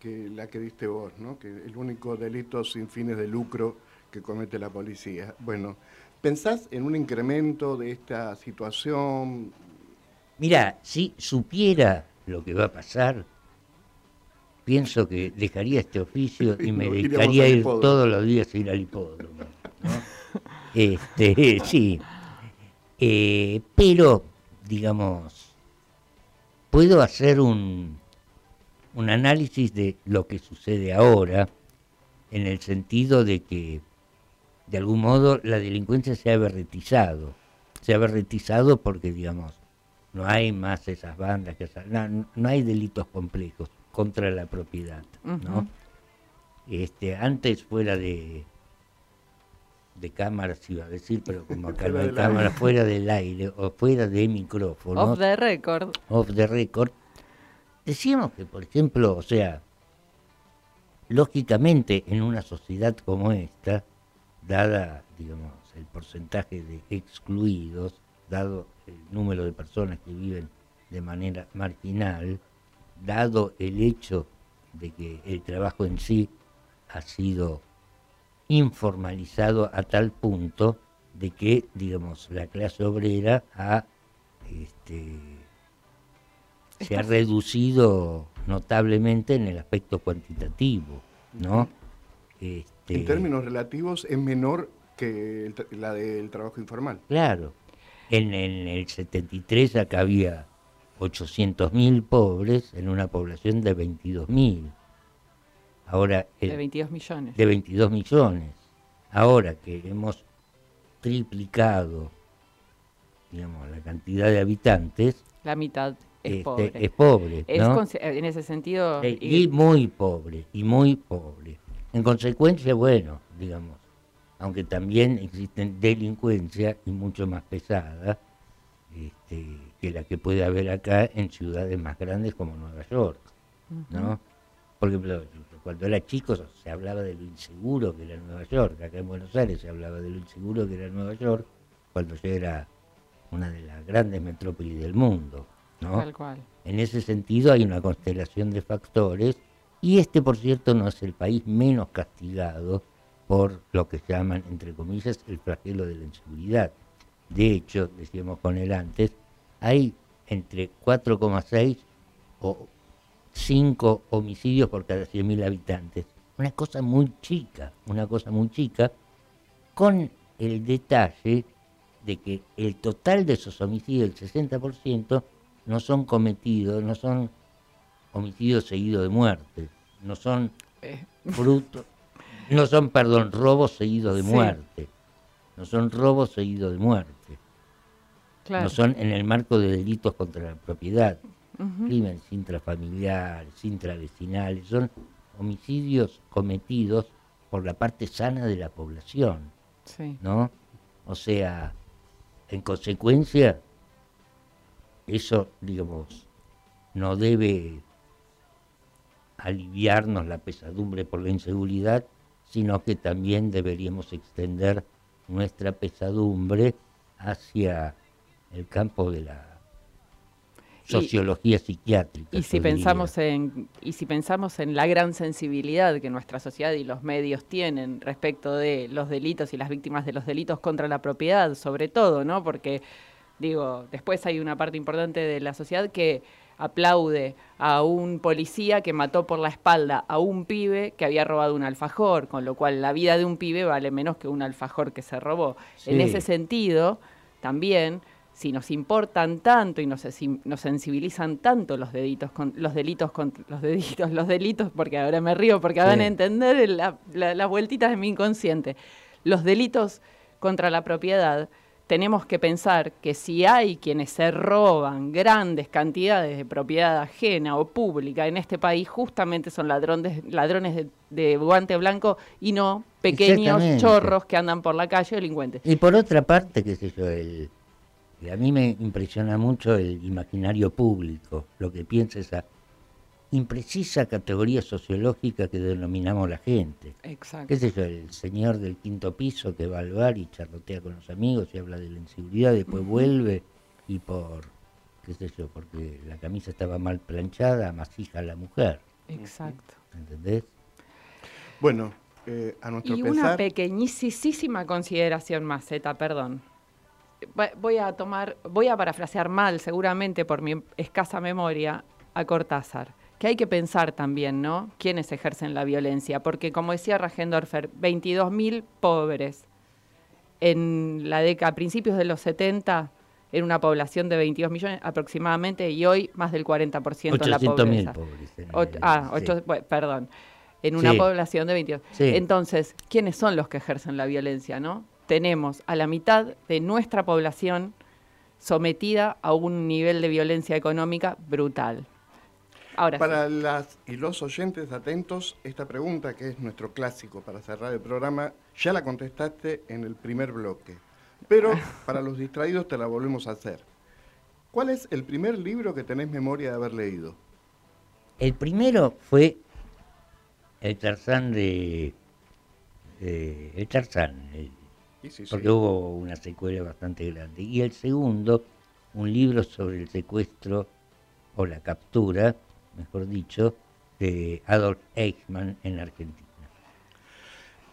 que 0.00 0.28
la 0.30 0.48
que 0.48 0.58
diste 0.58 0.86
vos, 0.86 1.12
¿no? 1.18 1.38
Que 1.38 1.48
el 1.48 1.76
único 1.76 2.16
delito 2.16 2.64
sin 2.64 2.88
fines 2.88 3.16
de 3.16 3.28
lucro 3.28 3.76
que 4.10 4.20
comete 4.20 4.58
la 4.58 4.70
policía. 4.70 5.34
Bueno, 5.38 5.76
¿pensás 6.20 6.68
en 6.72 6.84
un 6.84 6.96
incremento 6.96 7.76
de 7.76 7.92
esta 7.92 8.34
situación? 8.34 9.52
Mira, 10.38 10.78
si 10.82 11.14
supiera 11.18 12.06
lo 12.26 12.42
que 12.42 12.54
va 12.54 12.64
a 12.64 12.72
pasar, 12.72 13.24
pienso 14.70 15.08
que 15.08 15.32
dejaría 15.32 15.80
este 15.80 15.98
oficio 15.98 16.56
y 16.62 16.70
me 16.70 16.88
dedicaría 16.88 17.42
a 17.42 17.48
ir 17.48 17.64
todos 17.64 18.08
los 18.08 18.24
días 18.24 18.54
a 18.54 18.58
ir 18.58 18.70
al 18.70 18.80
hipódromo. 18.80 19.42
¿no? 19.82 19.90
Este, 20.72 21.60
sí. 21.64 21.98
Eh, 22.96 23.60
pero, 23.74 24.22
digamos, 24.68 25.56
puedo 26.70 27.02
hacer 27.02 27.40
un, 27.40 27.98
un 28.94 29.10
análisis 29.10 29.74
de 29.74 29.96
lo 30.04 30.28
que 30.28 30.38
sucede 30.38 30.92
ahora, 30.92 31.48
en 32.30 32.46
el 32.46 32.60
sentido 32.60 33.24
de 33.24 33.42
que, 33.42 33.80
de 34.68 34.78
algún 34.78 35.00
modo, 35.00 35.40
la 35.42 35.58
delincuencia 35.58 36.14
se 36.14 36.30
ha 36.30 36.36
berretizado. 36.36 37.34
Se 37.80 37.92
ha 37.92 37.98
berretizado 37.98 38.76
porque, 38.76 39.10
digamos, 39.10 39.54
no 40.12 40.24
hay 40.26 40.52
más 40.52 40.86
esas 40.86 41.16
bandas, 41.16 41.56
que 41.56 41.64
esas- 41.64 41.88
no, 41.88 42.26
no 42.36 42.48
hay 42.48 42.62
delitos 42.62 43.08
complejos 43.08 43.68
contra 43.92 44.30
la 44.30 44.46
propiedad, 44.46 45.02
¿no? 45.24 45.66
Este, 46.68 47.16
antes 47.16 47.64
fuera 47.64 47.96
de 47.96 48.44
de 49.96 50.10
cámaras 50.10 50.68
iba 50.70 50.86
a 50.86 50.88
decir, 50.88 51.22
pero 51.24 51.44
como 51.46 51.68
acá 51.68 51.88
no 51.88 51.98
Fuera 51.98 52.26
hay 52.26 52.36
aire. 52.38 52.50
fuera 52.50 52.84
del 52.84 53.10
aire 53.10 53.52
o 53.54 53.70
fuera 53.70 54.06
de 54.08 54.28
micrófonos, 54.28 55.10
Off 55.10 55.18
the 55.18 55.36
record. 55.36 55.90
off 56.08 56.30
the 56.34 56.46
record, 56.46 56.90
decíamos 57.84 58.32
que, 58.32 58.46
por 58.46 58.62
ejemplo, 58.62 59.14
o 59.14 59.20
sea, 59.20 59.60
lógicamente 61.08 62.04
en 62.06 62.22
una 62.22 62.40
sociedad 62.40 62.96
como 63.04 63.32
esta, 63.32 63.84
dada, 64.46 65.02
digamos, 65.18 65.52
el 65.76 65.84
porcentaje 65.84 66.62
de 66.62 66.80
excluidos, 66.88 68.00
dado 68.30 68.66
el 68.86 68.94
número 69.10 69.44
de 69.44 69.52
personas 69.52 69.98
que 70.04 70.12
viven 70.12 70.48
de 70.88 71.00
manera 71.02 71.46
marginal, 71.52 72.40
dado 73.04 73.54
el 73.58 73.82
hecho 73.82 74.26
de 74.72 74.90
que 74.90 75.20
el 75.24 75.42
trabajo 75.42 75.84
en 75.84 75.98
sí 75.98 76.28
ha 76.88 77.00
sido 77.00 77.60
informalizado 78.48 79.70
a 79.72 79.82
tal 79.82 80.10
punto 80.10 80.78
de 81.14 81.30
que, 81.30 81.64
digamos, 81.74 82.28
la 82.30 82.46
clase 82.46 82.84
obrera 82.84 83.44
ha, 83.54 83.84
este, 84.50 85.18
se 86.80 86.96
ha 86.96 87.02
reducido 87.02 88.26
notablemente 88.46 89.34
en 89.34 89.48
el 89.48 89.58
aspecto 89.58 89.98
cuantitativo, 89.98 91.02
¿no? 91.34 91.68
Este, 92.40 92.94
En 92.94 93.04
términos 93.04 93.44
relativos 93.44 94.06
es 94.08 94.18
menor 94.18 94.70
que 94.96 95.46
el 95.46 95.54
la 95.80 95.92
del 95.92 96.30
trabajo 96.30 96.60
informal. 96.60 97.00
Claro. 97.08 97.52
En, 98.10 98.34
en 98.34 98.66
el 98.66 98.88
73 98.88 99.76
acá 99.76 100.00
había 100.00 100.46
800.000 101.00 102.02
pobres 102.02 102.72
en 102.74 102.88
una 102.88 103.08
población 103.08 103.60
de 103.62 103.74
22.000. 103.74 104.70
Ahora 105.86 106.26
el- 106.40 106.50
De 106.50 106.56
22 106.56 106.90
millones. 106.90 107.36
de 107.36 107.46
22 107.46 107.90
millones. 107.90 108.54
Ahora 109.10 109.54
que 109.56 109.82
hemos 109.84 110.24
triplicado, 111.00 112.10
digamos, 113.32 113.68
la 113.70 113.80
cantidad 113.80 114.26
de 114.26 114.38
habitantes, 114.40 115.24
La 115.42 115.56
mitad 115.56 115.96
es 116.22 116.32
este, 116.32 116.44
pobre. 116.44 116.72
es 116.74 116.90
pobre, 116.90 117.44
en 117.48 118.24
ese 118.26 118.42
sentido. 118.42 119.02
Eh, 119.02 119.18
y- 119.20 119.44
y 119.44 119.48
muy 119.48 119.88
pobre, 119.88 120.44
y 120.52 120.62
muy 120.62 120.94
pobre. 120.96 121.58
En 121.92 122.02
consecuencia, 122.02 122.74
bueno, 122.74 123.20
digamos, 123.38 123.76
aunque 124.38 124.62
también 124.64 125.18
existen 125.18 125.80
delincuencia 125.80 126.76
y 126.86 126.92
mucho 126.92 127.26
más 127.26 127.42
pesada 127.42 128.18
este, 128.94 129.46
que 129.80 129.90
la 129.90 130.04
que 130.04 130.18
puede 130.18 130.44
haber 130.44 130.70
acá 130.70 131.08
en 131.14 131.30
ciudades 131.30 131.78
más 131.80 131.98
grandes 131.98 132.34
como 132.34 132.56
Nueva 132.56 132.86
York, 132.88 133.18
¿no? 133.90 134.12
Ujú. 134.12 134.18
Por 134.78 134.88
ejemplo, 134.88 135.22
cuando 135.62 135.86
era 135.86 136.04
chico 136.06 136.34
se 136.36 136.70
hablaba 136.70 137.02
de 137.02 137.14
lo 137.14 137.22
inseguro 137.22 137.94
que 137.94 138.04
era 138.04 138.16
Nueva 138.16 138.44
York, 138.44 138.80
acá 138.82 138.98
en 138.98 139.08
Buenos 139.08 139.34
Aires 139.36 139.60
se 139.60 139.68
hablaba 139.68 140.00
de 140.00 140.10
lo 140.10 140.16
inseguro 140.16 140.66
que 140.66 140.74
era 140.74 140.88
Nueva 140.88 141.14
York, 141.14 141.46
cuando 141.92 142.14
ya 142.14 142.28
era 142.28 142.68
una 143.30 143.50
de 143.50 143.62
las 143.62 143.84
grandes 143.86 144.20
metrópolis 144.22 144.80
del 144.80 144.94
mundo, 144.94 145.46
¿no? 145.80 145.98
Tal 145.98 146.14
cual. 146.14 146.38
En 146.64 146.80
ese 146.80 147.00
sentido 147.00 147.52
hay 147.52 147.62
una 147.62 147.80
constelación 147.80 148.50
de 148.50 148.62
factores 148.62 149.36
y 149.80 149.98
este, 149.98 150.20
por 150.22 150.36
cierto, 150.36 150.74
no 150.74 150.88
es 150.88 151.02
el 151.02 151.14
país 151.14 151.46
menos 151.46 151.88
castigado 151.88 152.82
por 153.26 153.62
lo 153.72 153.88
que 153.88 154.02
llaman, 154.06 154.44
entre 154.50 154.74
comillas, 154.74 155.20
el 155.28 155.38
flagelo 155.38 155.86
de 155.86 155.94
la 155.94 156.04
inseguridad. 156.04 156.72
De 157.28 157.52
hecho, 157.52 157.88
decíamos 157.96 158.40
con 158.40 158.58
él 158.58 158.72
antes, 158.72 159.12
hay 159.60 159.94
entre 160.26 160.70
4,6 160.84 161.76
o 162.40 162.66
5 163.32 164.02
homicidios 164.10 164.68
por 164.68 164.84
cada 164.86 165.04
100.000 165.06 165.44
habitantes. 165.44 166.06
Una 166.38 166.50
cosa 166.52 166.80
muy 166.82 167.12
chica, 167.20 167.72
una 167.86 168.06
cosa 168.06 168.30
muy 168.30 168.48
chica, 168.50 168.90
con 169.74 170.10
el 170.38 170.64
detalle 170.64 171.44
de 172.04 172.16
que 172.16 172.42
el 172.56 172.76
total 172.76 173.26
de 173.26 173.34
esos 173.34 173.60
homicidios, 173.60 174.08
el 174.08 174.14
60%, 174.50 175.22
no 175.66 175.80
son 175.80 176.04
cometidos, 176.04 176.82
no 176.82 176.94
son 176.94 177.30
homicidios 178.12 178.64
seguidos 178.64 179.02
de 179.02 179.08
muerte, 179.10 179.68
no 180.02 180.16
son 180.16 180.50
Eh. 180.82 181.04
fruto, 181.26 181.84
no 182.50 182.66
son, 182.66 182.88
perdón, 182.88 183.30
robos 183.32 183.72
seguidos 183.72 184.16
de 184.16 184.22
Sí. 184.22 184.28
muerte, 184.28 184.88
no 185.56 185.66
son 185.66 185.90
robos 185.90 186.30
seguidos 186.32 186.72
de 186.72 186.78
muerte, 186.78 187.12
Claro. 188.50 188.64
no 188.64 188.68
son 188.68 188.96
en 188.98 189.12
el 189.12 189.22
marco 189.22 189.60
de 189.60 189.68
delitos 189.76 190.12
contra 190.14 190.42
la 190.42 190.56
propiedad, 190.56 191.20
Ujú. 191.56 191.86
crímenes 191.86 192.20
intrafamiliares, 192.32 193.64
intravecinales, 193.64 194.66
son 194.66 194.90
homicidios 195.38 196.20
cometidos 196.30 197.12
por 197.48 197.64
la 197.64 197.74
parte 197.74 198.08
sana 198.08 198.46
de 198.46 198.56
la 198.56 198.68
población, 198.68 199.52
Sí. 199.84 200.18
¿no? 200.20 200.50
O 201.06 201.14
sea, 201.14 201.72
en 202.48 202.60
consecuencia, 202.62 203.60
eso, 205.06 205.46
digamos, 205.60 206.26
no 206.94 207.14
debe 207.14 207.80
aliviarnos 209.38 210.26
la 210.26 210.38
pesadumbre 210.38 211.04
por 211.04 211.22
la 211.22 211.30
inseguridad, 211.30 212.04
sino 212.46 212.82
que 212.82 212.96
también 212.96 213.52
deberíamos 213.52 214.12
extender 214.12 214.84
nuestra 215.28 215.70
pesadumbre 215.70 216.74
hacia 217.16 217.94
el 218.52 218.66
campo 218.66 219.10
de 219.10 219.20
la 219.22 219.46
Y- 220.88 220.92
sociología 220.92 221.58
psiquiátrica. 221.58 222.28
Y 222.32 222.42
si 222.42 222.58
diría. 222.58 222.72
pensamos 222.74 223.16
en 223.18 223.68
y 223.80 223.92
si 223.92 224.06
pensamos 224.06 224.58
en 224.58 224.74
la 224.74 224.86
gran 224.86 225.14
sensibilidad 225.14 226.00
que 226.00 226.10
nuestra 226.10 226.40
sociedad 226.40 226.72
y 226.72 226.82
los 226.84 227.02
medios 227.02 227.44
tienen 227.44 228.00
respecto 228.00 228.54
de 228.56 228.88
los 228.88 229.08
delitos 229.08 229.52
y 229.54 229.56
las 229.56 229.68
víctimas 229.68 230.04
de 230.04 230.12
los 230.12 230.26
delitos 230.26 230.58
contra 230.58 230.88
la 230.88 231.00
propiedad, 231.00 231.54
sobre 231.54 231.88
todo, 231.88 232.24
¿no? 232.24 232.42
Porque 232.42 232.82
digo, 233.38 233.86
después 233.92 234.26
hay 234.26 234.40
una 234.40 234.56
parte 234.56 234.76
importante 234.76 235.20
de 235.20 235.38
la 235.40 235.54
sociedad 235.54 235.90
que 235.90 236.22
aplaude 236.58 237.36
a 237.56 237.82
un 237.82 238.18
policía 238.20 238.82
que 238.82 238.92
mató 238.92 239.26
por 239.26 239.38
la 239.38 239.48
espalda 239.48 240.04
a 240.08 240.18
un 240.18 240.44
pibe 240.44 240.92
que 240.96 241.06
había 241.06 241.24
robado 241.24 241.54
un 241.54 241.62
alfajor, 241.62 242.28
con 242.28 242.44
lo 242.44 242.54
cual 242.54 242.82
la 242.82 242.92
vida 242.92 243.16
de 243.16 243.24
un 243.24 243.38
pibe 243.38 243.64
vale 243.64 243.90
menos 243.90 244.18
que 244.18 244.28
un 244.28 244.42
alfajor 244.42 244.92
que 244.92 245.00
se 245.00 245.18
robó. 245.20 245.56
En 245.86 246.02
ese 246.02 246.20
sentido, 246.20 247.00
también, 247.40 248.02
si 248.40 248.52
nos 248.52 248.70
importan 248.70 249.40
tanto 249.40 249.82
y 249.82 249.86
nos, 249.86 250.02
nos 250.44 250.60
sensibilizan 250.60 251.36
tanto 251.36 251.76
los 251.76 251.92
delitos, 251.92 252.30
con, 252.32 252.54
los 252.56 252.72
delitos, 252.74 253.12
con, 253.12 253.34
los 253.48 253.60
delitos, 253.60 254.10
los 254.12 254.26
delitos, 254.26 254.70
porque 254.74 254.96
ahora 254.98 255.20
me 255.20 255.34
río, 255.34 255.60
porque 255.60 255.80
Sí. 255.82 255.86
van 255.86 256.00
a 256.00 256.06
entender 256.06 256.66
la- 256.70 256.96
la- 257.12 257.34
las 257.34 257.48
vueltitas 257.50 257.90
de 257.90 257.98
mi 257.98 258.08
inconsciente. 258.08 258.76
Los 259.24 259.44
delitos 259.44 260.00
contra 260.38 260.70
la 260.70 260.82
propiedad, 260.84 261.50
tenemos 261.86 262.24
que 262.24 262.38
pensar 262.38 262.92
que 263.02 263.12
si 263.12 263.44
hay 263.44 263.76
quienes 263.76 264.08
se 264.08 264.30
roban 264.30 265.12
grandes 265.12 265.68
cantidades 265.68 266.38
de 266.38 266.46
propiedad 266.46 267.02
ajena 267.02 267.58
o 267.58 267.66
pública 267.66 268.26
en 268.26 268.38
este 268.38 268.56
país, 268.56 268.88
justamente 268.88 269.50
son 269.50 269.68
ladrones, 269.68 270.24
ladrones 270.32 270.76
de, 270.76 270.86
de 271.10 271.36
guante 271.36 271.76
blanco 271.76 272.16
y 272.40 272.52
no 272.52 272.84
pequeños 273.02 273.62
chorros 273.82 274.24
que 274.24 274.38
andan 274.38 274.62
por 274.62 274.74
la 274.74 274.86
calle 274.86 275.16
delincuentes. 275.16 275.60
Y 275.62 275.76
por 275.76 275.94
otra 275.94 276.22
parte, 276.22 276.64
qué 276.64 276.74
sé 276.76 276.90
yo, 276.96 277.06
el, 277.06 277.50
y 278.20 278.28
a 278.28 278.36
mí 278.36 278.52
me 278.52 278.76
impresiona 278.80 279.38
mucho 279.38 279.74
el 279.74 280.04
imaginario 280.04 280.70
público, 280.70 281.46
lo 281.58 281.72
que 281.72 281.84
piensa 281.84 282.18
esa 282.18 282.44
imprecisa 283.32 284.06
categoría 284.06 284.60
sociológica 284.60 285.48
que 285.48 285.60
denominamos 285.60 286.28
la 286.28 286.38
gente. 286.38 286.94
Exacto. 287.02 287.46
¿Qué 287.46 287.56
sé 287.56 287.70
yo? 287.70 287.84
El 287.84 288.10
señor 288.12 288.58
del 288.58 288.76
quinto 288.76 289.16
piso 289.16 289.54
que 289.56 289.66
va 289.66 289.78
al 289.78 289.92
bar 289.92 290.18
y 290.18 290.26
charlotea 290.30 290.80
con 290.80 290.96
los 290.96 291.08
amigos 291.10 291.48
y 291.52 291.58
habla 291.58 291.78
de 291.78 291.88
la 291.88 291.98
inseguridad, 291.98 292.52
después 292.52 292.84
vuelve 292.84 293.42
y 293.86 294.00
por, 294.00 294.42
qué 295.04 295.14
sé 295.14 295.30
yo, 295.36 295.48
porque 295.48 296.00
la 296.06 296.16
camisa 296.16 296.50
estaba 296.50 296.78
mal 296.78 296.98
planchada, 296.98 297.68
amasija 297.68 298.18
a 298.18 298.22
la 298.22 298.36
mujer. 298.36 298.80
Exacto. 299.08 299.74
¿Entendés? 299.94 300.44
Bueno, 301.60 301.92
eh, 302.26 302.56
a 302.60 302.70
nuestro 302.70 302.96
Y 302.96 303.02
una 303.02 303.36
pequeñísima 303.36 304.66
consideración 304.66 305.44
más, 305.44 305.66
Zeta, 305.66 305.96
perdón. 305.96 306.42
Voy 307.60 307.78
a 307.78 307.92
tomar, 307.92 308.36
voy 308.44 308.68
a 308.68 308.76
parafrasear 308.76 309.28
mal, 309.28 309.60
seguramente 309.60 310.24
por 310.24 310.42
mi 310.42 310.62
escasa 310.76 311.20
memoria, 311.20 311.84
a 312.14 312.24
Cortázar. 312.24 312.94
Que 313.18 313.26
hay 313.28 313.36
que 313.36 313.46
pensar 313.46 313.92
también, 313.92 314.40
¿no? 314.40 314.70
¿Quiénes 314.78 315.12
ejercen 315.12 315.52
la 315.52 315.64
violencia? 315.64 316.22
Porque, 316.22 316.52
como 316.52 316.72
decía 316.72 316.96
Ragendorfer, 316.96 317.70
22.000 317.72 318.64
pobres 318.80 319.44
en 320.40 321.02
la 321.04 321.20
década, 321.20 321.50
a 321.50 321.54
principios 321.54 321.96
de 321.98 322.04
los 322.04 322.20
70, 322.22 322.90
en 323.32 323.44
una 323.44 323.60
población 323.60 324.08
de 324.08 324.16
22 324.16 324.50
millones 324.50 324.80
aproximadamente, 324.82 325.70
y 325.70 325.84
hoy 325.86 326.10
más 326.14 326.32
del 326.32 326.44
40% 326.44 327.22
en 327.22 327.30
la 327.30 327.38
800.000 327.38 327.54
pobreza. 327.56 327.92
pobres 327.92 328.78
ah, 328.82 329.12
sí. 329.18 329.26
bueno, 329.46 329.64
perdón. 329.68 330.08
En 330.62 330.76
una 330.76 330.92
Sí. 330.92 330.98
población 330.98 331.46
de 331.46 331.52
22. 331.54 331.80
Sí. 331.92 332.16
Entonces, 332.16 332.74
¿quiénes 332.88 333.16
son 333.16 333.34
los 333.36 333.48
que 333.48 333.58
ejercen 333.58 333.96
la 333.96 334.06
violencia, 334.06 334.60
no? 334.60 334.84
Tenemos 335.10 335.64
a 335.66 335.74
la 335.74 335.88
mitad 335.88 336.36
de 336.48 336.60
nuestra 336.60 337.04
población 337.04 337.74
sometida 338.38 339.16
a 339.22 339.32
un 339.34 339.66
nivel 339.66 340.02
de 340.02 340.06
violencia 340.08 340.54
económica 340.54 341.16
brutal. 341.26 341.84
Ahora 342.76 342.96
sí. 342.96 343.00
para 343.00 343.28
las 343.28 343.76
y 343.86 343.96
los 343.96 344.22
oyentes 344.22 344.70
atentos, 344.70 345.36
esta 345.42 345.66
pregunta 345.66 346.14
que 346.14 346.28
es 346.28 346.38
nuestro 346.38 346.72
clásico 346.74 347.22
para 347.22 347.40
cerrar 347.40 347.72
el 347.72 347.80
programa, 347.80 348.32
ya 348.56 348.72
la 348.72 348.84
contestaste 348.84 349.64
en 349.66 349.82
el 349.82 349.96
primer 349.96 350.30
bloque. 350.30 350.78
Pero 351.26 351.54
para 351.86 352.02
los 352.02 352.16
distraídos 352.16 352.68
te 352.68 352.78
la 352.78 352.86
volvemos 352.86 353.26
a 353.26 353.32
hacer. 353.32 353.64
¿Cuál 354.52 354.70
es 354.70 354.86
el 354.92 355.02
primer 355.02 355.36
libro 355.36 355.74
que 355.74 355.82
tenés 355.82 356.08
memoria 356.08 356.50
de 356.50 356.54
haber 356.54 356.72
leído? 356.72 357.16
El 358.20 358.34
primero 358.34 358.94
fue 359.00 359.38
el 360.60 360.78
Tarzán 360.78 361.32
de... 361.32 361.94
de- 363.00 363.50
el 363.56 363.66
Tarzán, 363.66 364.30
el- 364.34 364.59
sí, 365.08 365.24
sí. 365.24 365.30
porque 365.30 365.48
hubo 365.48 365.96
una 365.96 366.16
secuela 366.16 366.62
bastante 366.62 367.10
grande. 367.10 367.42
Y 367.42 367.62
el 367.62 367.72
segundo, 367.72 368.44
un 368.94 369.12
libro 369.12 369.42
sobre 369.42 369.80
el 369.80 369.88
secuestro 369.88 370.66
o 371.36 371.46
la 371.46 371.60
captura, 371.60 372.34
mejor 372.76 373.08
dicho, 373.08 373.54
de 373.98 374.42
Adolf 374.46 374.78
Eichmann 374.96 375.56
en 375.62 375.78
Argentina. 375.80 376.26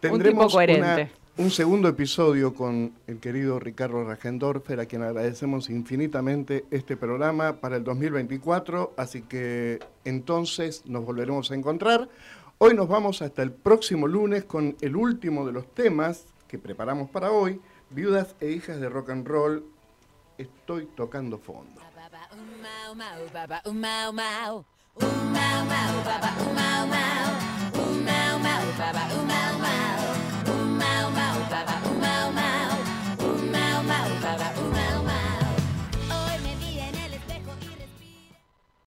Tendremos 0.00 0.52
coherente. 0.52 0.82
una- 1.02 1.10
un 1.44 1.50
segundo 1.50 1.88
episodio 1.88 2.52
con 2.52 2.92
el 3.06 3.18
querido 3.20 3.60
Ricardo 3.60 4.02
Ragendorfer, 4.04 4.80
a 4.80 4.86
quien 4.86 5.02
agradecemos 5.02 5.70
infinitamente 5.70 6.64
este 6.72 6.96
programa 6.96 7.60
para 7.60 7.76
el 7.76 7.84
2024, 7.84 8.94
así 8.96 9.22
que 9.22 9.78
entonces 10.04 10.84
nos 10.86 11.04
volveremos 11.04 11.50
a 11.50 11.54
encontrar. 11.54 12.08
Hoy 12.58 12.74
nos 12.74 12.88
vamos 12.88 13.22
hasta 13.22 13.42
el 13.44 13.52
próximo 13.52 14.08
lunes 14.08 14.44
con 14.44 14.76
el 14.80 14.96
último 14.96 15.46
de 15.46 15.52
los 15.52 15.72
temas 15.74 16.26
que 16.48 16.58
preparamos 16.58 17.10
para 17.10 17.30
hoy, 17.30 17.60
Viudas 17.90 18.34
e 18.40 18.50
Hijas 18.50 18.80
de 18.80 18.88
Rock 18.88 19.10
and 19.10 19.26
Roll, 19.26 19.64
estoy 20.38 20.86
tocando 20.86 21.38
fondo. 21.38 21.80